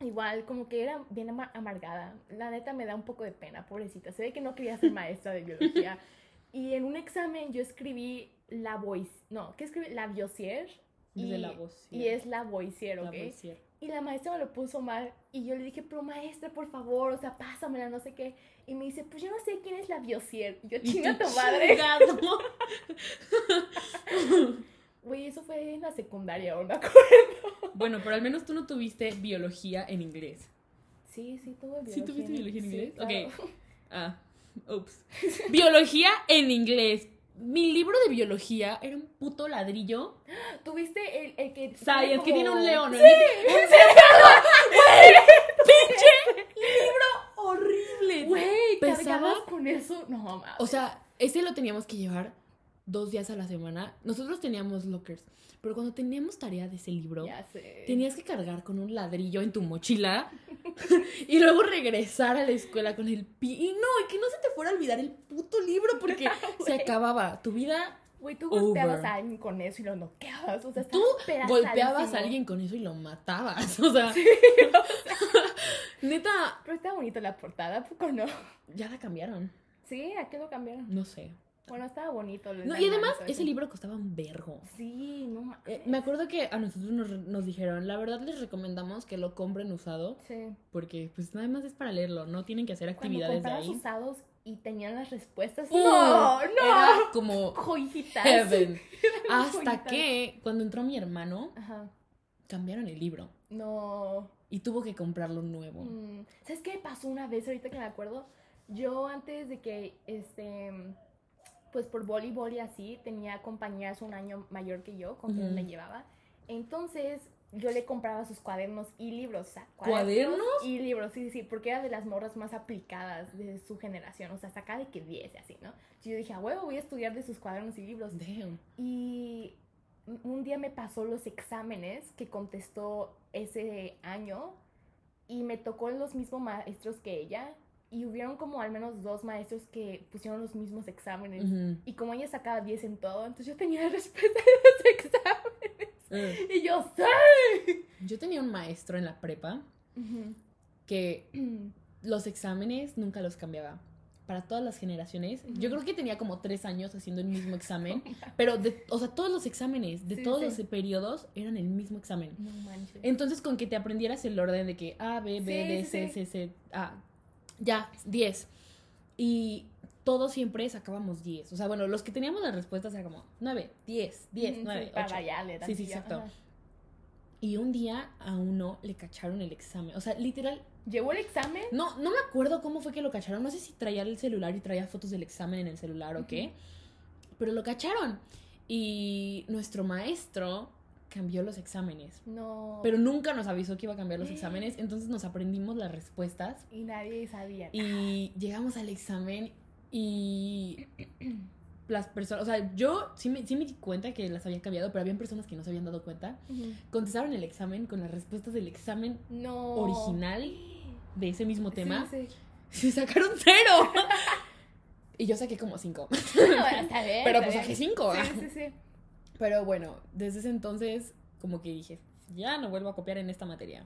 Igual, 0.00 0.44
como 0.44 0.68
que 0.68 0.82
era 0.82 1.02
bien 1.10 1.30
ama- 1.30 1.52
amargada. 1.54 2.16
La 2.28 2.50
neta 2.50 2.72
me 2.72 2.84
da 2.84 2.96
un 2.96 3.04
poco 3.04 3.22
de 3.22 3.30
pena, 3.30 3.64
pobrecita. 3.64 4.10
Se 4.10 4.22
ve 4.24 4.32
que 4.32 4.40
no 4.40 4.56
quería 4.56 4.76
ser 4.76 4.90
maestra 4.90 5.32
de 5.32 5.42
biología. 5.42 5.98
Y 6.54 6.74
en 6.74 6.84
un 6.84 6.96
examen 6.96 7.52
yo 7.52 7.60
escribí 7.60 8.30
la 8.48 8.76
voice, 8.76 9.10
no, 9.28 9.54
¿qué 9.56 9.64
escribí? 9.64 9.92
La 9.92 10.06
biosier. 10.06 10.70
Y, 11.16 11.26
la 11.36 11.54
y 11.90 12.08
es 12.08 12.26
la 12.26 12.42
voicier, 12.42 12.96
la 12.96 13.10
¿ok? 13.10 13.16
voicier. 13.16 13.58
Y 13.80 13.88
la 13.88 14.00
maestra 14.00 14.32
me 14.32 14.38
lo 14.38 14.52
puso 14.52 14.80
mal. 14.80 15.12
Y 15.30 15.44
yo 15.44 15.54
le 15.54 15.62
dije, 15.62 15.82
pero 15.82 16.02
maestra, 16.02 16.48
por 16.50 16.66
favor, 16.66 17.12
o 17.12 17.18
sea, 17.18 17.36
pásamela, 17.36 17.88
no 17.90 18.00
sé 18.00 18.14
qué. 18.14 18.34
Y 18.66 18.74
me 18.74 18.86
dice, 18.86 19.04
pues 19.04 19.22
yo 19.22 19.30
no 19.30 19.36
sé 19.44 19.60
quién 19.62 19.76
es 19.76 19.88
la 19.88 20.00
biosier. 20.00 20.58
Y 20.64 20.68
yo, 20.68 20.78
chinga 20.78 21.16
tu 21.18 21.28
madre. 21.36 21.78
Güey, 25.02 25.26
eso 25.26 25.42
fue 25.42 25.74
en 25.74 25.82
la 25.82 25.92
secundaria, 25.92 26.58
¿o 26.58 26.64
me 26.64 26.74
acuerdo? 26.74 26.94
bueno, 27.74 27.98
pero 28.02 28.14
al 28.14 28.22
menos 28.22 28.46
tú 28.46 28.54
no 28.54 28.66
tuviste 28.66 29.10
biología 29.10 29.84
en 29.86 30.00
inglés. 30.00 30.48
Sí, 31.10 31.38
sí, 31.38 31.54
tuve 31.60 31.72
biología. 31.82 31.94
¿Sí 31.94 32.02
tuviste 32.02 32.32
biología 32.32 32.62
en 32.62 32.70
Sí, 32.70 32.76
inglés? 32.76 32.94
claro. 32.94 33.28
Ok. 33.28 33.50
Ah, 33.90 34.18
ups. 34.68 35.04
Biología 35.50 36.10
en 36.28 36.50
inglés. 36.50 37.08
Mi 37.36 37.72
libro 37.72 37.96
de 38.06 38.10
biología 38.14 38.78
era 38.80 38.96
un 38.96 39.02
puto 39.18 39.48
ladrillo. 39.48 40.16
¿Tuviste 40.64 41.00
el, 41.26 41.34
el 41.36 41.52
que... 41.52 41.76
Science, 41.76 42.20
que 42.24 42.32
tiene 42.32 42.48
un 42.50 42.64
león. 42.64 42.92
¿no? 42.92 42.98
Sí, 42.98 43.04
¡Pinche 45.64 46.46
libro 46.54 47.06
horrible! 47.36 48.24
Güey, 48.26 48.78
Pesaba- 48.80 49.44
con 49.48 49.66
eso. 49.66 50.04
No, 50.08 50.18
mames. 50.18 50.50
O 50.58 50.66
sea, 50.66 51.02
ese 51.18 51.42
lo 51.42 51.54
teníamos 51.54 51.86
que 51.86 51.96
llevar 51.96 52.32
dos 52.86 53.10
días 53.10 53.30
a 53.30 53.36
la 53.36 53.46
semana. 53.48 53.94
Nosotros 54.04 54.40
teníamos 54.40 54.84
lockers, 54.84 55.22
pero 55.60 55.74
cuando 55.74 55.92
teníamos 55.94 56.38
tarea 56.38 56.68
de 56.68 56.76
ese 56.76 56.90
libro, 56.90 57.26
tenías 57.86 58.14
que 58.14 58.22
cargar 58.22 58.62
con 58.62 58.78
un 58.78 58.94
ladrillo 58.94 59.40
en 59.40 59.52
tu 59.52 59.62
mochila 59.62 60.30
y 61.28 61.38
luego 61.38 61.62
regresar 61.62 62.36
a 62.36 62.44
la 62.44 62.50
escuela 62.50 62.96
con 62.96 63.08
el 63.08 63.26
pi. 63.26 63.52
Y 63.52 63.72
no, 63.72 64.04
y 64.04 64.08
que 64.10 64.18
no 64.18 64.28
se 64.28 64.38
te 64.38 64.54
fuera 64.54 64.70
a 64.70 64.74
olvidar 64.74 64.98
el 64.98 65.10
puto 65.10 65.60
libro 65.60 65.98
porque 66.00 66.28
se 66.66 66.74
acababa. 66.74 67.42
Tu 67.42 67.52
vida 67.52 68.00
Güey, 68.24 68.36
tú 68.36 68.48
golpeabas 68.48 69.00
Over. 69.00 69.06
a 69.06 69.14
alguien 69.16 69.36
con 69.36 69.60
eso 69.60 69.82
y 69.82 69.84
lo 69.84 69.96
noqueabas. 69.96 70.64
O 70.64 70.72
sea, 70.72 70.82
Tú 70.88 71.02
golpeabas 71.46 72.14
a 72.14 72.18
alguien 72.20 72.46
con 72.46 72.58
eso 72.62 72.74
y 72.74 72.78
lo 72.78 72.94
matabas. 72.94 73.78
O 73.80 73.92
sea, 73.92 74.14
neta, 76.00 76.30
Pero 76.64 76.76
está 76.76 76.94
bonito 76.94 77.20
la 77.20 77.36
portada, 77.36 77.76
¿a 77.78 77.84
poco 77.84 78.10
no? 78.12 78.24
ya 78.74 78.88
la 78.88 78.98
cambiaron. 78.98 79.52
Sí, 79.84 80.14
¿a 80.14 80.30
qué 80.30 80.38
lo 80.38 80.48
cambiaron? 80.48 80.86
No 80.88 81.04
sé. 81.04 81.32
Bueno, 81.66 81.86
estaba 81.86 82.10
bonito. 82.10 82.52
No, 82.52 82.78
y 82.78 82.88
además, 82.88 83.12
ese 83.26 83.42
libro 83.42 83.68
costaba 83.70 83.94
un 83.94 84.14
vergo. 84.14 84.60
Sí, 84.76 85.26
no 85.28 85.42
mames. 85.42 85.66
Eh, 85.66 85.82
me 85.86 85.96
acuerdo 85.96 86.28
que 86.28 86.48
a 86.50 86.58
nosotros 86.58 86.92
nos, 86.92 87.08
nos 87.10 87.46
dijeron, 87.46 87.86
la 87.86 87.96
verdad 87.96 88.20
les 88.20 88.38
recomendamos 88.38 89.06
que 89.06 89.16
lo 89.16 89.34
compren 89.34 89.72
usado, 89.72 90.18
Sí. 90.28 90.54
porque 90.70 91.10
pues 91.14 91.34
nada 91.34 91.48
más 91.48 91.64
es 91.64 91.72
para 91.72 91.90
leerlo, 91.90 92.26
no 92.26 92.44
tienen 92.44 92.66
que 92.66 92.74
hacer 92.74 92.88
Cuando 92.94 93.06
actividades 93.06 93.36
de 93.36 93.40
comprabas 93.42 93.64
ahí. 93.64 93.70
usados 93.70 94.18
y 94.44 94.56
tenían 94.56 94.94
las 94.94 95.08
respuestas. 95.08 95.70
¡Uh! 95.70 95.78
no, 95.78 96.40
no. 96.40 96.46
Era 96.46 96.88
como 97.14 97.52
Joyitas. 97.54 98.22
heaven. 98.24 98.78
Hasta 99.30 99.52
Joyitas. 99.62 99.82
que 99.90 100.40
cuando 100.42 100.64
entró 100.64 100.82
mi 100.82 100.98
hermano, 100.98 101.52
Ajá. 101.56 101.88
cambiaron 102.46 102.88
el 102.88 102.98
libro 103.00 103.30
No. 103.48 104.30
y 104.50 104.60
tuvo 104.60 104.82
que 104.82 104.94
comprarlo 104.94 105.40
nuevo. 105.40 105.82
Mm, 105.84 106.26
¿Sabes 106.46 106.60
qué 106.60 106.78
pasó 106.82 107.08
una 107.08 107.26
vez 107.26 107.46
ahorita 107.46 107.70
que 107.70 107.78
me 107.78 107.84
acuerdo? 107.86 108.26
Yo 108.68 109.06
antes 109.06 109.48
de 109.48 109.60
que, 109.60 109.96
este, 110.06 110.70
pues 111.74 111.86
por 111.86 112.06
voleibol 112.06 112.52
y 112.52 112.60
así, 112.60 113.00
tenía 113.02 113.42
compañeras 113.42 114.00
un 114.00 114.14
año 114.14 114.46
mayor 114.48 114.84
que 114.84 114.96
yo, 114.96 115.18
con 115.18 115.32
quien 115.32 115.46
Ujú. 115.46 115.54
me 115.56 115.64
llevaba. 115.64 116.04
Entonces, 116.46 117.20
yo 117.50 117.72
le 117.72 117.84
compraba 117.84 118.24
sus 118.26 118.38
cuadernos 118.38 118.86
y 118.96 119.10
libros. 119.10 119.48
O 119.48 119.50
sea, 119.50 119.66
¿Cuadernos? 119.74 120.38
Y 120.62 120.78
libros, 120.78 121.12
sí, 121.12 121.30
sí, 121.30 121.42
porque 121.42 121.70
era 121.70 121.82
de 121.82 121.90
las 121.90 122.06
morras 122.06 122.36
más 122.36 122.54
aplicadas 122.54 123.36
de 123.36 123.58
su 123.58 123.76
generación. 123.76 124.30
O 124.30 124.38
sea, 124.38 124.50
sacaba 124.50 124.78
de 124.78 124.86
que 124.86 125.00
10 125.00 125.34
y 125.34 125.36
así, 125.36 125.56
¿no? 125.62 125.70
Entonces 125.70 126.12
yo 126.12 126.16
dije, 126.16 126.32
a 126.32 126.38
huevo, 126.38 126.62
voy 126.62 126.76
a 126.76 126.80
estudiar 126.80 127.12
de 127.12 127.24
sus 127.24 127.40
cuadernos 127.40 127.76
y 127.76 127.84
libros. 127.84 128.16
Damn. 128.16 128.60
Y 128.76 129.56
un 130.22 130.44
día 130.44 130.56
me 130.58 130.70
pasó 130.70 131.04
los 131.04 131.26
exámenes 131.26 132.04
que 132.12 132.28
contestó 132.28 133.16
ese 133.32 133.98
año 134.02 134.54
y 135.26 135.42
me 135.42 135.56
tocó 135.56 135.90
los 135.90 136.14
mismos 136.14 136.40
maestros 136.40 137.00
que 137.00 137.18
ella 137.18 137.52
y 137.94 138.04
hubieron 138.04 138.36
como 138.36 138.60
al 138.60 138.70
menos 138.72 139.02
dos 139.02 139.22
maestros 139.24 139.62
que 139.70 140.06
pusieron 140.10 140.40
los 140.40 140.54
mismos 140.54 140.88
exámenes. 140.88 141.44
Y 141.84 141.92
como 141.94 142.12
ella 142.14 142.26
sacaba 142.28 142.60
10 142.60 142.84
en 142.84 142.96
todo, 142.96 143.20
entonces 143.24 143.46
yo 143.46 143.56
tenía 143.56 143.82
la 143.84 143.88
respuesta 143.90 144.40
de 144.40 144.94
los 144.94 145.04
exámenes. 145.04 145.94
Eh, 146.10 146.48
Y 146.56 146.66
yo, 146.66 146.84
¡sí! 146.96 147.86
Yo 148.04 148.18
tenía 148.18 148.40
un 148.40 148.50
maestro 148.50 148.98
en 148.98 149.04
la 149.04 149.20
prepa 149.20 149.62
que 150.86 151.28
los 152.02 152.26
exámenes 152.26 152.98
nunca 152.98 153.20
los 153.20 153.36
cambiaba. 153.36 153.80
Para 154.26 154.40
todas 154.46 154.64
las 154.64 154.78
generaciones. 154.78 155.42
Yo 155.52 155.68
creo 155.68 155.84
que 155.84 155.92
tenía 155.92 156.16
como 156.16 156.38
tres 156.38 156.64
años 156.64 156.94
haciendo 156.94 157.20
el 157.20 157.28
mismo 157.28 157.54
examen. 157.56 158.02
pero, 158.38 158.56
de, 158.56 158.82
o 158.88 158.98
sea, 158.98 159.08
todos 159.08 159.30
los 159.30 159.44
exámenes 159.44 160.08
de 160.08 160.16
Sí, 160.16 160.22
todos 160.22 160.40
sí. 160.40 160.62
los 160.62 160.68
periodos 160.70 161.28
eran 161.34 161.58
el 161.58 161.66
mismo 161.68 161.98
examen. 161.98 162.30
No 162.38 162.50
manches. 162.62 162.98
Entonces, 163.02 163.42
con 163.42 163.58
que 163.58 163.66
te 163.66 163.76
aprendieras 163.76 164.24
el 164.24 164.40
orden 164.40 164.66
de 164.66 164.78
que 164.78 164.96
A, 164.98 165.20
B, 165.20 165.40
B, 165.42 165.84
Sí, 165.84 165.98
D, 165.98 166.08
C. 166.08 166.08
C, 166.08 166.24
C, 166.26 166.50
A. 166.72 167.02
Ya, 167.58 167.90
10. 168.04 168.46
Y 169.16 169.66
todos 170.04 170.32
siempre 170.32 170.68
sacábamos 170.68 171.22
10. 171.24 171.52
O 171.52 171.56
sea, 171.56 171.66
bueno, 171.68 171.86
los 171.86 172.02
que 172.02 172.12
teníamos 172.12 172.42
las 172.42 172.54
respuestas 172.54 172.92
era 172.94 173.02
como 173.04 173.24
9, 173.40 173.70
10, 173.86 174.28
10, 174.32 174.52
Ujú, 174.52 174.60
9, 174.64 174.84
sí, 174.86 174.90
para 174.92 175.06
8. 175.06 175.14
variarle 175.14 175.66
Sí, 175.66 175.74
sí, 175.74 175.84
exacto. 175.84 176.16
ajá. 176.16 176.28
Y 177.40 177.58
un 177.58 177.72
día 177.72 178.10
a 178.20 178.34
uno 178.36 178.78
le 178.82 178.94
cacharon 178.94 179.40
el 179.42 179.52
examen. 179.52 179.94
O 179.96 180.00
sea, 180.00 180.14
literal, 180.14 180.62
¿Llevó 180.90 181.12
el 181.12 181.18
examen? 181.18 181.62
no, 181.72 181.96
no 181.98 182.10
me 182.10 182.16
acuerdo 182.28 182.62
cómo 182.62 182.80
fue 182.80 182.92
que 182.92 183.02
lo 183.02 183.10
cacharon. 183.10 183.42
No 183.42 183.50
sé 183.50 183.58
si 183.58 183.72
traía 183.72 184.02
el 184.02 184.16
celular 184.18 184.54
y 184.56 184.60
traía 184.60 184.86
fotos 184.86 185.10
del 185.10 185.22
examen 185.22 185.60
en 185.60 185.68
el 185.68 185.78
celular 185.78 186.16
o 186.16 186.26
qué. 186.26 186.52
Pero 187.38 187.52
lo 187.52 187.62
cacharon. 187.62 188.18
Y 188.66 189.44
nuestro 189.48 189.84
maestro 189.84 190.70
cambió 191.14 191.42
los 191.42 191.56
exámenes. 191.58 192.20
No. 192.26 192.80
Pero 192.82 192.98
nunca 192.98 193.32
nos 193.34 193.46
avisó 193.46 193.76
que 193.76 193.86
iba 193.86 193.94
a 193.94 193.96
cambiar 193.96 194.18
los 194.20 194.30
exámenes. 194.30 194.74
Entonces 194.78 195.08
nos 195.08 195.24
aprendimos 195.24 195.76
las 195.76 195.92
respuestas. 195.92 196.66
Y 196.72 196.82
nadie 196.82 197.26
sabía. 197.28 197.70
Y 197.72 198.32
llegamos 198.36 198.76
al 198.76 198.88
examen 198.88 199.52
y 199.92 200.86
las 201.88 202.08
personas, 202.08 202.42
o 202.42 202.46
sea, 202.46 202.74
yo 202.74 203.12
sí 203.14 203.28
me, 203.30 203.46
sí 203.46 203.54
me 203.56 203.64
di 203.64 203.74
cuenta 203.74 204.12
que 204.12 204.28
las 204.28 204.44
habían 204.44 204.60
cambiado, 204.60 204.90
pero 204.90 205.02
habían 205.02 205.18
personas 205.18 205.46
que 205.46 205.54
no 205.54 205.62
se 205.62 205.70
habían 205.70 205.84
dado 205.84 206.02
cuenta. 206.02 206.36
Contestaron 206.90 207.32
el 207.32 207.44
examen 207.44 207.86
con 207.86 208.00
las 208.00 208.10
respuestas 208.10 208.52
del 208.54 208.66
examen 208.66 209.18
No. 209.30 209.74
original 209.76 210.52
de 211.14 211.28
ese 211.28 211.46
mismo 211.46 211.70
tema. 211.70 212.08
Sí, 212.10 212.26
Se 212.70 212.80
sí. 212.80 212.90
sacaron 212.92 213.30
cero. 213.36 213.92
y 215.18 215.26
yo 215.26 215.36
saqué 215.36 215.56
como 215.56 215.78
cinco. 215.78 216.08
Bueno, 216.34 216.66
está 216.80 217.04
bien, 217.04 217.22
Pero 217.22 217.40
pues 217.42 217.54
saqué 217.54 217.76
cinco. 217.76 218.12
Sí, 218.14 218.20
sí, 218.40 218.48
sí. 218.52 218.60
Pero 219.38 219.64
bueno, 219.64 219.96
desde 220.12 220.40
ese 220.40 220.50
entonces 220.50 221.14
como 221.40 221.60
que 221.60 221.68
dije, 221.70 221.98
ya 222.34 222.56
no 222.58 222.70
vuelvo 222.70 222.88
a 222.88 222.94
copiar 222.94 223.18
en 223.18 223.28
esta 223.28 223.44
materia. 223.44 223.84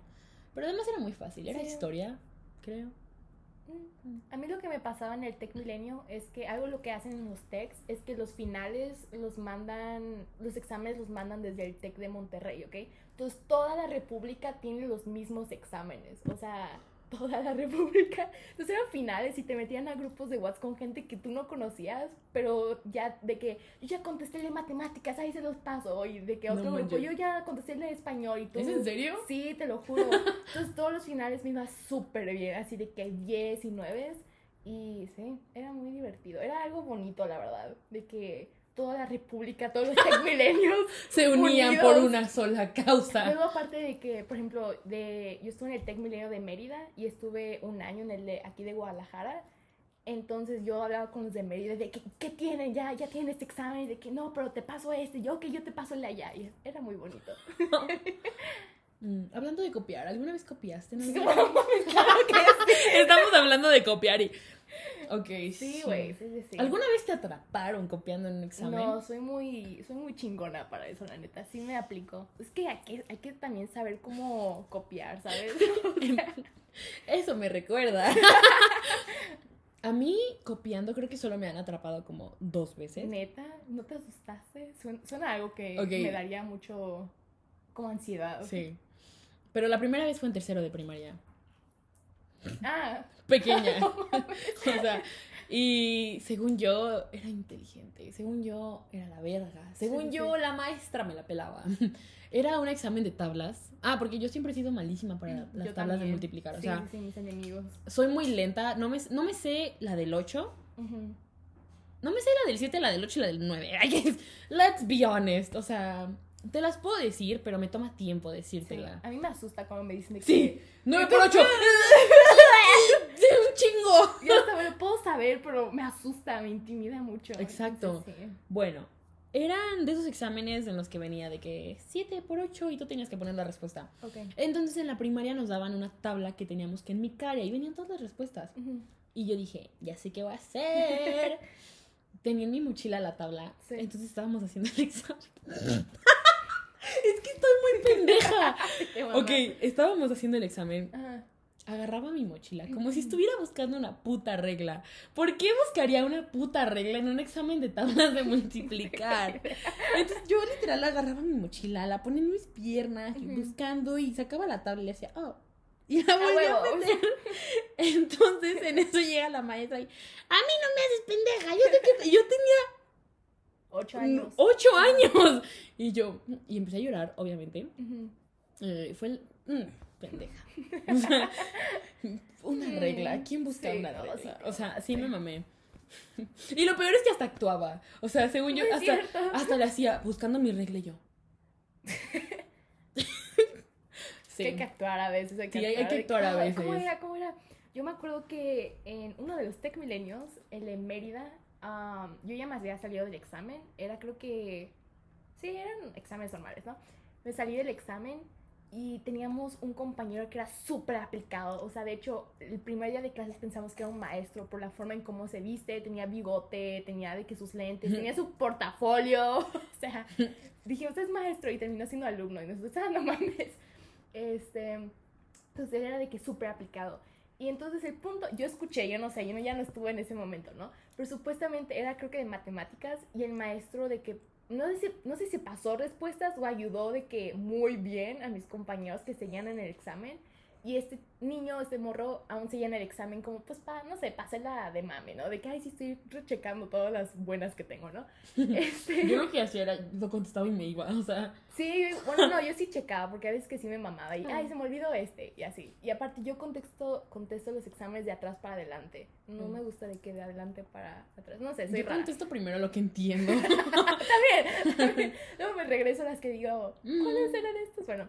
Pero 0.55 0.66
además 0.68 0.86
era 0.88 0.99
muy 1.01 1.12
fácil, 1.12 1.49
era 1.49 1.61
Sí. 1.61 1.66
historia, 1.66 2.18
creo. 2.61 2.88
Mm. 4.05 4.18
A 4.30 4.36
mí 4.36 4.46
lo 4.46 4.59
que 4.59 4.68
me 4.68 4.80
pasaba 4.80 5.14
en 5.14 5.24
el 5.24 5.36
Tech 5.36 5.55
Milenio 5.55 6.05
es 6.09 6.24
que 6.30 6.46
algo 6.46 6.66
lo 6.68 6.80
que 6.80 6.90
hacen 6.92 7.12
en 7.12 7.30
los 7.30 7.40
Techs 7.51 7.82
es 7.88 8.01
que 8.03 8.16
los 8.16 8.30
finales 8.32 9.07
los 9.12 9.38
mandan, 9.38 10.26
los 10.40 10.57
exámenes 10.57 10.99
los 10.99 11.11
mandan 11.11 11.42
desde 11.42 11.66
el 11.66 11.74
Tech 11.76 11.96
de 11.96 12.09
Monterrey, 12.09 12.64
¿ok? 12.64 12.76
Entonces 13.11 13.38
toda 13.46 13.74
la 13.76 13.86
República 13.88 14.55
tiene 14.61 14.86
los 14.86 15.07
mismos 15.07 15.51
exámenes, 15.53 16.20
o 16.32 16.36
sea, 16.36 16.80
toda 17.09 17.43
la 17.43 17.55
República. 17.55 18.31
Entonces 18.51 18.77
eran 18.77 18.91
finales 18.91 19.39
y 19.39 19.43
te 19.43 19.55
metían 19.55 19.89
a 19.89 19.95
grupos 19.95 20.31
de 20.31 20.39
WhatsApp 20.39 20.63
con 20.63 20.77
gente 20.77 21.07
que 21.07 21.17
tú 21.17 21.31
no 21.31 21.49
conocías, 21.49 22.11
pero 22.33 22.81
ya 22.85 23.19
de 23.23 23.39
que 23.39 23.59
yo 23.81 23.89
ya 23.89 24.03
contesté 24.03 24.39
de 24.39 24.51
matemáticas, 24.51 25.19
ahí 25.19 25.33
se 25.33 25.41
los 25.41 25.57
paso, 25.57 26.05
y 26.07 26.21
de 26.21 26.39
que 26.39 26.49
No 26.49 26.55
otro 26.55 26.73
grupo, 26.73 26.81
manches. 26.81 27.03
yo 27.03 27.13
ya 27.13 27.45
contesté 27.45 27.75
de 27.77 27.91
español 27.91 28.41
y 28.41 28.47
tú... 28.47 28.59
¿Es 28.61 28.69
en 28.69 28.85
serio? 28.85 29.17
Sí, 29.27 29.55
te 29.57 29.67
lo 29.67 29.79
juro. 29.79 30.05
Entonces 30.05 30.75
todos 30.75 30.93
los 30.93 31.05
finales 31.05 31.43
me 31.45 31.51
iba 31.51 31.67
súper 31.89 32.31
bien, 32.33 32.57
así 32.57 32.77
de 32.77 32.91
que 32.91 33.11
10 33.11 33.65
y 33.65 33.71
9 33.71 34.13
y 34.65 35.09
sí, 35.17 35.41
era 35.55 35.73
muy 35.73 35.93
divertido. 35.93 36.43
Era 36.43 36.63
algo 36.63 36.83
bonito, 36.83 37.27
la 37.27 37.39
verdad, 37.39 37.77
de 37.91 38.05
que 38.05 38.51
toda 38.79 38.97
la 38.97 39.07
república, 39.07 39.72
todos 39.72 39.89
los 39.89 39.97
tech 40.05 40.22
milenios. 40.22 40.79
Se 41.09 41.29
unían 41.29 41.70
Unidos. 41.70 41.85
por 41.85 42.03
una 42.05 42.29
sola 42.29 42.72
causa. 42.72 43.24
Luego 43.26 43.43
aparte 43.43 43.76
de 43.76 43.99
que, 43.99 44.22
por 44.22 44.37
ejemplo, 44.37 44.72
de 44.85 45.41
yo 45.43 45.49
estuve 45.51 45.70
en 45.70 45.74
el 45.81 45.85
Tech 45.85 45.97
Milenio 45.99 46.31
de 46.31 46.39
Mérida 46.39 46.79
y 46.97 47.07
estuve 47.07 47.59
un 47.62 47.83
año 47.83 48.03
en 48.05 48.12
el 48.12 48.24
de 48.24 48.41
aquí 48.45 48.62
de 48.62 48.72
Guadalajara. 48.74 49.43
Entonces 50.07 50.64
yo 50.64 50.81
hablaba 50.81 51.11
con 51.11 51.24
los 51.24 51.33
de 51.33 51.43
Mérida 51.43 51.74
de 51.74 51.91
que, 51.91 52.01
¿qué 52.20 52.31
tienen? 52.31 52.72
Ya, 52.72 52.93
ya 52.93 53.09
tienen 53.09 53.31
este 53.31 53.45
examen. 53.45 53.89
De 53.89 53.99
que 53.99 54.12
no, 54.12 54.33
pero 54.33 54.53
te 54.53 54.62
paso 54.62 54.93
este. 54.93 55.22
Yo 55.22 55.41
que 55.41 55.51
yo 55.51 55.64
te 55.64 55.72
paso 55.72 55.95
el 55.95 56.01
de 56.03 56.07
allá. 56.07 56.33
Y 56.37 56.49
era 56.64 56.81
muy 56.81 56.95
bonito. 56.95 57.33
Mm, 59.01 59.26
hablando 59.33 59.62
de 59.62 59.70
copiar, 59.70 60.09
¿alguna 60.09 60.33
vez 60.33 60.45
copiaste? 60.45 60.97
algún- 60.97 61.12
claro 61.22 61.47
que 62.26 62.35
sí. 62.74 62.89
Estamos 62.95 63.33
hablando 63.33 63.68
de 63.68 63.85
copiar 63.85 64.20
y... 64.20 64.33
Ok, 65.11 65.27
Sí, 65.53 65.83
güey. 65.85 66.15
Sí, 66.15 66.29
sí, 66.29 66.43
sí. 66.51 66.59
¿Alguna 66.59 66.87
vez 66.89 67.05
te 67.05 67.13
atraparon 67.13 67.89
copiando 67.89 68.29
en 68.29 68.37
un 68.37 68.45
examen? 68.45 68.81
No, 68.81 69.01
soy 69.01 69.21
muy, 69.21 69.83
soy 69.87 69.97
muy 69.97 70.15
chingona 70.15 70.69
para 70.69 70.89
eso, 70.89 71.05
la 71.07 71.17
neta. 71.17 71.45
Sí 71.45 71.61
me 71.61 71.77
aplico. 71.77 72.27
Es 72.39 72.51
que 72.51 72.69
hay 72.69 72.79
que, 72.79 73.05
hay 73.09 73.17
que 73.19 73.33
también 73.33 73.69
saber 73.69 74.01
cómo 74.01 74.67
copiar, 74.69 75.23
¿sabes? 75.23 75.53
O 75.85 76.01
sea, 76.01 76.35
Eso 77.07 77.37
me 77.37 77.49
recuerda. 77.49 78.15
A 79.83 79.93
mí, 79.93 80.19
copiando, 80.45 80.93
creo 80.93 81.09
que 81.09 81.17
solo 81.17 81.39
me 81.39 81.47
han 81.49 81.57
atrapado 81.57 82.05
como 82.05 82.37
dos 82.41 82.77
veces. 82.77 83.07
neta, 83.07 83.47
¿no 83.69 83.85
te 83.85 83.95
asustaste? 83.95 84.75
Suena, 84.75 84.99
suena 85.05 85.33
algo 85.33 85.55
que 85.55 85.77
me 85.89 86.11
daría 86.11 86.43
mucho 86.43 87.09
como 87.73 87.89
ansiedad. 87.89 88.43
Sí. 88.45 88.77
Pero 89.53 89.69
la 89.69 89.79
primera 89.79 90.05
vez 90.05 90.19
fue 90.19 90.27
en 90.29 90.33
tercero 90.33 90.61
de 90.63 90.71
primaria. 90.71 91.17
Ah, 92.62 93.05
Pequeña. 93.26 93.78
o 93.82 94.80
sea, 94.80 95.03
y 95.49 96.22
según 96.24 96.59
yo 96.59 97.05
era 97.12 97.28
inteligente. 97.28 98.12
Según 98.12 98.43
yo 98.43 98.86
era 98.93 99.09
la 99.09 99.20
verga. 99.20 99.70
Según 99.74 100.11
Sí, 100.11 100.16
yo 100.16 100.34
sí. 100.34 100.41
la 100.41 100.53
maestra 100.55 101.05
me 101.05 101.14
la 101.14 101.26
pelaba. 101.26 101.62
Era 102.30 102.61
un 102.61 102.68
examen 102.68 103.05
de 103.05 103.11
tablas. 103.11 103.70
Ah, 103.80 103.97
porque 103.99 104.18
yo 104.18 104.28
siempre 104.28 104.53
he 104.53 104.55
sido 104.55 104.70
malísima 104.70 105.18
para 105.18 105.47
las 105.55 105.68
yo 105.68 105.72
tablas 105.72 105.99
de 105.99 106.05
multiplicar. 106.05 106.57
O 106.57 106.59
Sí, 106.59 106.64
sea, 106.64 106.84
mis 107.01 107.16
enemigos. 107.16 107.64
soy 107.86 108.09
muy 108.09 108.26
lenta. 108.26 108.74
No 108.74 108.91
me, 108.91 108.99
no 109.11 109.24
me 109.24 109.32
sé 109.32 109.76
la 109.80 109.97
del 109.97 110.12
8. 110.12 110.53
Ujú. 110.76 111.14
No 112.03 112.11
me 112.11 112.20
sé 112.20 112.28
la 112.45 112.49
del 112.51 112.59
7, 112.59 112.80
la 112.80 112.91
del 112.91 113.03
8 113.03 113.18
y 113.18 113.22
la 113.22 113.26
del 113.28 113.49
9. 113.49 113.70
Let's 114.51 114.86
be 114.86 115.07
honest. 115.07 115.55
O 115.55 115.62
sea, 115.62 116.11
te 116.51 116.61
las 116.61 116.78
puedo 116.78 116.97
decir, 116.99 117.41
pero 117.43 117.59
me 117.59 117.68
toma 117.68 117.95
tiempo 117.97 118.30
Sí. 118.30 118.36
decírtela. 118.36 119.01
A 119.03 119.11
mí 119.11 119.18
me 119.18 119.28
asusta 119.28 119.66
cuando 119.66 119.84
me 119.84 119.95
dicen 119.95 120.14
de 120.14 120.20
que... 120.20 120.26
Sí, 120.26 120.61
9 120.84 121.07
por 121.11 121.20
8. 121.20 121.39
Sí, 123.16 123.24
un 123.49 123.55
chingo. 123.55 124.14
Yo 124.26 124.34
hasta 124.39 124.62
lo 124.70 124.78
puedo 124.78 125.03
saber, 125.03 125.43
pero 125.43 125.72
me 125.72 125.82
asusta, 125.82 126.41
me 126.41 126.49
intimida 126.51 127.03
mucho. 127.03 127.32
Exacto. 127.41 127.89
Entonces, 127.89 128.14
sí. 128.18 128.32
Bueno, 128.49 128.86
eran 129.32 129.84
de 129.84 129.93
esos 129.93 130.07
exámenes 130.07 130.66
en 130.66 130.76
los 130.76 130.89
que 130.89 130.99
venía 130.99 131.28
de 131.28 131.41
que 131.41 131.76
7 131.89 132.22
por 132.22 132.39
8 132.39 132.70
y 132.70 132.76
tú 132.78 132.86
tenías 132.86 133.09
que 133.09 133.16
poner 133.16 133.34
la 133.34 133.45
respuesta. 133.45 133.91
Ok. 134.03 134.16
Entonces 134.36 134.76
en 134.76 134.86
la 134.86 134.97
primaria 134.97 135.34
nos 135.34 135.49
daban 135.49 135.74
una 135.74 135.91
tabla 136.01 136.32
que 136.32 136.47
teníamos 136.47 136.82
que 136.82 136.93
enmicar 136.93 137.36
y 137.36 137.43
ahí 137.43 137.51
venían 137.51 137.74
todas 137.74 137.91
las 137.91 138.01
respuestas. 138.01 138.51
Y 139.14 139.26
yo 139.26 139.36
dije, 139.36 139.70
ya 139.80 139.97
sé 139.97 140.12
qué 140.12 140.22
voy 140.22 140.32
a 140.32 140.36
hacer. 140.36 141.39
tenía 142.22 142.45
en 142.47 142.51
mi 142.53 142.61
mochila 142.61 143.01
la 143.01 143.16
tabla. 143.16 143.53
Sí. 143.68 143.74
Entonces 143.78 144.09
estábamos 144.09 144.43
haciendo 144.45 144.70
el 144.76 144.84
examen. 144.84 145.22
es 147.05 147.20
que 147.20 147.31
estoy 147.31 147.51
muy 147.62 147.95
pendeja. 147.95 148.57
Ok, 149.14 149.31
estábamos 149.61 150.11
haciendo 150.11 150.37
el 150.37 150.43
examen. 150.43 150.91
Ajá. 150.93 151.24
Agarraba 151.66 152.11
mi 152.12 152.24
mochila 152.24 152.66
como 152.72 152.93
si 152.93 153.01
estuviera 153.01 153.33
buscando 153.39 153.76
una 153.76 154.03
puta 154.03 154.39
regla. 154.39 154.83
¿Por 155.12 155.37
qué 155.37 155.51
buscaría 155.66 156.03
una 156.07 156.31
puta 156.31 156.64
regla 156.64 156.97
en 156.97 157.09
un 157.09 157.20
examen 157.20 157.61
de 157.61 157.68
tablas 157.68 158.14
de 158.14 158.22
multiplicar? 158.22 159.43
Entonces 159.97 160.26
yo 160.26 160.39
literal 160.55 160.83
agarraba 160.83 161.20
mi 161.20 161.35
mochila, 161.35 161.87
la 161.87 162.03
ponía 162.03 162.22
en 162.22 162.31
mis 162.31 162.47
piernas, 162.47 163.18
y 163.20 163.26
Ujú. 163.26 163.43
buscando 163.43 163.99
y 163.99 164.14
sacaba 164.14 164.47
la 164.47 164.62
tabla 164.62 164.83
y 164.83 164.87
le 164.87 164.93
hacía, 164.93 165.11
oh. 165.14 165.37
Y 165.89 166.03
la 166.05 166.14
A 166.14 166.16
volvía 166.16 166.57
a 166.57 166.76
meter. 166.76 166.99
Entonces 167.76 168.62
en 168.62 168.79
eso 168.79 169.01
llega 169.01 169.29
la 169.29 169.43
maestra 169.43 169.79
y, 169.79 169.85
a 169.85 169.87
mí 169.87 169.91
no 170.62 170.68
me 170.74 170.81
haces 170.87 171.03
pendeja, 171.07 171.55
yo, 171.55 172.11
yo 172.11 172.20
tenía 172.22 172.78
Ocho 173.71 173.99
años. 173.99 174.33
ocho 174.37 174.69
años. 174.77 175.43
Y 175.77 175.93
yo, 175.93 176.21
y 176.49 176.57
empecé 176.57 176.79
a 176.79 176.81
llorar, 176.81 177.12
obviamente. 177.16 177.66
Eh, 178.61 178.95
fue 178.99 179.09
el. 179.09 179.21
mm, 179.47 179.62
pendeja. 180.01 180.45
O 180.93 180.97
sea, 180.97 181.31
una 182.43 182.66
Mm, 182.66 182.79
regla. 182.79 183.23
¿Quién 183.25 183.45
busca 183.45 183.71
sí, 183.73 183.79
una 183.79 183.93
regla? 183.93 184.16
sí, 184.19 184.29
o 184.45 184.53
sea, 184.53 184.81
sí 184.81 184.95
sí. 184.95 184.97
me 184.97 185.09
mamé. 185.09 185.45
Y 186.57 186.64
lo 186.64 186.77
peor 186.77 186.95
es 186.95 187.03
que 187.03 187.11
hasta 187.11 187.25
actuaba. 187.25 187.81
O 188.01 188.09
sea, 188.09 188.29
según 188.29 188.55
yo, 188.57 188.64
No 188.69 188.75
hasta, 188.77 188.99
hasta 189.33 189.57
le 189.57 189.64
hacía 189.64 190.01
buscando 190.05 190.39
mi 190.39 190.53
regla 190.53 190.79
y 190.79 190.83
yo. 190.83 190.93
Que 194.37 194.47
hay 194.49 194.57
que 194.57 194.62
actuar 194.62 195.01
a 195.01 195.11
veces. 195.11 195.39
Hay 195.41 195.49
que 195.51 195.59
Sí, 195.59 195.64
hay- 195.64 195.75
hay 195.75 195.89
que 195.89 195.95
actuar 195.97 196.23
a 196.23 196.41
"Ay, 196.41 196.53
¿Cómo 196.55 196.71
veces". 196.71 196.87
era? 196.87 197.01
¿Cómo 197.01 197.16
era? 197.16 197.35
Yo 197.75 197.83
me 197.83 197.91
acuerdo 197.91 198.29
que 198.29 198.77
en 198.85 199.14
uno 199.19 199.37
de 199.37 199.45
los 199.47 199.57
Tech 199.61 199.77
Milenios, 199.77 200.31
el 200.53 200.64
de 200.64 200.77
Mérida, 200.77 201.33
am, 201.61 202.17
yo 202.25 202.35
ya 202.35 202.47
más 202.47 202.61
había 202.61 202.79
salido 202.79 203.05
del 203.05 203.15
examen. 203.15 203.61
Era 203.77 203.99
creo 203.99 204.19
que... 204.19 204.73
Sí, 205.41 205.49
eran 205.49 205.93
exámenes 205.95 206.33
normales, 206.33 206.67
¿no? 206.67 206.77
Me 207.25 207.33
salí 207.33 207.57
del 207.57 207.69
examen 207.69 208.21
y 208.71 208.99
teníamos 209.01 209.57
un 209.61 209.73
compañero 209.73 210.29
que 210.29 210.39
era 210.39 210.49
súper 210.49 210.97
aplicado. 210.97 211.65
O 211.65 211.71
sea, 211.71 211.85
de 211.85 211.93
hecho, 211.93 212.33
el 212.41 212.59
primer 212.59 212.91
día 212.91 213.01
de 213.01 213.13
clases 213.13 213.37
pensamos 213.37 213.75
que 213.75 213.83
era 213.83 213.91
un 213.91 213.99
maestro 213.99 214.47
por 214.47 214.61
la 214.61 214.71
forma 214.71 214.95
en 214.95 215.01
cómo 215.03 215.27
se 215.29 215.41
viste. 215.41 215.81
Tenía 215.81 216.07
bigote, 216.07 216.83
tenía 216.85 217.15
de 217.15 217.25
que 217.25 217.35
sus 217.35 217.55
lentes, 217.55 217.93
tenía 217.93 218.15
su 218.15 218.33
portafolio. 218.33 219.47
O 219.79 219.81
sea, 219.81 220.07
dijimos, 220.65 220.97
es 220.99 221.09
maestro 221.09 221.53
y 221.53 221.59
terminó 221.59 221.87
siendo 221.87 222.07
alumno. 222.07 222.43
Y 222.43 222.49
nosotros, 222.49 222.77
ah, 222.77 222.91
no 222.91 223.01
mames. 223.01 223.57
Este, 224.13 224.73
entonces 224.73 225.75
él 225.75 225.85
era 225.85 225.99
de 225.99 226.09
que 226.09 226.19
súper 226.19 226.49
aplicado. 226.49 227.01
Y 227.39 227.49
entonces 227.49 227.84
el 227.84 227.95
punto, 227.95 228.26
yo 228.36 228.47
escuché, 228.47 228.89
yo 228.89 228.99
no 228.99 229.11
sé, 229.11 229.26
yo 229.26 229.32
no, 229.32 229.39
ya 229.39 229.55
no 229.55 229.62
estuve 229.62 229.91
en 229.91 230.01
ese 230.01 230.14
momento, 230.14 230.51
¿no? 230.55 230.72
Pero 230.97 231.09
supuestamente 231.09 231.78
era 231.78 231.97
creo 231.97 232.11
que 232.11 232.18
de 232.18 232.24
matemáticas 232.24 232.99
y 233.14 233.22
el 233.22 233.32
maestro 233.32 233.89
de 233.89 234.03
que, 234.03 234.18
no 234.49 234.66
sé, 234.66 234.76
si, 234.78 234.91
no 235.05 235.14
sé 235.14 235.26
si 235.28 235.39
pasó 235.39 235.76
respuestas 235.76 236.36
o 236.36 236.47
ayudó 236.47 236.91
de 236.91 237.07
que 237.07 237.34
muy 237.34 237.76
bien 237.76 238.24
a 238.24 238.28
mis 238.28 238.45
compañeros 238.45 239.03
que 239.03 239.14
seguían 239.14 239.47
en 239.47 239.61
el 239.61 239.68
examen. 239.68 240.18
Y 240.69 240.77
este 240.77 240.99
niño, 241.23 241.59
este 241.62 241.79
morro, 241.79 242.27
aún 242.29 242.51
seguía 242.51 242.66
en 242.66 242.75
el 242.75 242.83
examen 242.83 243.23
como, 243.23 243.41
pues, 243.41 243.59
pa, 243.59 243.83
no 243.85 243.97
sé, 243.97 244.14
la 244.43 244.71
de 244.71 244.83
mame, 244.83 245.14
¿no? 245.14 245.31
De 245.31 245.41
que, 245.41 245.49
ay, 245.49 245.61
sí 245.62 245.71
estoy 245.71 245.99
rechecando 246.11 246.66
todas 246.69 246.93
las 246.93 247.16
buenas 247.16 247.55
que 247.55 247.64
tengo, 247.64 247.91
¿no? 247.91 248.05
Este, 248.37 249.07
Yo 249.09 249.16
lo 249.16 249.31
que 249.31 249.41
hacía 249.41 249.62
era, 249.62 249.79
lo 249.99 250.11
contestaba 250.11 250.47
y 250.47 250.51
me 250.51 250.64
iba. 250.64 250.87
O 250.91 251.03
sea, 251.03 251.33
Sí, 251.57 251.87
bueno, 252.05 252.29
no, 252.29 252.41
yo 252.43 252.53
sí 252.53 252.69
checaba 252.69 253.11
porque 253.11 253.29
a 253.29 253.33
veces 253.33 253.49
que 253.49 253.57
sí 253.57 253.66
me 253.66 253.79
mamaba 253.79 254.14
y, 254.19 254.27
Ah. 254.27 254.37
ay, 254.37 254.49
se 254.49 254.55
me 254.55 254.62
olvidó 254.64 254.93
este 254.93 255.33
y 255.39 255.43
así. 255.43 255.75
Y 255.83 255.89
aparte 255.89 256.23
yo 256.23 256.37
contesto, 256.37 257.07
contesto 257.09 257.51
los 257.51 257.66
exámenes 257.66 258.05
de 258.05 258.12
atrás 258.12 258.37
para 258.43 258.57
adelante. 258.57 259.09
No 259.27 259.49
Mm. 259.49 259.53
me 259.53 259.61
gusta 259.62 259.87
de 259.87 259.99
que 259.99 260.12
de 260.12 260.21
adelante 260.21 260.64
para 260.64 261.07
atrás. 261.16 261.41
No 261.41 261.55
sé, 261.55 261.66
soy 261.69 261.79
yo 261.79 261.85
rara. 261.85 261.97
contesto 261.97 262.29
primero 262.29 262.59
lo 262.59 262.71
que 262.71 262.81
entiendo. 262.87 263.33
También, 263.33 264.77
también. 264.77 265.14
Luego 265.39 265.55
me 265.57 265.64
regreso 265.64 266.03
a 266.03 266.07
las 266.07 266.21
que 266.21 266.29
digo, 266.29 266.77
Mm. 266.83 267.03
¿cuáles 267.05 267.33
eran 267.33 267.57
estos? 267.57 267.87
Bueno, 267.87 268.07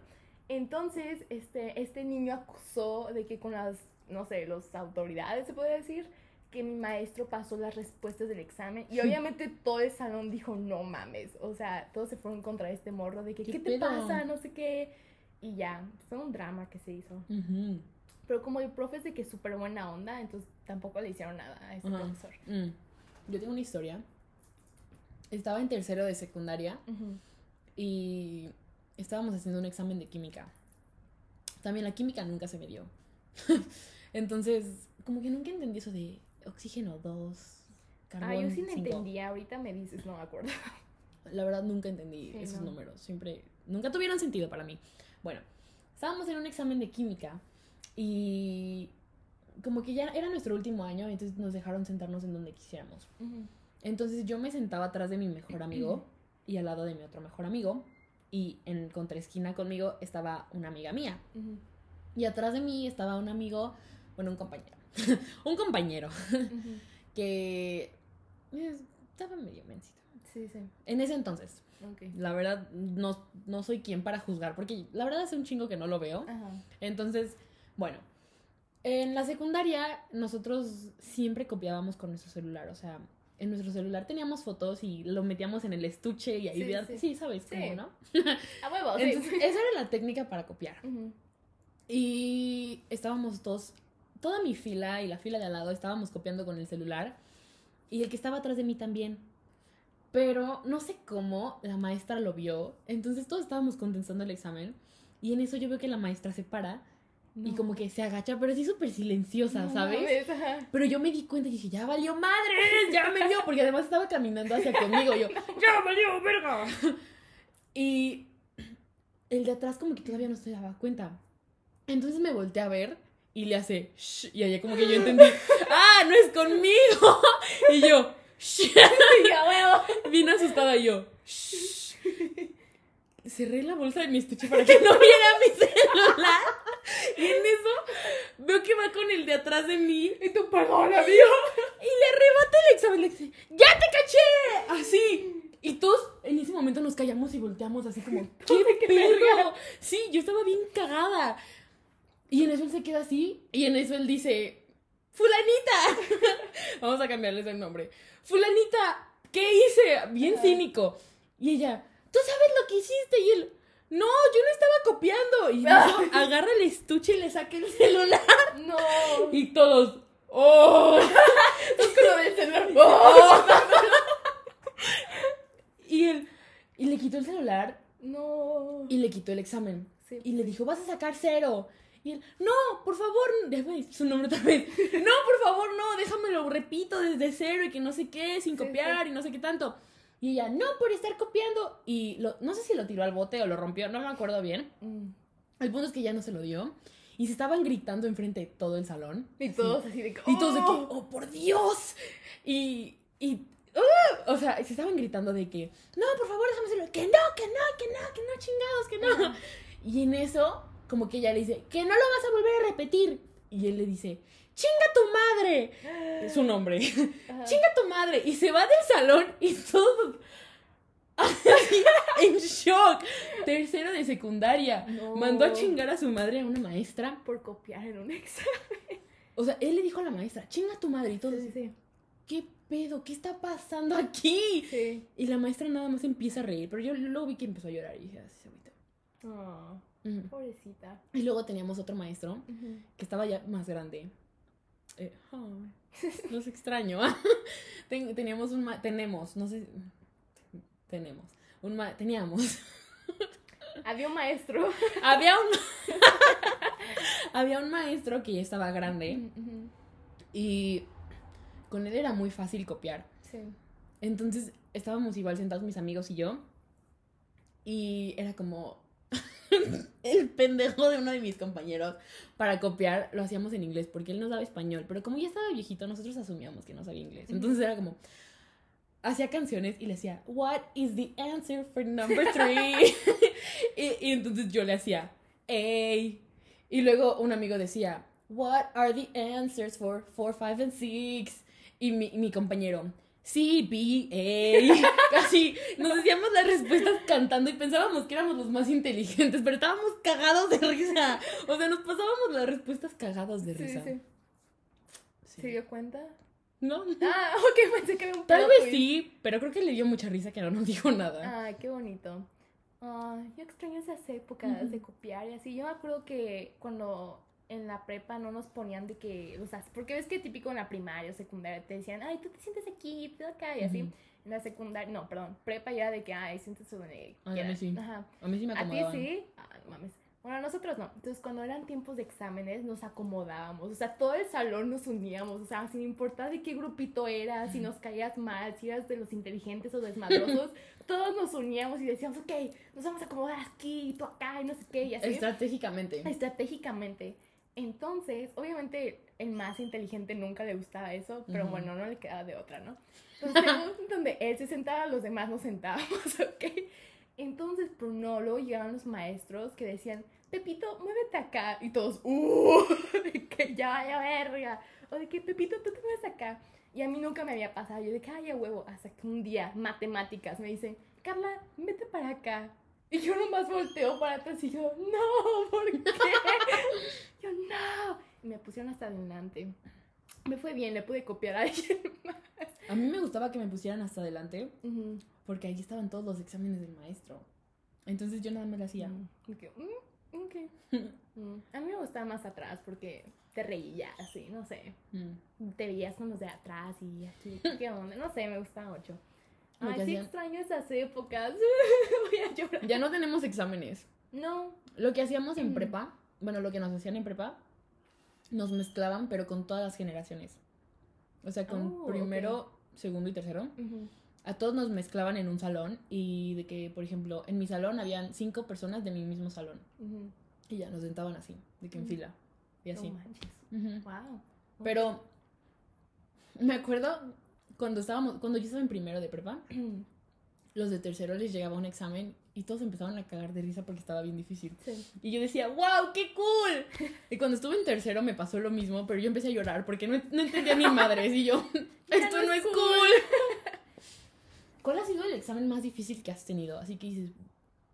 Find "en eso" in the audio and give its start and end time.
105.34-105.56, 137.26-137.70, 152.44-152.64, 153.66-153.96, 210.04-210.64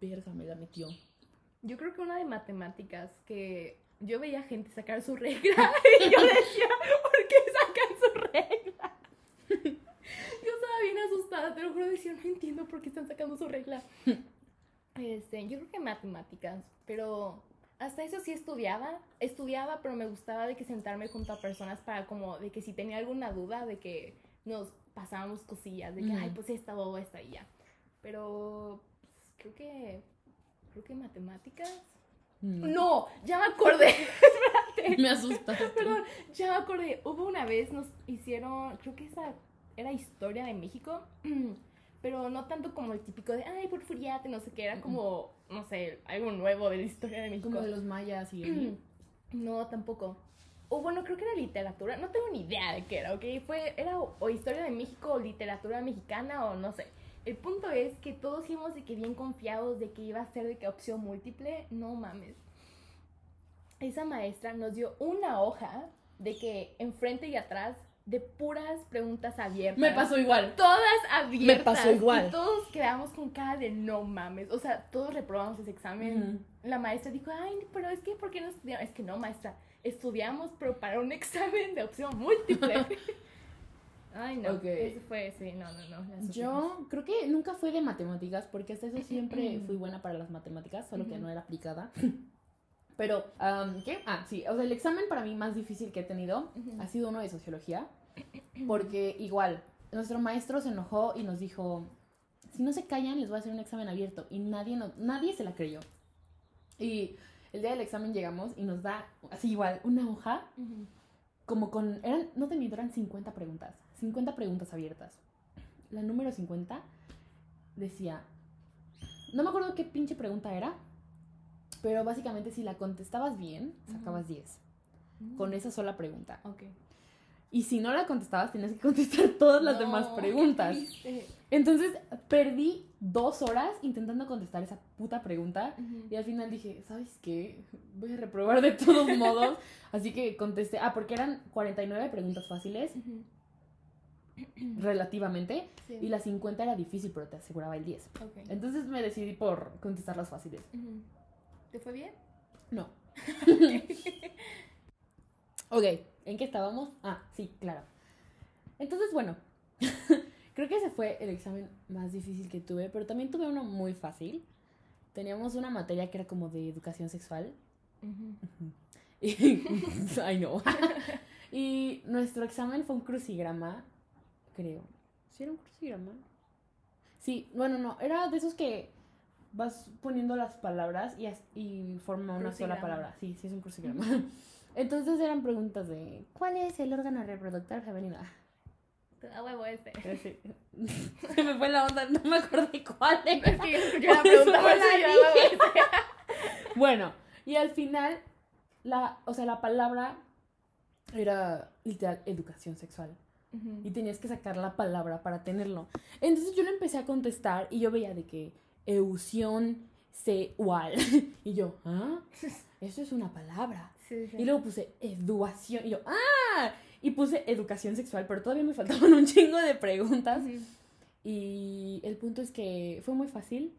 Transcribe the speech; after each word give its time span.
verga, 0.02 0.34
me 0.34 0.46
la 0.46 0.56
metió. 0.56 0.88
Yo 1.62 1.78
creo 1.78 1.94
que 1.94 2.02
una 2.02 2.18
de 2.18 2.26
matemáticas 2.26 3.12
que 3.26 3.80
yo 4.00 4.20
veía 4.20 4.42
gente 4.44 4.72
sacar 4.72 5.04
su 5.04 5.16
regla 5.16 5.72
y 6.00 6.04
yo 6.10 6.22
decía, 6.22 6.70
¿por 7.04 7.28
qué 7.28 7.36
sacan 7.54 8.00
su 8.00 8.20
regla? 8.32 8.96
Yo 10.44 10.52
estaba 10.54 10.80
asustada, 11.46 11.56
te 11.56 11.62
lo 11.64 11.74
juro, 11.74 11.89
decía, 11.89 12.14
no 12.14 12.22
entiendo 12.22 12.66
por 12.66 12.82
qué 12.82 12.89
están 12.89 13.08
sacando 13.08 13.38
su 13.38 13.48
regla. 13.48 13.84
Este, 14.96 15.46
yo 15.50 15.58
creo 15.58 15.72
que 15.72 15.80
matemáticas, 15.82 16.64
pero 16.86 17.43
hasta 17.80 18.06
eso 18.06 18.22
sí 18.22 18.32
estudiaba, 18.32 19.02
estudiaba, 19.20 19.82
pero 19.82 19.93
me 19.93 20.08
gustaba 20.08 20.48
de 20.48 20.56
que 20.56 20.64
sentarme 20.64 21.10
junto 21.10 21.34
a 21.34 21.41
personas 21.41 21.82
para 21.82 22.06
como, 22.06 22.39
de 22.39 22.50
que 22.50 22.62
si 22.62 22.72
tenía 22.72 23.00
alguna 23.00 23.34
duda, 23.34 23.66
de 23.66 23.78
que 23.78 24.18
nos 24.46 24.70
pasábamos 24.93 25.41
cosillas, 25.41 25.93
de 25.96 26.02
que, 26.02 26.14
ay, 26.14 26.28
Ujú. 26.28 26.36
pues 26.36 26.50
esta 26.50 26.78
o 26.78 26.98
esta 26.98 27.22
y 27.22 27.32
ya. 27.32 27.46
Pero 28.02 28.82
pues, 29.02 29.14
creo 29.36 29.54
que, 29.54 30.04
creo 30.72 30.84
que 30.86 30.96
matemáticas. 30.96 31.70
Mm. 32.39 32.72
No, 32.72 33.08
ya 33.26 33.38
me 33.39 33.46
acordé. 33.48 33.89
Espérate. 34.78 35.02
Me 35.02 35.10
asustaste. 35.10 35.68
Perdón, 35.70 36.04
ya 36.34 36.52
me 36.52 36.56
acordé. 36.56 37.02
Hubo 37.04 37.28
una 37.28 37.43
vez, 37.43 37.74
nos 37.74 37.88
hicieron, 38.08 38.78
creo 38.78 38.96
que 38.96 39.08
esa 39.08 39.34
era 39.78 39.92
historia 39.92 40.46
de 40.46 40.54
México, 40.54 41.02
pero 42.02 42.30
no 42.30 42.46
tanto 42.46 42.74
como 42.74 42.94
el 42.94 43.00
típico 43.02 43.34
de, 43.34 43.44
ay, 43.44 43.68
porfiriate, 43.68 44.30
no 44.30 44.40
sé 44.40 44.52
qué, 44.52 44.66
era 44.66 44.82
como, 44.82 45.32
no 45.50 45.64
sé, 45.66 46.00
algo 46.06 46.32
nuevo 46.32 46.70
de 46.70 46.78
la 46.78 46.84
historia 46.84 47.22
de 47.22 47.30
México. 47.30 47.50
Como 47.50 47.62
de 47.62 47.72
los 47.72 47.84
mayas 47.84 48.34
y 48.34 48.44
así. 48.44 48.78
No, 49.34 49.68
tampoco. 49.68 50.16
O 50.70 50.82
bueno, 50.82 51.04
creo 51.04 51.18
que 51.18 51.26
era 51.26 51.36
literatura, 51.36 51.98
no 51.98 52.10
tengo 52.10 52.28
ni 52.32 52.42
idea 52.42 52.74
de 52.74 52.86
qué 52.86 53.00
era, 53.00 53.14
¿ok? 53.14 53.24
Fue, 53.46 53.74
era 53.76 54.00
o, 54.00 54.16
o 54.20 54.30
historia 54.30 54.64
de 54.64 54.72
México 54.72 55.14
o 55.14 55.20
literatura 55.20 55.82
mexicana 55.82 56.46
o 56.46 56.56
no 56.56 56.72
sé. 56.72 56.88
El 57.26 57.38
punto 57.38 57.70
es 57.72 57.98
que 58.00 58.14
todos 58.14 58.50
íbamos 58.50 58.76
de 58.76 58.84
que 58.84 58.96
bien 58.96 59.16
confiados 59.16 59.80
de 59.80 59.92
que 59.92 60.04
iba 60.04 60.22
a 60.22 60.32
ser 60.32 60.46
de 60.46 60.58
que 60.58 60.68
opción 60.68 61.02
múltiple, 61.02 61.66
no 61.72 61.96
mames. 61.96 62.36
Esa 63.80 64.06
maestra 64.06 64.54
nos 64.54 64.76
dio 64.76 64.96
una 65.00 65.42
hoja 65.42 65.90
de 66.20 66.36
que 66.38 66.76
enfrente 66.80 67.28
y 67.28 67.36
atrás 67.36 67.76
de 68.06 68.20
puras 68.20 68.82
preguntas 68.89 69.39
abiertas. 69.39 69.80
Me 69.80 69.91
pasó 69.91 70.18
igual. 70.18 70.53
Todas 70.56 70.80
abiertas. 71.12 71.58
Me 71.58 71.64
pasó 71.64 71.91
igual. 71.91 72.28
Y 72.28 72.32
todos 72.32 72.68
quedamos 72.68 73.10
con 73.12 73.32
cara 73.32 73.58
de 73.58 73.72
no 73.72 74.03
mames. 74.03 74.51
O 74.51 74.60
sea, 74.60 74.89
todos 74.91 75.14
reprobamos 75.14 75.60
ese 75.60 75.72
examen. 75.72 76.45
La 76.64 76.78
maestra 76.78 77.12
dijo, 77.12 77.32
ay, 77.32 77.68
pero 77.74 77.89
es 77.89 77.99
que, 78.01 78.16
¿por 78.16 78.30
qué 78.30 78.41
no 78.41 78.47
estudiamos? 78.47 78.88
Es 78.88 78.93
que 78.93 79.01
no, 79.01 79.18
maestra. 79.18 79.58
Estudiamos, 79.84 80.51
pero 80.60 80.80
para 80.80 80.99
un 80.99 81.12
examen 81.12 81.74
de 81.74 81.84
opción 81.84 82.16
múltiple. 82.18 82.86
ay, 84.14 84.38
no. 84.38 84.60
Eso 84.62 84.99
fue, 85.08 85.34
sí, 85.38 85.53
no, 85.53 85.66
no, 85.74 86.01
no. 86.01 86.30
Yo 86.30 86.88
creo 86.89 87.03
que 87.06 87.28
nunca 87.28 87.56
fui 87.56 87.72
de 87.72 87.82
matemáticas, 87.82 88.45
porque 88.51 88.74
hasta 88.74 88.88
eso 88.88 89.01
siempre 89.01 89.60
fui 89.66 89.78
buena 89.78 90.03
para 90.03 90.20
las 90.20 90.30
matemáticas, 90.30 90.88
solo 90.88 91.08
que 91.08 91.18
no 91.18 91.28
era 91.28 91.41
aplicada. 91.41 91.91
Pero, 92.98 93.26
am, 93.39 93.84
¿qué? 93.84 94.00
Ah, 94.06 94.26
sí, 94.30 94.46
o 94.48 94.56
sea, 94.56 94.64
el 94.64 94.72
examen 94.72 95.06
para 95.10 95.22
mí 95.24 95.36
más 95.36 95.56
difícil 95.56 95.91
que 95.91 96.02
he 96.02 96.04
tenido 96.04 96.52
Ujú. 96.56 96.82
ha 96.82 96.88
sido 96.88 97.10
uno 97.10 97.20
de 97.20 97.30
sociología, 97.30 97.88
porque 98.68 99.16
igual, 99.20 99.64
nuestro 99.91 100.20
maestro 100.20 100.62
se 100.62 100.70
enojó 100.70 101.14
y 101.16 101.24
nos 101.24 101.39
dijo, 101.39 101.89
si 102.52 102.64
no 102.64 102.72
se 102.72 102.86
callan, 102.86 103.20
les 103.20 103.28
voy 103.30 103.38
a 103.38 103.39
hacer 103.39 103.52
un 103.52 103.60
examen 103.60 103.89
abierto, 103.89 104.28
y 104.30 104.39
nadie, 104.39 104.78
no, 104.78 104.93
nadie 104.98 105.34
se 105.34 105.43
la 105.43 105.54
creyó. 105.54 105.82
Y 106.80 107.18
el 107.52 107.62
día 107.62 107.72
del 107.72 107.82
examen 107.82 108.14
llegamos 108.14 108.54
y 108.58 108.64
nos 108.64 108.82
da, 108.82 109.06
así 109.30 109.52
igual, 109.52 109.82
una 109.84 110.10
hoja 110.10 110.46
Ujú. 110.58 110.86
como 111.46 111.72
con, 111.72 112.00
eran, 112.04 112.30
no 112.36 112.48
te 112.48 112.56
miento, 112.56 112.76
eran 112.76 112.91
50 112.91 113.34
preguntas, 113.34 113.76
50 114.00 114.36
preguntas 114.36 114.74
abiertas. 114.74 115.20
La 115.91 116.02
número 116.02 116.32
50 116.32 116.82
decía, 117.76 118.24
no 119.34 119.43
me 119.43 119.50
acuerdo 119.50 119.76
qué 119.76 119.84
pinche 119.84 120.16
pregunta 120.16 120.54
era, 120.54 120.76
pero 121.86 122.04
básicamente 122.04 122.50
si 122.50 122.64
la 122.64 122.74
contestabas 122.80 123.38
bien, 123.38 123.72
sacabas 123.92 124.28
10, 124.28 124.58
con 125.38 125.54
esa 125.54 125.70
sola 125.70 125.96
pregunta. 125.96 126.40
Ok. 126.44 126.64
Y 127.52 127.62
si 127.62 127.80
no 127.80 127.94
la 127.94 128.08
contestabas, 128.08 128.52
tenías 128.52 128.72
que 128.72 128.80
contestar 128.90 129.30
todas 129.38 129.62
las 129.62 129.76
No, 129.76 129.82
demás 129.82 130.08
preguntas. 130.16 130.76
Entonces 131.52 131.96
perdí 132.28 132.88
dos 133.00 133.44
horas 133.44 133.70
intentando 133.84 134.26
contestar 134.26 134.64
esa 134.64 134.80
puta 134.98 135.22
pregunta. 135.22 135.76
Y 136.10 136.16
al 136.16 136.24
final 136.24 136.50
dije, 136.50 136.84
¿sabes 136.88 137.20
qué? 137.22 137.64
Voy 138.00 138.14
a 138.14 138.18
reprobar 138.18 138.62
de 138.64 138.72
todos 138.72 139.08
modos. 139.20 139.60
Así 139.92 140.12
que 140.12 140.36
contesté, 140.38 140.80
ah, 140.80 140.92
porque 140.92 141.14
eran 141.14 141.44
49 141.54 142.10
preguntas 142.10 142.48
fáciles, 142.48 142.94
relativamente, 144.78 145.70
Sí. 145.88 146.00
y 146.02 146.08
las 146.08 146.24
50 146.24 146.64
era 146.64 146.76
difícil, 146.76 147.12
pero 147.14 147.28
te 147.28 147.38
aseguraba 147.38 147.78
el 147.78 147.86
10. 147.86 148.10
Ok. 148.22 148.38
Entonces 148.50 148.86
me 148.88 149.04
decidí 149.04 149.34
por 149.34 149.80
contestar 149.82 150.18
las 150.18 150.30
fáciles. 150.30 150.62
¿Te 151.76 151.82
fue 151.82 151.92
bien? 151.92 152.12
No. 152.72 152.84
ok, 155.70 155.84
¿en 156.24 156.38
qué 156.38 156.46
estábamos? 156.46 156.92
Ah, 157.04 157.22
sí, 157.36 157.54
claro. 157.60 157.82
Entonces, 158.80 159.12
bueno, 159.12 159.36
creo 160.54 160.70
que 160.70 160.78
ese 160.78 160.90
fue 160.90 161.18
el 161.20 161.28
examen 161.32 161.70
más 161.90 162.14
difícil 162.14 162.48
que 162.48 162.62
tuve, 162.62 162.88
pero 162.90 163.06
también 163.06 163.30
tuve 163.30 163.50
uno 163.50 163.66
muy 163.66 163.94
fácil. 163.94 164.46
Teníamos 165.12 165.56
una 165.56 165.70
materia 165.70 166.10
que 166.10 166.20
era 166.20 166.28
como 166.28 166.48
de 166.48 166.70
educación 166.70 167.10
sexual. 167.10 167.54
Y, 169.20 169.66
ay 170.24 170.40
no. 170.40 170.64
y 171.52 172.04
nuestro 172.06 172.46
examen 172.46 172.86
fue 172.86 172.96
un 172.96 173.02
crucigrama, 173.02 173.84
creo. 174.56 174.84
¿Sí 175.32 175.44
era 175.44 175.52
un 175.52 175.58
crucigrama? 175.58 176.14
Sí, 177.20 177.50
bueno, 177.54 177.78
no, 177.78 178.00
era 178.00 178.30
de 178.30 178.38
esos 178.38 178.54
que 178.54 178.95
vas 179.56 179.89
poniendo 180.01 180.36
las 180.36 180.53
palabras 180.56 181.16
y, 181.18 181.30
y 181.60 181.97
forma 181.99 182.38
una 182.38 182.51
sola 182.51 182.80
palabra. 182.80 183.16
Sí, 183.20 183.36
sí 183.36 183.47
es 183.47 183.53
un 183.53 183.62
crucigrama. 183.62 184.06
Entonces 184.76 185.20
eran 185.22 185.41
preguntas 185.41 185.88
de 185.88 186.26
¿cuál 186.34 186.58
es 186.58 186.80
el 186.80 186.91
órgano 186.93 187.24
reproductor 187.24 187.82
femenino? 187.82 188.18
A 189.34 189.43
huevo 189.43 189.66
este. 189.66 189.91
ese. 190.03 190.39
Se 191.34 191.43
me 191.43 191.58
fue 191.58 191.70
la 191.70 191.86
onda, 191.86 192.06
no 192.06 192.20
me 192.30 192.38
acordé 192.38 192.84
cuál 192.84 193.22
Es 193.26 193.41
que 193.41 193.72
yo 193.72 193.78
escuché 193.78 194.08
la 194.08 194.22
pregunta, 194.22 194.62
por 194.62 194.72
eso 194.72 194.86
yo 195.01 195.41
este. 195.43 195.80
Bueno, 196.76 197.14
y 197.45 197.56
al 197.56 197.72
final, 197.72 198.20
la, 198.84 199.18
o 199.24 199.34
sea, 199.34 199.45
la 199.45 199.62
palabra 199.62 200.18
era 201.14 201.72
literal 201.86 202.22
educación 202.26 202.76
sexual. 202.78 203.16
Y 203.86 203.91
tenías 203.91 204.20
que 204.20 204.28
sacar 204.28 204.58
la 204.58 204.76
palabra 204.76 205.24
para 205.24 205.45
tenerlo. 205.45 205.88
Entonces 206.20 206.58
yo 206.58 206.64
le 206.64 206.72
empecé 206.72 206.97
a 206.97 207.06
contestar 207.06 207.70
y 207.72 207.80
yo 207.80 207.89
veía 207.89 208.14
de 208.14 208.26
que 208.26 208.53
eusión 208.86 209.88
sexual. 210.12 210.94
y 211.44 211.54
yo, 211.54 211.76
¿ah? 211.86 212.20
Eso 212.82 213.02
es 213.02 213.12
una 213.12 213.34
palabra. 213.34 213.92
Sí, 214.08 214.28
sí. 214.28 214.38
Y 214.38 214.46
luego 214.46 214.62
puse 214.64 214.94
educación. 215.00 215.86
Y 215.86 215.90
yo, 215.92 216.00
¡ah! 216.06 216.74
Y 217.02 217.12
puse 217.12 217.44
educación 217.48 217.96
sexual, 217.96 218.26
pero 218.28 218.42
todavía 218.42 218.64
me 218.64 218.74
faltaban 218.74 219.14
un 219.14 219.26
chingo 219.26 219.58
de 219.58 219.76
preguntas. 219.76 220.44
Y 221.24 222.02
el 222.04 222.18
punto 222.18 222.42
es 222.42 222.52
que 222.52 223.02
fue 223.04 223.16
muy 223.16 223.28
fácil, 223.28 223.74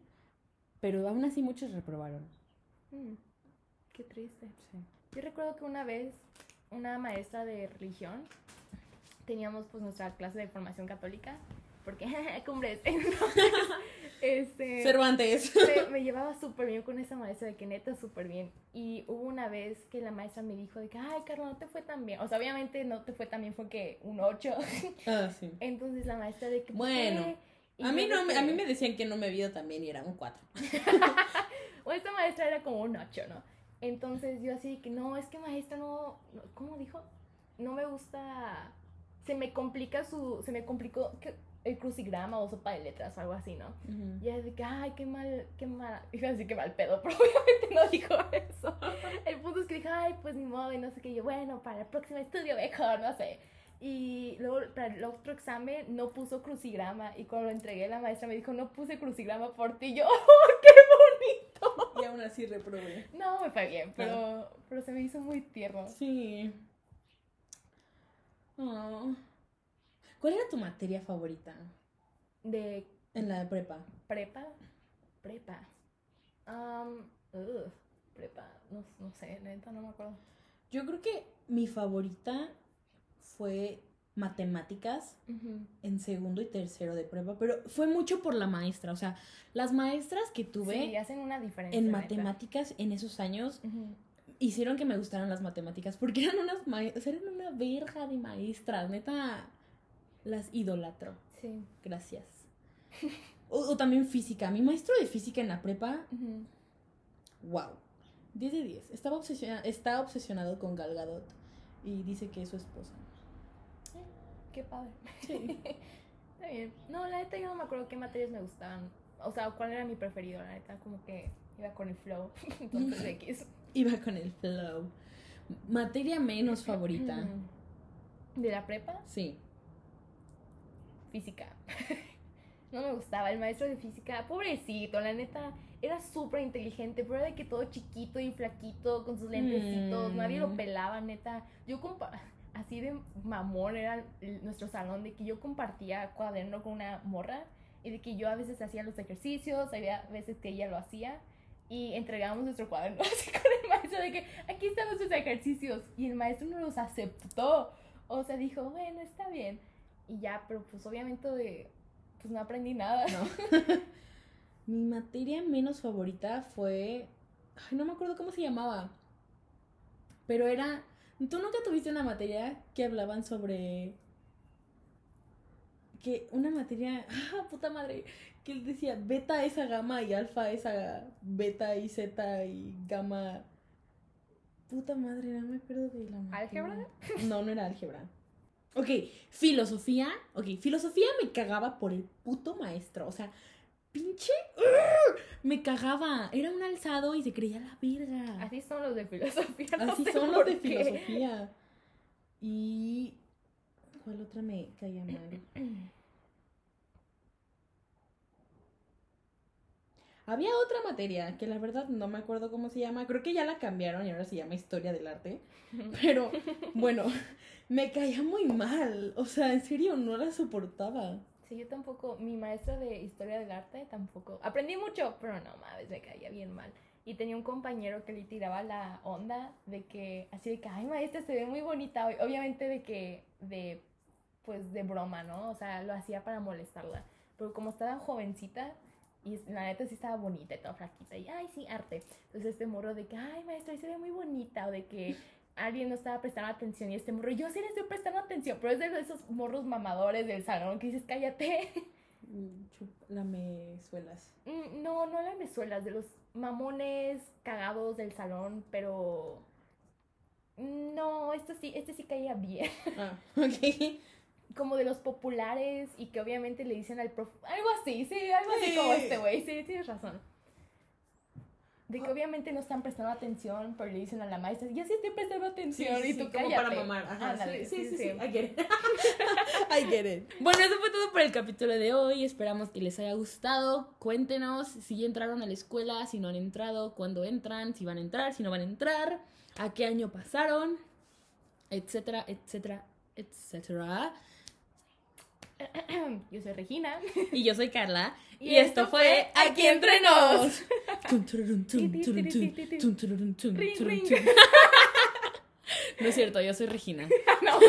pero 0.81 1.07
aún 1.07 1.23
así 1.25 1.41
muchos 1.41 1.71
reprobaron. 1.71 2.27
Mm, 2.91 3.13
Qué 3.93 4.03
triste. 4.03 4.47
Yo 5.13 5.21
recuerdo 5.21 5.55
que 5.55 5.65
una 5.65 5.83
vez 5.83 6.13
una 6.69 6.99
maestra 6.99 7.45
de 7.45 7.67
religión 7.67 8.23
teníamos 9.25 9.65
pues 9.71 9.81
nuestra 9.81 10.15
clase 10.15 10.37
de 10.37 10.47
formación 10.47 10.85
católica 10.85 11.37
porque 11.87 12.05
cumbres 12.45 12.81
entonces 12.83 13.45
este 14.19 14.83
Cervantes. 14.83 15.53
me, 15.55 15.89
me 15.91 16.03
llevaba 16.03 16.33
súper 16.37 16.67
bien 16.67 16.81
con 16.81 16.99
esa 16.99 17.15
maestra 17.15 17.47
de 17.47 17.55
que 17.55 17.65
neta 17.65 17.95
súper 17.95 18.27
bien 18.27 18.51
y 18.73 19.05
hubo 19.07 19.21
una 19.21 19.47
vez 19.47 19.77
que 19.89 20.01
la 20.01 20.11
maestra 20.11 20.43
me 20.43 20.53
dijo 20.55 20.79
de 20.81 20.89
que 20.89 20.97
ay 20.97 21.21
Carla 21.25 21.45
no 21.45 21.55
te 21.57 21.67
fue 21.67 21.81
tan 21.81 22.05
bien 22.05 22.19
o 22.19 22.27
sea 22.27 22.37
obviamente 22.37 22.83
no 22.83 23.03
te 23.03 23.13
fue 23.13 23.25
tan 23.25 23.39
bien 23.41 23.53
fue 23.53 23.69
que 23.69 23.99
un 24.03 24.19
8 24.19 24.51
Ah, 25.07 25.29
sí. 25.39 25.49
entonces 25.61 26.05
la 26.05 26.17
maestra 26.17 26.49
de 26.49 26.63
que 26.63 26.73
¿por 26.73 26.77
Bueno, 26.87 27.35
A 27.79 27.91
mí, 27.93 28.07
no, 28.07 28.27
que- 28.27 28.35
a 28.37 28.41
mí 28.41 28.51
me 28.53 28.65
decían 28.65 28.97
que 28.97 29.05
no 29.05 29.15
me 29.15 29.29
vio 29.29 29.53
tan 29.53 29.67
bien 29.69 29.83
y 29.83 29.89
era 29.89 30.03
un 30.03 30.15
4. 30.17 30.41
O 31.85 31.91
esta 31.93 32.11
maestra 32.11 32.47
era 32.47 32.63
como 32.63 32.81
un 32.81 32.97
8, 32.97 33.21
¿no? 33.29 33.41
Entonces 33.79 34.41
yo 34.41 34.53
así 34.55 34.75
de 34.75 34.81
que 34.81 34.89
no, 34.89 35.15
es 35.15 35.27
que 35.27 35.37
maestra 35.39 35.77
no, 35.77 36.19
no- 36.33 36.41
¿cómo 36.53 36.75
dijo? 36.77 36.99
No 37.59 37.71
me 37.73 37.85
gusta, 37.85 38.73
se 39.25 39.35
me 39.35 39.53
complica 39.53 40.03
su, 40.03 40.41
se 40.43 40.51
me 40.51 40.65
complicó 40.65 41.11
el 41.67 41.77
crucigrama 41.77 42.39
o 42.39 42.47
sopa 42.47 42.71
de 42.71 42.79
letras 42.79 43.17
o 43.17 43.21
algo 43.21 43.33
así, 43.33 43.55
¿no? 43.55 43.73
Y 44.21 44.29
ella 44.29 44.41
de 44.41 44.53
que, 44.53 44.63
ay, 44.63 44.93
qué 44.95 45.05
mal, 45.05 45.45
qué 45.57 45.67
mal, 45.67 46.01
iba 46.13 46.29
a 46.29 46.31
decir 46.31 46.47
que 46.47 46.55
mal 46.55 46.73
pedo, 46.73 47.01
pero 47.03 47.15
obviamente 47.15 47.75
no 47.75 47.89
dijo 47.89 48.15
eso. 48.31 48.77
El 49.25 49.39
punto 49.41 49.59
es 49.59 49.67
que 49.67 49.75
dije, 49.75 49.89
ay, 49.89 50.15
pues 50.21 50.35
ni 50.35 50.45
modo, 50.45 50.71
y 50.71 50.77
no 50.77 50.89
sé 50.91 51.01
qué, 51.01 51.09
y 51.09 51.15
yo, 51.15 51.23
bueno, 51.23 51.61
para 51.61 51.81
el 51.81 51.87
próximo 51.87 52.19
estudio 52.19 52.55
mejor, 52.55 52.99
no 53.01 53.13
sé. 53.13 53.39
Y 53.79 54.37
luego 54.39 54.73
para 54.73 54.87
el 54.87 55.03
otro 55.03 55.33
examen 55.33 55.95
no 55.95 56.09
puso 56.09 56.41
crucigrama 56.41 57.15
y 57.15 57.25
cuando 57.25 57.49
lo 57.49 57.51
entregué 57.51 57.87
la 57.87 57.99
maestra 57.99 58.27
me 58.27 58.35
dijo, 58.35 58.51
no 58.51 58.73
puse 58.73 58.97
crucigrama 58.97 59.53
por 59.53 59.77
ti, 59.77 59.87
Y 59.87 59.95
yo, 59.97 60.05
¡oh, 60.07 60.47
qué 60.61 60.69
bonito! 61.69 62.01
Y 62.01 62.05
aún 62.05 62.21
así 62.21 62.45
reprobé. 62.47 63.07
No, 63.13 63.39
me 63.41 63.51
fue 63.51 63.67
bien, 63.67 63.93
pero, 63.95 64.49
pero 64.67 64.81
se 64.81 64.91
me 64.91 65.01
hizo 65.01 65.19
muy 65.19 65.41
tierno. 65.41 65.87
Sí. 65.87 66.51
Oh. 68.57 69.13
¿Cuál 70.19 70.33
era 70.33 70.43
tu 70.49 70.57
materia 70.57 71.01
favorita 71.01 71.55
De 72.43 72.87
en 73.13 73.29
la 73.29 73.47
prepa? 73.49 73.85
prepa, 74.07 74.45
prepa. 75.21 75.67
Um, 76.47 76.99
ugh, 77.33 77.71
prepa, 78.15 78.47
no, 78.71 78.83
no 78.99 79.11
sé, 79.11 79.39
neta, 79.41 79.71
no 79.71 79.81
me 79.81 79.89
acuerdo. 79.89 80.15
Yo 80.71 80.85
creo 80.85 81.01
que 81.01 81.23
mi 81.47 81.67
favorita 81.67 82.49
fue 83.21 83.83
matemáticas 84.15 85.15
en 85.83 85.99
segundo 85.99 86.41
y 86.41 86.45
tercero 86.45 86.95
de 86.95 87.03
prepa, 87.03 87.37
pero 87.37 87.55
fue 87.69 87.85
mucho 87.87 88.21
por 88.21 88.33
la 88.33 88.47
maestra. 88.47 88.91
O 88.91 88.95
sea, 88.95 89.15
las 89.53 89.73
maestras 89.73 90.31
que 90.33 90.43
tuve 90.43 90.73
Sí, 90.73 90.95
hacen 90.95 91.19
una 91.19 91.39
diferencia. 91.39 91.77
en 91.77 91.87
neta. 91.87 91.97
matemáticas 91.99 92.73
en 92.77 92.91
esos 92.91 93.19
años 93.19 93.61
hicieron 94.39 94.75
que 94.77 94.85
me 94.85 94.97
gustaran 94.97 95.29
las 95.29 95.41
matemáticas 95.41 95.97
porque 95.97 96.23
eran 96.25 96.39
unas 96.39 96.65
maestras, 96.67 97.05
eran 97.07 97.27
una 97.27 97.51
verja 97.51 98.07
de 98.07 98.17
maestras, 98.17 98.89
neta, 98.89 99.47
las 100.27 100.49
idolatro. 100.53 101.15
Sí. 101.41 101.63
Gracias. 101.83 102.23
O, 103.49 103.59
o 103.59 103.77
también 103.77 104.05
física. 104.05 104.51
Mi 104.51 104.61
maestro 104.61 104.93
de 104.99 105.07
física 105.07 105.39
en 105.39 105.47
la 105.47 105.61
prepa, 105.61 106.05
wow. 107.43 107.69
10 108.33 108.51
de 108.51 108.63
10. 108.65 108.91
Estaba 108.91 109.15
obsesiona- 109.15 109.61
está 109.61 110.01
obsesionado 110.01 110.59
con 110.59 110.75
Gal 110.75 110.93
Gadot 110.93 111.23
y 111.85 112.03
dice 112.03 112.27
que 112.29 112.41
es 112.41 112.49
su 112.49 112.57
esposa. 112.57 112.91
Qué 114.51 114.63
padre. 114.63 114.89
Sí. 115.25 115.57
Está 116.35 116.49
bien. 116.51 116.73
No, 116.89 117.07
la 117.07 117.19
neta 117.19 117.37
yo 117.37 117.47
no 117.47 117.55
me 117.55 117.63
acuerdo 117.63 117.87
qué 117.87 117.95
materias 117.95 118.29
me 118.31 118.41
gustaban. 118.41 118.89
O 119.23 119.31
sea, 119.31 119.49
cuál 119.51 119.71
era 119.71 119.85
mi 119.85 119.95
preferido, 119.95 120.41
la 120.43 120.51
neta, 120.51 120.75
como 120.79 121.01
que 121.05 121.29
iba 121.57 121.69
con 121.73 121.87
el 121.87 121.95
flow. 121.95 122.29
Entonces, 122.59 123.01
X. 123.05 123.45
Iba 123.73 123.97
con 124.03 124.17
el 124.17 124.31
flow. 124.33 124.89
Materia 125.69 126.19
menos 126.19 126.65
favorita. 126.65 127.25
¿De 128.35 128.51
la 128.51 128.65
prepa? 128.67 129.01
Sí. 129.07 129.37
Física. 131.11 131.47
no 132.71 132.81
me 132.81 132.91
gustaba. 132.93 133.31
El 133.31 133.39
maestro 133.39 133.67
de 133.67 133.77
física, 133.77 134.25
pobrecito, 134.27 134.99
la 134.99 135.13
neta, 135.13 135.51
era 135.81 135.99
súper 136.01 136.41
inteligente, 136.41 137.03
pero 137.03 137.15
era 137.15 137.25
de 137.25 137.35
que 137.35 137.45
todo 137.45 137.63
chiquito 137.65 138.19
y 138.19 138.31
flaquito, 138.31 139.05
con 139.05 139.17
sus 139.17 139.29
lentecitos, 139.29 140.11
Mm. 140.13 140.17
nadie 140.17 140.39
lo 140.39 140.55
pelaba, 140.55 140.99
neta. 141.01 141.45
Yo 141.67 141.79
compa 141.79 142.11
así 142.53 142.81
de 142.81 142.97
mamón 143.23 143.77
era 143.77 144.03
el- 144.21 144.43
nuestro 144.43 144.67
salón, 144.67 145.03
de 145.03 145.13
que 145.13 145.23
yo 145.23 145.39
compartía 145.39 146.09
cuaderno 146.15 146.63
con 146.63 146.73
una 146.73 147.01
morra 147.03 147.43
y 147.83 147.91
de 147.91 148.01
que 148.01 148.15
yo 148.17 148.27
a 148.27 148.35
veces 148.35 148.59
hacía 148.61 148.81
los 148.83 148.97
ejercicios, 148.97 149.71
había 149.73 150.01
veces 150.11 150.37
que 150.39 150.49
ella 150.49 150.67
lo 150.67 150.77
hacía. 150.77 151.19
Y 151.69 151.93
entregábamos 151.95 152.45
nuestro 152.45 152.67
cuaderno 152.69 152.99
así 153.01 153.29
con 153.31 153.41
el 153.63 153.69
maestro 153.69 154.01
de 154.01 154.11
que 154.11 154.25
aquí 154.47 154.67
están 154.67 154.87
nuestros 154.87 155.11
ejercicios. 155.11 155.83
Y 155.97 156.07
el 156.07 156.15
maestro 156.15 156.47
no 156.47 156.59
los 156.59 156.77
aceptó. 156.77 157.71
O 158.07 158.23
sea, 158.23 158.37
dijo, 158.37 158.63
bueno, 158.69 159.01
está 159.01 159.29
bien. 159.29 159.59
Y 160.07 160.19
ya, 160.19 160.43
pero 160.47 160.63
pues 160.63 160.85
obviamente 160.85 161.29
de, 161.29 161.71
pues 162.21 162.31
no 162.31 162.39
aprendí 162.39 162.73
nada. 162.73 163.05
No. 163.07 163.77
Mi 164.67 164.83
materia 164.83 165.41
menos 165.43 165.79
favorita 165.81 166.43
fue. 166.53 167.07
Ay, 167.55 167.77
no 167.77 167.85
me 167.85 167.93
acuerdo 167.93 168.17
cómo 168.17 168.31
se 168.31 168.41
llamaba. 168.41 168.91
Pero 170.27 170.47
era. 170.47 170.83
¿Tú 171.17 171.39
nunca 171.39 171.57
tuviste 171.63 171.89
una 171.89 172.03
materia 172.03 172.63
que 172.75 172.83
hablaban 172.83 173.23
sobre. 173.23 173.95
Que 176.01 176.27
una 176.31 176.51
materia. 176.51 177.05
¡Ah, 177.33 177.47
puta 177.49 177.69
madre! 177.69 178.03
Que 178.43 178.51
él 178.51 178.65
decía 178.65 178.97
beta 179.01 179.45
es 179.45 179.57
a 179.57 179.65
gamma 179.65 180.01
y 180.01 180.13
alfa 180.13 180.51
es 180.51 180.65
a 180.65 181.07
beta 181.21 181.75
y 181.77 181.87
zeta 181.87 182.45
y 182.45 182.75
gamma. 182.87 183.45
Puta 184.69 184.95
madre, 184.95 185.29
no 185.29 185.47
me 185.47 185.57
acuerdo 185.57 185.87
de 185.87 186.09
la 186.09 186.17
materia. 186.17 186.65
¿Álgebra? 186.65 186.87
No, 187.23 187.41
no 187.41 187.51
era 187.51 187.65
álgebra. 187.65 188.09
Ok, 188.73 188.87
filosofía. 189.29 190.09
Ok, 190.33 190.45
filosofía 190.61 191.07
me 191.21 191.31
cagaba 191.31 191.79
por 191.79 191.91
el 191.93 192.03
puto 192.23 192.55
maestro. 192.55 193.07
O 193.07 193.11
sea, 193.11 193.31
pinche. 193.91 194.33
Me 195.43 195.61
cagaba. 195.63 196.29
Era 196.31 196.51
un 196.51 196.61
alzado 196.61 197.15
y 197.15 197.23
se 197.23 197.33
creía 197.33 197.59
la 197.59 197.77
verga. 197.81 198.43
Así 198.43 198.61
son 198.61 198.81
los 198.83 198.95
de 198.95 199.05
filosofía. 199.05 199.67
no 199.77 199.91
Así 199.93 200.05
son 200.05 200.31
los 200.31 200.45
de 200.45 200.59
qué. 200.59 200.67
filosofía. 200.83 201.51
Y. 202.41 203.13
¿Cuál 204.03 204.21
otra 204.21 204.41
me 204.41 204.69
caía 204.79 205.03
mal? 205.03 205.41
Había 210.27 210.49
otra 210.65 210.79
materia 210.83 211.37
que 211.37 211.47
la 211.47 211.57
verdad 211.57 211.87
no 211.87 212.09
me 212.09 212.17
acuerdo 212.17 212.51
cómo 212.51 212.69
se 212.69 212.81
llama. 212.81 213.07
Creo 213.07 213.23
que 213.23 213.33
ya 213.33 213.45
la 213.45 213.59
cambiaron 213.59 214.05
y 214.05 214.11
ahora 214.11 214.25
se 214.25 214.35
llama 214.35 214.55
Historia 214.55 214.91
del 214.91 215.07
Arte. 215.07 215.39
Pero 216.01 216.31
bueno, 216.73 217.05
me 217.69 217.93
caía 217.93 218.21
muy 218.21 218.43
mal. 218.43 219.13
O 219.15 219.23
sea, 219.23 219.53
en 219.53 219.61
serio, 219.61 219.95
no 219.95 220.17
la 220.17 220.29
soportaba. 220.31 221.17
Sí, 221.47 221.57
yo 221.57 221.67
tampoco, 221.69 222.17
mi 222.19 222.35
maestra 222.35 222.77
de 222.77 222.97
historia 222.97 223.39
del 223.39 223.49
arte 223.53 223.87
tampoco. 223.89 224.37
Aprendí 224.43 224.75
mucho, 224.75 225.15
pero 225.21 225.39
no 225.39 225.55
mames, 225.61 225.89
me 225.89 226.01
caía 226.01 226.29
bien 226.29 226.51
mal. 226.51 226.73
Y 227.05 227.13
tenía 227.13 227.37
un 227.37 227.43
compañero 227.43 228.03
que 228.03 228.11
le 228.11 228.25
tiraba 228.25 228.63
la 228.63 228.99
onda 229.05 229.53
de 229.65 229.85
que, 229.85 230.27
así 230.33 230.49
de 230.49 230.59
que, 230.59 230.67
ay, 230.67 230.87
maestra, 230.87 231.21
se 231.21 231.35
ve 231.35 231.45
muy 231.45 231.61
bonita 231.61 232.05
hoy. 232.05 232.15
Obviamente 232.19 232.67
de 232.67 232.83
que, 232.83 233.23
de, 233.39 233.81
pues, 234.43 234.73
de 234.73 234.83
broma, 234.83 235.23
¿no? 235.23 235.49
O 235.49 235.55
sea, 235.55 235.83
lo 235.83 235.93
hacía 235.93 236.25
para 236.25 236.41
molestarla. 236.41 237.05
Pero 237.37 237.53
como 237.53 237.69
estaba 237.69 237.97
jovencita, 237.99 238.73
y 239.27 239.51
la 239.51 239.63
neta 239.65 239.85
sí 239.87 239.95
estaba 239.95 240.15
bonita 240.15 240.55
y 240.55 240.59
toda 240.59 240.73
flaquita, 240.73 241.17
y, 241.17 241.27
ay, 241.27 241.47
sí, 241.53 241.67
arte. 241.67 242.03
Entonces 242.27 242.51
este 242.53 242.65
morro 242.67 242.93
de 242.95 243.05
que, 243.07 243.15
ay, 243.17 243.43
maestra, 243.45 243.73
hoy 243.73 243.79
se 243.79 243.87
ve 243.87 243.97
muy 243.97 244.11
bonita, 244.11 244.67
o 244.67 244.71
de 244.71 244.85
que 244.85 245.15
alguien 245.55 245.89
no 245.89 245.95
estaba 245.95 246.21
prestando 246.21 246.49
atención, 246.51 246.91
y 246.91 246.95
este 246.95 247.11
morro, 247.11 247.31
yo 247.31 247.49
sí 247.49 247.59
le 247.59 247.67
estoy 247.67 247.83
prestando 247.83 248.19
atención, 248.19 248.57
pero 248.61 248.73
es 248.73 248.79
de 248.79 248.99
esos 248.99 249.19
morros 249.29 249.65
mamadores 249.65 250.25
del 250.27 250.43
salón 250.43 250.79
que 250.79 250.87
dices, 250.87 251.03
cállate. 251.07 251.69
Mm, 252.29 252.65
chup- 252.77 253.05
Lamezuelas. 253.09 254.29
Mm, 254.45 254.81
No, 254.83 255.05
no 255.07 255.21
la 255.21 255.33
mesuelas, 255.35 255.85
de 255.85 255.91
los 255.91 256.05
mamones 256.33 257.21
cagados 257.43 257.95
del 257.97 258.11
salón, 258.11 258.65
pero... 258.69 259.43
No, 260.57 261.33
esto 261.33 261.53
sí, 261.53 261.71
este 261.75 261.93
sí 261.93 262.03
caía 262.03 262.33
bien. 262.33 262.69
Ah, 262.97 263.17
ok. 263.37 264.01
Como 264.55 264.75
de 264.75 264.83
los 264.85 264.97
populares 264.97 265.89
y 265.97 266.07
que 266.07 266.21
obviamente 266.21 266.63
le 266.65 266.73
dicen 266.75 266.99
al 266.99 267.11
prof... 267.11 267.29
Algo 267.43 267.67
así, 267.81 268.05
sí, 268.05 268.31
algo 268.31 268.51
así 268.59 268.71
Sí. 268.71 268.75
como 268.77 268.93
este 268.93 269.17
güey, 269.17 269.41
sí, 269.45 269.63
tienes 269.65 269.87
razón. 269.87 270.19
De 271.87 272.01
que 272.01 272.11
obviamente 272.11 272.51
no 272.51 272.59
están 272.59 272.81
prestando 272.81 273.13
atención, 273.13 273.75
pero 273.77 273.89
le 273.89 273.99
dicen 273.99 274.21
a 274.21 274.25
la 274.25 274.37
maestra, 274.37 274.67
yo 274.67 274.83
sí 274.83 274.91
estoy 274.91 275.11
prestando 275.11 275.45
atención 275.47 276.05
y 276.05 276.13
tú 276.15 276.25
como 276.29 276.49
cállate. 276.49 276.55
para 276.55 276.69
mamar. 276.75 277.03
Ajá, 277.05 277.29
Ándale, 277.31 277.65
sí, 277.65 277.85
sí, 277.85 277.89
sí, 277.91 277.97
sí. 277.97 278.03
I 278.09 278.29
get 278.29 278.43
it. 278.51 278.59
I 279.71 279.85
get 279.85 280.05
it. 280.05 280.33
Bueno, 280.41 280.59
eso 280.59 280.75
fue 280.81 280.89
todo 280.89 281.11
por 281.13 281.21
el 281.21 281.31
capítulo 281.31 281.71
de 281.73 281.93
hoy. 281.93 282.25
Esperamos 282.25 282.71
que 282.71 282.81
les 282.81 282.99
haya 282.99 283.13
gustado. 283.13 283.93
Cuéntenos 283.99 284.67
si 284.67 284.97
ya 284.97 285.05
entraron 285.05 285.41
a 285.41 285.45
la 285.45 285.53
escuela, 285.53 286.05
si 286.07 286.19
no 286.19 286.27
han 286.27 286.35
entrado, 286.35 286.93
cuándo 286.93 287.23
entran, 287.23 287.73
si 287.73 287.85
van 287.85 287.99
a 287.99 288.01
entrar, 288.01 288.33
si 288.33 288.43
no 288.43 288.51
van 288.51 288.59
a 288.61 288.65
entrar, 288.65 289.21
a 289.57 289.73
qué 289.73 289.85
año 289.85 290.11
pasaron, 290.11 290.77
etcétera, 291.69 292.25
etcétera, 292.27 292.83
etcétera. 293.15 294.13
Yo 296.31 296.41
soy 296.41 296.53
Regina. 296.53 296.99
Y 297.31 297.43
yo 297.43 297.55
soy 297.55 297.69
Carla. 297.69 298.15
Y 298.39 298.49
Y, 298.49 298.55
esto 298.57 298.81
esto 298.81 298.91
fue 298.91 299.31
Aquí 299.33 299.65
Entre 299.65 299.99
Nos. 300.01 300.63
No 305.99 306.09
es 306.09 306.15
cierto, 306.15 306.39
yo 306.39 306.53
soy 306.53 306.67
Regina. 306.67 307.07
no. 307.41 307.59